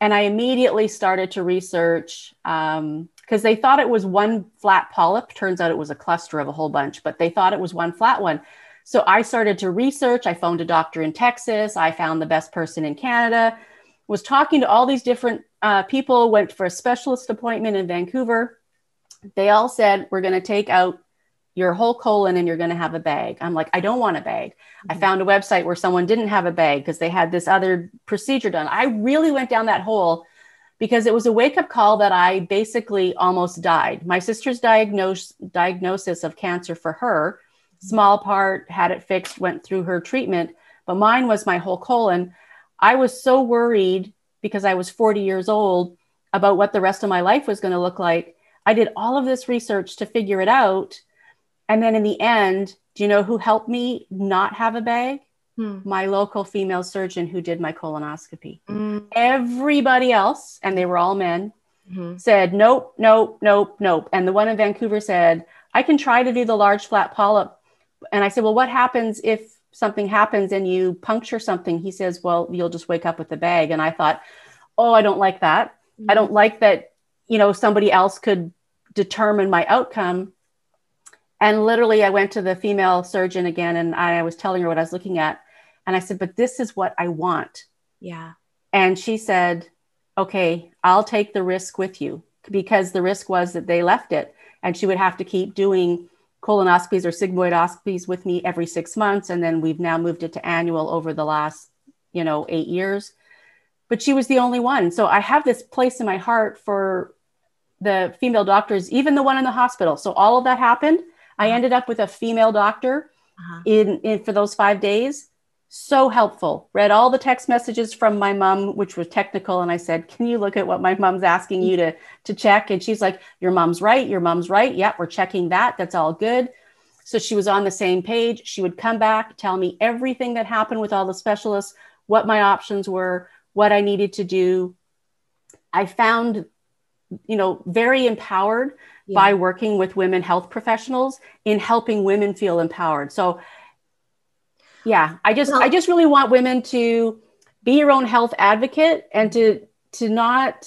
And 0.00 0.14
I 0.14 0.20
immediately 0.20 0.86
started 0.86 1.32
to 1.32 1.42
research 1.42 2.32
because 2.44 2.78
um, 2.78 3.08
they 3.26 3.56
thought 3.56 3.80
it 3.80 3.88
was 3.88 4.06
one 4.06 4.46
flat 4.60 4.90
polyp. 4.92 5.34
Turns 5.34 5.60
out 5.60 5.72
it 5.72 5.76
was 5.76 5.90
a 5.90 5.96
cluster 5.96 6.38
of 6.38 6.46
a 6.46 6.52
whole 6.52 6.68
bunch, 6.68 7.02
but 7.02 7.18
they 7.18 7.28
thought 7.28 7.52
it 7.52 7.60
was 7.60 7.74
one 7.74 7.92
flat 7.92 8.22
one. 8.22 8.40
So 8.84 9.02
I 9.04 9.22
started 9.22 9.58
to 9.58 9.70
research. 9.70 10.26
I 10.26 10.34
phoned 10.34 10.60
a 10.60 10.64
doctor 10.64 11.02
in 11.02 11.12
Texas. 11.12 11.76
I 11.76 11.90
found 11.90 12.22
the 12.22 12.26
best 12.26 12.52
person 12.52 12.84
in 12.84 12.94
Canada, 12.94 13.58
was 14.06 14.22
talking 14.22 14.60
to 14.60 14.68
all 14.68 14.86
these 14.86 15.02
different 15.02 15.42
uh, 15.60 15.82
people 15.82 16.30
went 16.30 16.52
for 16.52 16.66
a 16.66 16.70
specialist 16.70 17.28
appointment 17.30 17.76
in 17.76 17.88
Vancouver. 17.88 18.58
They 19.34 19.50
all 19.50 19.68
said, 19.68 20.06
We're 20.10 20.20
going 20.20 20.34
to 20.34 20.40
take 20.40 20.70
out 20.70 21.00
your 21.54 21.74
whole 21.74 21.94
colon 21.94 22.36
and 22.36 22.46
you're 22.46 22.56
going 22.56 22.70
to 22.70 22.76
have 22.76 22.94
a 22.94 23.00
bag. 23.00 23.38
I'm 23.40 23.54
like, 23.54 23.68
I 23.72 23.80
don't 23.80 23.98
want 23.98 24.16
a 24.16 24.20
bag. 24.20 24.52
Mm-hmm. 24.52 24.92
I 24.92 25.00
found 25.00 25.20
a 25.20 25.24
website 25.24 25.64
where 25.64 25.74
someone 25.74 26.06
didn't 26.06 26.28
have 26.28 26.46
a 26.46 26.52
bag 26.52 26.80
because 26.80 26.98
they 26.98 27.08
had 27.08 27.32
this 27.32 27.48
other 27.48 27.90
procedure 28.06 28.50
done. 28.50 28.68
I 28.68 28.84
really 28.84 29.30
went 29.30 29.50
down 29.50 29.66
that 29.66 29.82
hole 29.82 30.26
because 30.78 31.06
it 31.06 31.14
was 31.14 31.26
a 31.26 31.32
wake 31.32 31.58
up 31.58 31.68
call 31.68 31.98
that 31.98 32.12
I 32.12 32.40
basically 32.40 33.14
almost 33.14 33.62
died. 33.62 34.06
My 34.06 34.18
sister's 34.18 34.60
diagnosis 34.60 35.34
diagnosis 35.50 36.24
of 36.24 36.36
cancer 36.36 36.74
for 36.74 36.94
her, 36.94 37.40
small 37.80 38.18
part, 38.18 38.70
had 38.70 38.90
it 38.90 39.04
fixed, 39.04 39.38
went 39.38 39.62
through 39.62 39.84
her 39.84 40.00
treatment, 40.00 40.50
but 40.86 40.94
mine 40.94 41.26
was 41.26 41.46
my 41.46 41.58
whole 41.58 41.78
colon. 41.78 42.34
I 42.78 42.94
was 42.94 43.22
so 43.22 43.42
worried 43.42 44.14
because 44.40 44.64
I 44.64 44.74
was 44.74 44.88
40 44.88 45.20
years 45.20 45.48
old 45.48 45.96
about 46.32 46.56
what 46.56 46.72
the 46.72 46.80
rest 46.80 47.02
of 47.02 47.10
my 47.10 47.20
life 47.20 47.46
was 47.46 47.60
going 47.60 47.72
to 47.72 47.78
look 47.78 47.98
like. 47.98 48.36
I 48.64 48.74
did 48.74 48.88
all 48.96 49.18
of 49.18 49.24
this 49.24 49.48
research 49.48 49.96
to 49.96 50.06
figure 50.06 50.40
it 50.40 50.48
out. 50.48 51.00
And 51.70 51.80
then 51.80 51.94
in 51.94 52.02
the 52.02 52.20
end, 52.20 52.74
do 52.96 53.04
you 53.04 53.08
know 53.08 53.22
who 53.22 53.38
helped 53.38 53.68
me 53.68 54.08
not 54.10 54.54
have 54.54 54.74
a 54.74 54.80
bag? 54.80 55.20
Hmm. 55.56 55.78
My 55.84 56.06
local 56.06 56.42
female 56.42 56.82
surgeon 56.82 57.28
who 57.28 57.40
did 57.40 57.60
my 57.60 57.72
colonoscopy. 57.72 58.60
Mm. 58.68 59.06
Everybody 59.12 60.10
else, 60.10 60.58
and 60.64 60.76
they 60.76 60.84
were 60.84 60.98
all 60.98 61.14
men, 61.14 61.52
mm-hmm. 61.88 62.16
said, 62.16 62.52
nope, 62.52 62.94
nope, 62.98 63.38
nope, 63.40 63.76
nope. 63.78 64.08
And 64.12 64.26
the 64.26 64.32
one 64.32 64.48
in 64.48 64.56
Vancouver 64.56 64.98
said, 64.98 65.46
I 65.72 65.84
can 65.84 65.96
try 65.96 66.24
to 66.24 66.32
do 66.32 66.44
the 66.44 66.56
large 66.56 66.88
flat 66.88 67.14
polyp. 67.14 67.56
And 68.10 68.24
I 68.24 68.28
said, 68.30 68.42
well, 68.42 68.54
what 68.54 68.68
happens 68.68 69.20
if 69.22 69.40
something 69.72 70.08
happens 70.08 70.50
and 70.52 70.66
you 70.66 70.94
puncture 70.94 71.38
something, 71.38 71.78
he 71.78 71.92
says, 71.92 72.20
Well, 72.22 72.48
you'll 72.50 72.70
just 72.70 72.88
wake 72.88 73.06
up 73.06 73.18
with 73.18 73.30
a 73.32 73.36
bag. 73.36 73.70
And 73.70 73.80
I 73.80 73.90
thought, 73.90 74.20
Oh, 74.76 74.92
I 74.92 75.02
don't 75.02 75.18
like 75.18 75.40
that. 75.40 75.76
Mm-hmm. 76.00 76.10
I 76.10 76.14
don't 76.14 76.32
like 76.32 76.60
that, 76.60 76.92
you 77.28 77.38
know, 77.38 77.52
somebody 77.52 77.92
else 77.92 78.18
could 78.18 78.52
determine 78.92 79.50
my 79.50 79.64
outcome. 79.66 80.32
And 81.40 81.64
literally, 81.64 82.04
I 82.04 82.10
went 82.10 82.32
to 82.32 82.42
the 82.42 82.54
female 82.54 83.02
surgeon 83.02 83.46
again 83.46 83.76
and 83.76 83.94
I 83.94 84.22
was 84.22 84.36
telling 84.36 84.62
her 84.62 84.68
what 84.68 84.78
I 84.78 84.82
was 84.82 84.92
looking 84.92 85.18
at. 85.18 85.40
And 85.86 85.96
I 85.96 85.98
said, 85.98 86.18
But 86.18 86.36
this 86.36 86.60
is 86.60 86.76
what 86.76 86.94
I 86.98 87.08
want. 87.08 87.64
Yeah. 88.00 88.32
And 88.72 88.98
she 88.98 89.16
said, 89.16 89.68
Okay, 90.18 90.70
I'll 90.84 91.04
take 91.04 91.32
the 91.32 91.42
risk 91.42 91.78
with 91.78 92.02
you 92.02 92.22
because 92.50 92.92
the 92.92 93.02
risk 93.02 93.28
was 93.28 93.54
that 93.54 93.66
they 93.66 93.82
left 93.82 94.12
it 94.12 94.34
and 94.62 94.76
she 94.76 94.86
would 94.86 94.98
have 94.98 95.16
to 95.18 95.24
keep 95.24 95.54
doing 95.54 96.08
colonoscopies 96.42 97.04
or 97.04 97.10
sigmoidoscopies 97.10 98.08
with 98.08 98.24
me 98.26 98.42
every 98.44 98.66
six 98.66 98.96
months. 98.96 99.30
And 99.30 99.42
then 99.42 99.60
we've 99.60 99.80
now 99.80 99.98
moved 99.98 100.22
it 100.22 100.32
to 100.34 100.46
annual 100.46 100.90
over 100.90 101.12
the 101.12 101.24
last, 101.24 101.70
you 102.12 102.24
know, 102.24 102.46
eight 102.48 102.68
years. 102.68 103.12
But 103.88 104.02
she 104.02 104.12
was 104.12 104.26
the 104.26 104.38
only 104.38 104.60
one. 104.60 104.90
So 104.90 105.06
I 105.06 105.20
have 105.20 105.44
this 105.44 105.62
place 105.62 106.00
in 106.00 106.06
my 106.06 106.16
heart 106.16 106.58
for 106.58 107.14
the 107.80 108.14
female 108.20 108.44
doctors, 108.44 108.90
even 108.90 109.14
the 109.14 109.22
one 109.22 109.38
in 109.38 109.44
the 109.44 109.50
hospital. 109.50 109.96
So 109.96 110.12
all 110.12 110.38
of 110.38 110.44
that 110.44 110.58
happened. 110.58 111.00
I 111.40 111.46
uh-huh. 111.46 111.56
ended 111.56 111.72
up 111.72 111.88
with 111.88 111.98
a 112.00 112.06
female 112.06 112.52
doctor 112.52 113.10
uh-huh. 113.38 113.62
in, 113.64 114.00
in 114.00 114.24
for 114.24 114.32
those 114.32 114.54
five 114.54 114.78
days. 114.80 115.28
so 115.72 116.08
helpful. 116.08 116.68
Read 116.74 116.90
all 116.90 117.10
the 117.10 117.18
text 117.18 117.48
messages 117.48 117.94
from 117.94 118.18
my 118.18 118.32
mom, 118.34 118.76
which 118.76 118.96
was 118.96 119.06
technical, 119.08 119.62
and 119.62 119.70
I 119.70 119.78
said, 119.78 120.08
"Can 120.08 120.26
you 120.26 120.36
look 120.38 120.56
at 120.56 120.66
what 120.66 120.82
my 120.82 120.94
mom's 120.96 121.22
asking 121.22 121.62
you 121.62 121.76
to 121.78 121.94
to 122.24 122.34
check?" 122.34 122.70
And 122.70 122.82
she's 122.82 123.00
like, 123.00 123.20
"Your 123.40 123.52
mom's 123.52 123.80
right. 123.80 124.06
Your 124.06 124.20
mom's 124.20 124.50
right. 124.50 124.74
Yep, 124.74 124.98
we're 124.98 125.06
checking 125.06 125.48
that. 125.48 125.78
That's 125.78 125.94
all 125.94 126.12
good." 126.12 126.50
So 127.04 127.18
she 127.18 127.34
was 127.34 127.48
on 127.48 127.64
the 127.64 127.70
same 127.70 128.02
page. 128.02 128.42
She 128.44 128.62
would 128.62 128.76
come 128.76 128.98
back, 128.98 129.36
tell 129.36 129.56
me 129.56 129.76
everything 129.80 130.34
that 130.34 130.46
happened 130.46 130.80
with 130.80 130.92
all 130.92 131.06
the 131.06 131.14
specialists, 131.14 131.74
what 132.06 132.26
my 132.26 132.42
options 132.42 132.88
were, 132.88 133.30
what 133.52 133.72
I 133.72 133.80
needed 133.80 134.12
to 134.14 134.24
do. 134.24 134.74
I 135.72 135.86
found, 135.86 136.44
you 137.26 137.36
know, 137.36 137.62
very 137.66 138.06
empowered 138.06 138.72
yeah. 139.10 139.20
by 139.20 139.34
working 139.34 139.78
with 139.78 139.96
women 139.96 140.22
health 140.22 140.50
professionals 140.50 141.20
in 141.44 141.58
helping 141.58 142.04
women 142.04 142.34
feel 142.34 142.60
empowered. 142.60 143.12
So 143.12 143.40
yeah 144.84 145.18
i 145.24 145.34
just 145.34 145.50
well, 145.50 145.62
i 145.62 145.68
just 145.68 145.88
really 145.88 146.06
want 146.06 146.30
women 146.30 146.62
to 146.62 147.20
be 147.62 147.78
your 147.78 147.90
own 147.90 148.06
health 148.06 148.34
advocate 148.38 149.06
and 149.12 149.32
to 149.32 149.66
to 149.92 150.08
not 150.08 150.66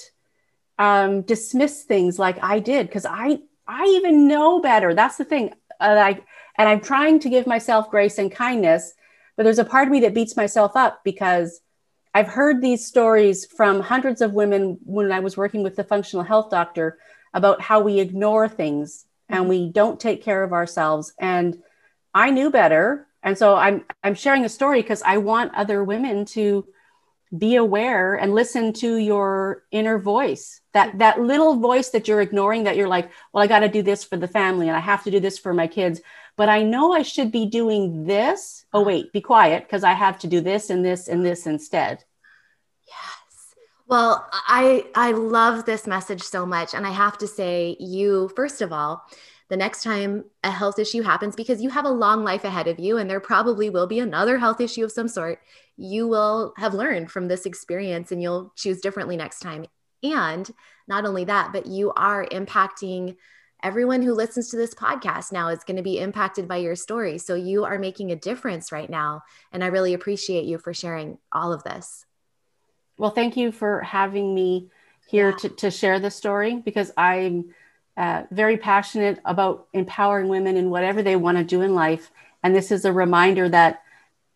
um, 0.78 1.22
dismiss 1.22 1.84
things 1.84 2.18
like 2.18 2.42
i 2.42 2.58
did 2.58 2.86
because 2.86 3.06
i 3.06 3.38
i 3.66 3.84
even 3.84 4.26
know 4.28 4.60
better 4.60 4.94
that's 4.94 5.16
the 5.16 5.24
thing 5.24 5.52
uh, 5.80 5.96
I, 5.98 6.20
and 6.58 6.68
i'm 6.68 6.80
trying 6.80 7.20
to 7.20 7.28
give 7.28 7.46
myself 7.46 7.90
grace 7.90 8.18
and 8.18 8.30
kindness 8.30 8.94
but 9.36 9.44
there's 9.44 9.58
a 9.58 9.64
part 9.64 9.88
of 9.88 9.92
me 9.92 10.00
that 10.00 10.14
beats 10.14 10.36
myself 10.36 10.72
up 10.74 11.02
because 11.04 11.60
i've 12.12 12.26
heard 12.26 12.60
these 12.60 12.84
stories 12.84 13.46
from 13.46 13.80
hundreds 13.80 14.20
of 14.20 14.32
women 14.32 14.78
when 14.84 15.12
i 15.12 15.20
was 15.20 15.36
working 15.36 15.62
with 15.62 15.76
the 15.76 15.84
functional 15.84 16.24
health 16.24 16.50
doctor 16.50 16.98
about 17.34 17.60
how 17.60 17.80
we 17.80 18.00
ignore 18.00 18.48
things 18.48 19.04
and 19.28 19.40
mm-hmm. 19.40 19.48
we 19.50 19.68
don't 19.68 20.00
take 20.00 20.22
care 20.22 20.42
of 20.42 20.52
ourselves. 20.52 21.12
And 21.18 21.62
i 22.14 22.30
knew 22.30 22.50
better. 22.50 23.06
And 23.22 23.36
so 23.36 23.56
i'm 23.56 23.84
i'm 24.02 24.14
sharing 24.14 24.44
a 24.44 24.48
story 24.48 24.80
because 24.80 25.02
i 25.02 25.18
want 25.18 25.54
other 25.54 25.82
women 25.84 26.24
to 26.26 26.66
be 27.36 27.56
aware 27.56 28.14
and 28.14 28.32
listen 28.32 28.72
to 28.72 28.96
your 28.96 29.64
inner 29.72 29.98
voice. 29.98 30.60
That 30.72 30.98
that 30.98 31.20
little 31.20 31.56
voice 31.56 31.90
that 31.90 32.06
you're 32.06 32.20
ignoring 32.20 32.64
that 32.64 32.76
you're 32.76 32.88
like 32.88 33.10
well 33.32 33.42
i 33.42 33.46
got 33.46 33.60
to 33.60 33.68
do 33.68 33.82
this 33.82 34.04
for 34.04 34.16
the 34.16 34.28
family 34.28 34.68
and 34.68 34.76
i 34.76 34.80
have 34.80 35.04
to 35.04 35.10
do 35.10 35.20
this 35.20 35.38
for 35.38 35.52
my 35.52 35.66
kids 35.66 36.00
but 36.36 36.48
i 36.48 36.62
know 36.62 36.92
i 36.92 37.02
should 37.02 37.32
be 37.32 37.46
doing 37.46 38.04
this. 38.04 38.64
Oh 38.72 38.82
wait 38.82 39.12
be 39.12 39.20
quiet 39.20 39.64
because 39.64 39.84
i 39.84 39.92
have 39.92 40.18
to 40.20 40.26
do 40.26 40.40
this 40.40 40.70
and 40.70 40.84
this 40.84 41.08
and 41.08 41.24
this 41.24 41.46
instead 41.46 42.04
well 43.86 44.28
i 44.32 44.84
i 44.94 45.12
love 45.12 45.64
this 45.64 45.86
message 45.86 46.22
so 46.22 46.46
much 46.46 46.74
and 46.74 46.86
i 46.86 46.90
have 46.90 47.18
to 47.18 47.26
say 47.26 47.76
you 47.78 48.30
first 48.36 48.62
of 48.62 48.72
all 48.72 49.04
the 49.48 49.56
next 49.56 49.82
time 49.82 50.24
a 50.42 50.50
health 50.50 50.78
issue 50.78 51.02
happens, 51.02 51.36
because 51.36 51.62
you 51.62 51.70
have 51.70 51.84
a 51.84 51.90
long 51.90 52.24
life 52.24 52.44
ahead 52.44 52.66
of 52.66 52.78
you 52.78 52.96
and 52.96 53.08
there 53.10 53.20
probably 53.20 53.68
will 53.68 53.86
be 53.86 53.98
another 53.98 54.38
health 54.38 54.60
issue 54.60 54.84
of 54.84 54.92
some 54.92 55.08
sort, 55.08 55.40
you 55.76 56.08
will 56.08 56.54
have 56.56 56.74
learned 56.74 57.10
from 57.10 57.28
this 57.28 57.44
experience 57.44 58.10
and 58.10 58.22
you'll 58.22 58.52
choose 58.56 58.80
differently 58.80 59.16
next 59.16 59.40
time. 59.40 59.66
And 60.02 60.50
not 60.88 61.04
only 61.04 61.24
that, 61.26 61.52
but 61.52 61.66
you 61.66 61.92
are 61.92 62.26
impacting 62.26 63.16
everyone 63.62 64.02
who 64.02 64.14
listens 64.14 64.48
to 64.50 64.56
this 64.56 64.74
podcast 64.74 65.30
now 65.30 65.48
is 65.48 65.64
going 65.64 65.76
to 65.76 65.82
be 65.82 65.98
impacted 65.98 66.48
by 66.48 66.56
your 66.56 66.76
story. 66.76 67.18
So 67.18 67.34
you 67.34 67.64
are 67.64 67.78
making 67.78 68.12
a 68.12 68.16
difference 68.16 68.72
right 68.72 68.90
now. 68.90 69.22
And 69.52 69.62
I 69.62 69.68
really 69.68 69.94
appreciate 69.94 70.44
you 70.44 70.58
for 70.58 70.74
sharing 70.74 71.18
all 71.32 71.52
of 71.52 71.64
this. 71.64 72.04
Well, 72.98 73.10
thank 73.10 73.36
you 73.36 73.52
for 73.52 73.80
having 73.80 74.34
me 74.34 74.70
here 75.08 75.30
yeah. 75.30 75.36
to, 75.36 75.48
to 75.48 75.70
share 75.70 75.98
the 75.98 76.10
story 76.10 76.56
because 76.56 76.92
I'm 76.96 77.54
uh, 77.96 78.24
very 78.30 78.56
passionate 78.56 79.20
about 79.24 79.68
empowering 79.72 80.28
women 80.28 80.56
in 80.56 80.70
whatever 80.70 81.02
they 81.02 81.16
want 81.16 81.38
to 81.38 81.44
do 81.44 81.62
in 81.62 81.74
life. 81.74 82.10
And 82.42 82.54
this 82.54 82.70
is 82.70 82.84
a 82.84 82.92
reminder 82.92 83.48
that 83.48 83.82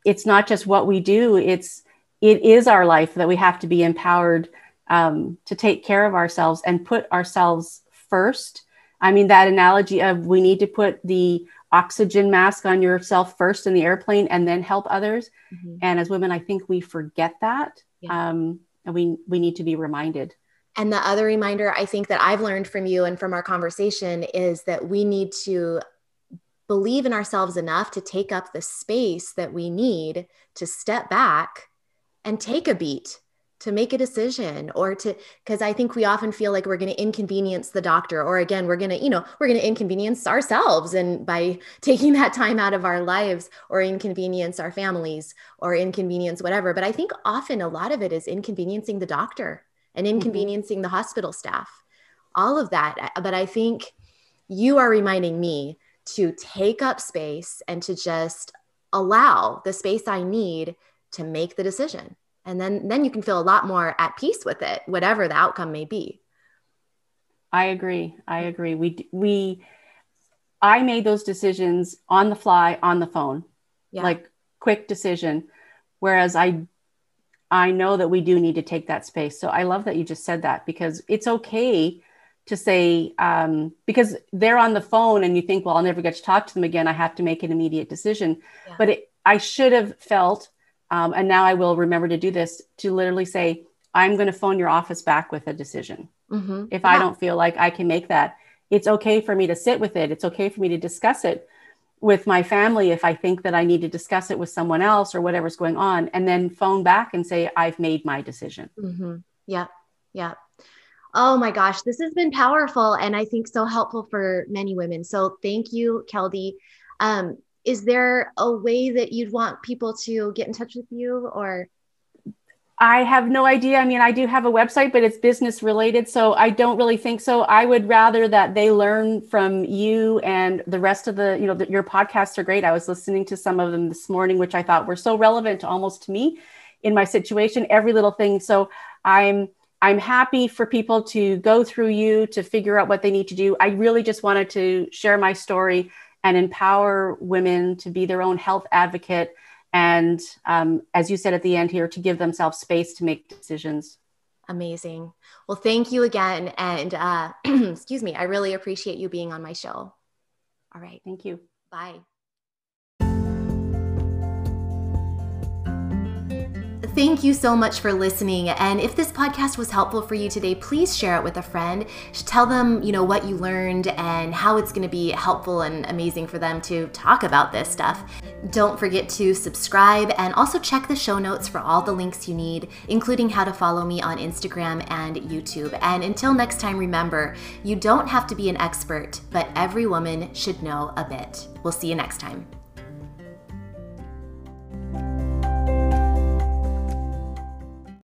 it's 0.04 0.24
not 0.24 0.46
just 0.46 0.66
what 0.66 0.86
we 0.86 1.00
do; 1.00 1.36
it's 1.36 1.82
it 2.20 2.42
is 2.42 2.66
our 2.66 2.86
life 2.86 3.14
that 3.14 3.28
we 3.28 3.36
have 3.36 3.58
to 3.60 3.66
be 3.66 3.82
empowered 3.82 4.48
um, 4.88 5.38
to 5.44 5.54
take 5.54 5.84
care 5.84 6.06
of 6.06 6.14
ourselves 6.14 6.62
and 6.64 6.86
put 6.86 7.10
ourselves 7.12 7.82
first. 8.08 8.62
I 9.00 9.12
mean, 9.12 9.28
that 9.28 9.48
analogy 9.48 10.02
of 10.02 10.26
we 10.26 10.40
need 10.40 10.60
to 10.60 10.66
put 10.66 11.00
the 11.04 11.46
oxygen 11.70 12.30
mask 12.30 12.64
on 12.64 12.80
yourself 12.80 13.36
first 13.36 13.66
in 13.66 13.74
the 13.74 13.82
airplane 13.82 14.26
and 14.28 14.48
then 14.48 14.62
help 14.62 14.86
others. 14.88 15.30
Mm-hmm. 15.52 15.76
And 15.82 16.00
as 16.00 16.08
women, 16.08 16.32
I 16.32 16.38
think 16.38 16.68
we 16.68 16.80
forget 16.80 17.34
that. 17.40 17.82
Yeah. 18.00 18.30
Um, 18.30 18.60
and 18.84 18.94
we, 18.94 19.16
we 19.26 19.38
need 19.38 19.56
to 19.56 19.64
be 19.64 19.76
reminded. 19.76 20.34
And 20.76 20.92
the 20.92 21.06
other 21.06 21.26
reminder 21.26 21.72
I 21.72 21.84
think 21.84 22.08
that 22.08 22.20
I've 22.20 22.40
learned 22.40 22.68
from 22.68 22.86
you 22.86 23.04
and 23.04 23.18
from 23.18 23.32
our 23.32 23.42
conversation 23.42 24.22
is 24.22 24.62
that 24.64 24.88
we 24.88 25.04
need 25.04 25.32
to 25.44 25.80
believe 26.68 27.06
in 27.06 27.12
ourselves 27.12 27.56
enough 27.56 27.90
to 27.92 28.00
take 28.00 28.30
up 28.30 28.52
the 28.52 28.62
space 28.62 29.32
that 29.32 29.52
we 29.52 29.70
need 29.70 30.26
to 30.54 30.66
step 30.66 31.10
back 31.10 31.68
and 32.24 32.40
take 32.40 32.68
a 32.68 32.74
beat 32.74 33.18
to 33.60 33.72
make 33.72 33.92
a 33.92 33.98
decision 33.98 34.70
or 34.74 34.94
to 34.94 35.16
because 35.44 35.60
i 35.62 35.72
think 35.72 35.94
we 35.94 36.04
often 36.04 36.30
feel 36.30 36.52
like 36.52 36.66
we're 36.66 36.76
going 36.76 36.92
to 36.92 37.02
inconvenience 37.02 37.70
the 37.70 37.80
doctor 37.80 38.22
or 38.22 38.38
again 38.38 38.66
we're 38.66 38.76
going 38.76 38.90
to 38.90 38.96
you 38.98 39.10
know 39.10 39.24
we're 39.38 39.48
going 39.48 39.58
to 39.58 39.66
inconvenience 39.66 40.26
ourselves 40.26 40.94
and 40.94 41.26
by 41.26 41.58
taking 41.80 42.12
that 42.12 42.32
time 42.32 42.58
out 42.58 42.74
of 42.74 42.84
our 42.84 43.00
lives 43.00 43.50
or 43.68 43.82
inconvenience 43.82 44.60
our 44.60 44.70
families 44.70 45.34
or 45.58 45.74
inconvenience 45.74 46.42
whatever 46.42 46.72
but 46.72 46.84
i 46.84 46.92
think 46.92 47.10
often 47.24 47.60
a 47.60 47.68
lot 47.68 47.92
of 47.92 48.02
it 48.02 48.12
is 48.12 48.26
inconveniencing 48.26 48.98
the 48.98 49.06
doctor 49.06 49.64
and 49.98 50.06
mm-hmm. 50.06 50.16
inconveniencing 50.16 50.76
mm-hmm. 50.76 50.82
the 50.82 50.88
hospital 50.88 51.32
staff, 51.32 51.68
all 52.34 52.58
of 52.58 52.70
that. 52.70 53.12
But 53.20 53.34
I 53.34 53.44
think 53.44 53.84
you 54.48 54.78
are 54.78 54.88
reminding 54.88 55.38
me 55.38 55.78
to 56.14 56.32
take 56.32 56.80
up 56.80 57.00
space 57.00 57.60
and 57.68 57.82
to 57.82 57.94
just 57.94 58.52
allow 58.92 59.60
the 59.64 59.74
space 59.74 60.08
I 60.08 60.22
need 60.22 60.76
to 61.12 61.24
make 61.24 61.56
the 61.56 61.64
decision. 61.64 62.16
And 62.48 62.58
then, 62.58 62.88
then 62.88 63.04
you 63.04 63.10
can 63.10 63.20
feel 63.20 63.38
a 63.38 63.42
lot 63.42 63.66
more 63.66 63.94
at 63.98 64.16
peace 64.16 64.42
with 64.42 64.62
it, 64.62 64.80
whatever 64.86 65.28
the 65.28 65.36
outcome 65.36 65.70
may 65.70 65.84
be. 65.84 66.22
I 67.52 67.66
agree. 67.66 68.16
I 68.26 68.40
agree. 68.44 68.74
We, 68.74 69.08
we, 69.12 69.66
I 70.62 70.82
made 70.82 71.04
those 71.04 71.24
decisions 71.24 71.96
on 72.08 72.30
the 72.30 72.36
fly, 72.36 72.78
on 72.82 73.00
the 73.00 73.06
phone, 73.06 73.44
yeah. 73.92 74.02
like 74.02 74.30
quick 74.60 74.88
decision. 74.88 75.48
Whereas 76.00 76.34
I 76.34 76.62
I 77.50 77.70
know 77.70 77.96
that 77.96 78.08
we 78.08 78.20
do 78.20 78.38
need 78.40 78.56
to 78.56 78.62
take 78.62 78.88
that 78.88 79.06
space. 79.06 79.40
So 79.40 79.48
I 79.48 79.62
love 79.64 79.84
that 79.84 79.96
you 79.96 80.04
just 80.04 80.24
said 80.24 80.42
that 80.42 80.66
because 80.66 81.02
it's 81.08 81.26
okay 81.26 82.02
to 82.46 82.56
say, 82.56 83.14
um, 83.18 83.74
because 83.86 84.16
they're 84.32 84.58
on 84.58 84.74
the 84.74 84.80
phone 84.80 85.24
and 85.24 85.36
you 85.36 85.42
think, 85.42 85.64
well, 85.64 85.76
I'll 85.76 85.82
never 85.82 86.02
get 86.02 86.16
to 86.16 86.22
talk 86.22 86.46
to 86.46 86.54
them 86.54 86.64
again. 86.64 86.88
I 86.88 86.92
have 86.92 87.14
to 87.16 87.22
make 87.22 87.42
an 87.42 87.52
immediate 87.52 87.88
decision. 87.88 88.42
Yeah. 88.66 88.74
But 88.78 88.88
it, 88.88 89.10
I 89.24 89.38
should 89.38 89.72
have 89.72 89.98
felt, 89.98 90.48
um, 90.90 91.12
and 91.14 91.28
now 91.28 91.44
I 91.44 91.54
will 91.54 91.76
remember 91.76 92.08
to 92.08 92.16
do 92.16 92.30
this, 92.30 92.62
to 92.78 92.94
literally 92.94 93.24
say, 93.24 93.64
I'm 93.94 94.16
going 94.16 94.26
to 94.26 94.32
phone 94.32 94.58
your 94.58 94.68
office 94.68 95.02
back 95.02 95.32
with 95.32 95.46
a 95.46 95.52
decision. 95.52 96.08
Mm-hmm. 96.30 96.66
If 96.70 96.82
yeah. 96.82 96.88
I 96.88 96.98
don't 96.98 97.18
feel 97.18 97.36
like 97.36 97.56
I 97.56 97.70
can 97.70 97.86
make 97.86 98.08
that, 98.08 98.36
it's 98.70 98.86
okay 98.86 99.20
for 99.20 99.34
me 99.34 99.46
to 99.46 99.56
sit 99.56 99.80
with 99.80 99.96
it. 99.96 100.10
It's 100.10 100.24
okay 100.24 100.48
for 100.48 100.60
me 100.60 100.68
to 100.68 100.78
discuss 100.78 101.24
it 101.24 101.48
with 102.00 102.26
my 102.26 102.42
family 102.42 102.90
if 102.90 103.04
I 103.04 103.14
think 103.14 103.42
that 103.42 103.54
I 103.54 103.64
need 103.64 103.80
to 103.80 103.88
discuss 103.88 104.30
it 104.30 104.38
with 104.38 104.50
someone 104.50 104.82
else 104.82 105.14
or 105.14 105.20
whatever's 105.20 105.56
going 105.56 105.76
on, 105.76 106.08
and 106.08 106.28
then 106.28 106.50
phone 106.50 106.82
back 106.82 107.14
and 107.14 107.26
say, 107.26 107.50
I've 107.56 107.78
made 107.78 108.04
my 108.04 108.20
decision. 108.22 108.70
Mm-hmm. 108.78 109.16
Yeah. 109.46 109.66
Yeah. 110.12 110.34
Oh 111.14 111.36
my 111.38 111.50
gosh, 111.50 111.82
this 111.82 111.98
has 112.00 112.12
been 112.12 112.30
powerful 112.30 112.94
and 112.94 113.16
I 113.16 113.24
think 113.24 113.48
so 113.48 113.64
helpful 113.64 114.06
for 114.10 114.46
many 114.48 114.74
women. 114.74 115.02
So 115.04 115.38
thank 115.42 115.72
you, 115.72 116.04
Keldy. 116.12 116.52
Um, 117.00 117.38
is 117.64 117.84
there 117.84 118.32
a 118.36 118.50
way 118.52 118.90
that 118.90 119.12
you'd 119.12 119.32
want 119.32 119.62
people 119.62 119.94
to 120.04 120.32
get 120.34 120.46
in 120.46 120.52
touch 120.52 120.74
with 120.74 120.86
you 120.90 121.28
or? 121.32 121.68
I 122.80 123.02
have 123.02 123.28
no 123.28 123.44
idea. 123.44 123.78
I 123.78 123.84
mean, 123.84 124.00
I 124.00 124.12
do 124.12 124.26
have 124.28 124.44
a 124.44 124.50
website, 124.50 124.92
but 124.92 125.02
it's 125.02 125.18
business 125.18 125.64
related. 125.64 126.08
So 126.08 126.34
I 126.34 126.50
don't 126.50 126.76
really 126.76 126.96
think 126.96 127.20
so. 127.20 127.42
I 127.42 127.64
would 127.64 127.88
rather 127.88 128.28
that 128.28 128.54
they 128.54 128.70
learn 128.70 129.20
from 129.20 129.64
you 129.64 130.20
and 130.20 130.62
the 130.66 130.78
rest 130.78 131.08
of 131.08 131.16
the, 131.16 131.36
you 131.40 131.46
know, 131.46 131.54
the, 131.54 131.68
your 131.68 131.82
podcasts 131.82 132.38
are 132.38 132.44
great. 132.44 132.62
I 132.62 132.70
was 132.70 132.86
listening 132.86 133.24
to 133.26 133.36
some 133.36 133.58
of 133.58 133.72
them 133.72 133.88
this 133.88 134.08
morning, 134.08 134.38
which 134.38 134.54
I 134.54 134.62
thought 134.62 134.86
were 134.86 134.94
so 134.94 135.18
relevant 135.18 135.64
almost 135.64 136.04
to 136.04 136.12
me 136.12 136.38
in 136.84 136.94
my 136.94 137.02
situation, 137.02 137.66
every 137.68 137.92
little 137.92 138.12
thing. 138.12 138.38
So 138.38 138.70
I'm, 139.04 139.48
I'm 139.82 139.98
happy 139.98 140.46
for 140.46 140.64
people 140.64 141.02
to 141.04 141.38
go 141.38 141.64
through 141.64 141.88
you 141.88 142.28
to 142.28 142.44
figure 142.44 142.78
out 142.78 142.88
what 142.88 143.02
they 143.02 143.10
need 143.10 143.28
to 143.28 143.34
do. 143.34 143.56
I 143.58 143.68
really 143.68 144.04
just 144.04 144.22
wanted 144.22 144.50
to 144.50 144.88
share 144.92 145.18
my 145.18 145.32
story 145.32 145.90
and 146.24 146.36
empower 146.36 147.16
women 147.20 147.76
to 147.76 147.90
be 147.90 148.06
their 148.06 148.22
own 148.22 148.38
health 148.38 148.66
advocate 148.72 149.34
and 149.72 150.20
um, 150.46 150.82
as 150.94 151.10
you 151.10 151.16
said 151.16 151.34
at 151.34 151.42
the 151.42 151.56
end 151.56 151.70
here 151.70 151.88
to 151.88 152.00
give 152.00 152.18
themselves 152.18 152.58
space 152.58 152.94
to 152.94 153.04
make 153.04 153.28
decisions. 153.28 153.98
Amazing. 154.48 155.12
Well 155.46 155.56
thank 155.56 155.92
you 155.92 156.02
again 156.02 156.48
and 156.56 156.94
uh, 156.94 157.32
excuse 157.44 158.02
me 158.02 158.14
i 158.14 158.24
really 158.24 158.54
appreciate 158.54 158.98
you 158.98 159.08
being 159.08 159.32
on 159.32 159.42
my 159.42 159.52
show. 159.52 159.92
All 160.74 160.80
right. 160.80 161.00
Thank 161.04 161.24
you. 161.24 161.40
Bye 161.70 162.00
Thank 166.98 167.22
you 167.22 167.32
so 167.32 167.54
much 167.54 167.78
for 167.78 167.92
listening. 167.92 168.48
And 168.48 168.80
if 168.80 168.96
this 168.96 169.12
podcast 169.12 169.56
was 169.56 169.70
helpful 169.70 170.02
for 170.02 170.16
you 170.16 170.28
today, 170.28 170.56
please 170.56 170.96
share 170.96 171.14
it 171.14 171.22
with 171.22 171.36
a 171.36 171.42
friend. 171.42 171.86
Tell 172.12 172.44
them, 172.44 172.82
you 172.82 172.90
know, 172.90 173.04
what 173.04 173.24
you 173.24 173.36
learned 173.36 173.86
and 173.86 174.34
how 174.34 174.56
it's 174.56 174.72
going 174.72 174.82
to 174.82 174.88
be 174.88 175.12
helpful 175.12 175.62
and 175.62 175.86
amazing 175.86 176.26
for 176.26 176.40
them 176.40 176.60
to 176.62 176.88
talk 176.88 177.22
about 177.22 177.52
this 177.52 177.68
stuff. 177.68 178.02
Don't 178.50 178.80
forget 178.80 179.08
to 179.10 179.32
subscribe 179.32 180.12
and 180.18 180.34
also 180.34 180.58
check 180.58 180.88
the 180.88 180.96
show 180.96 181.20
notes 181.20 181.46
for 181.46 181.60
all 181.60 181.82
the 181.82 181.92
links 181.92 182.26
you 182.26 182.34
need, 182.34 182.68
including 182.88 183.28
how 183.28 183.44
to 183.44 183.52
follow 183.52 183.84
me 183.84 184.02
on 184.02 184.18
Instagram 184.18 184.84
and 184.90 185.18
YouTube. 185.18 185.78
And 185.80 186.02
until 186.02 186.34
next 186.34 186.58
time, 186.58 186.78
remember, 186.78 187.36
you 187.62 187.76
don't 187.76 188.08
have 188.08 188.26
to 188.26 188.34
be 188.34 188.48
an 188.48 188.56
expert, 188.56 189.20
but 189.30 189.48
every 189.54 189.86
woman 189.86 190.34
should 190.34 190.64
know 190.64 190.92
a 190.96 191.04
bit. 191.04 191.46
We'll 191.62 191.70
see 191.70 191.90
you 191.90 191.94
next 191.94 192.18
time. 192.18 192.44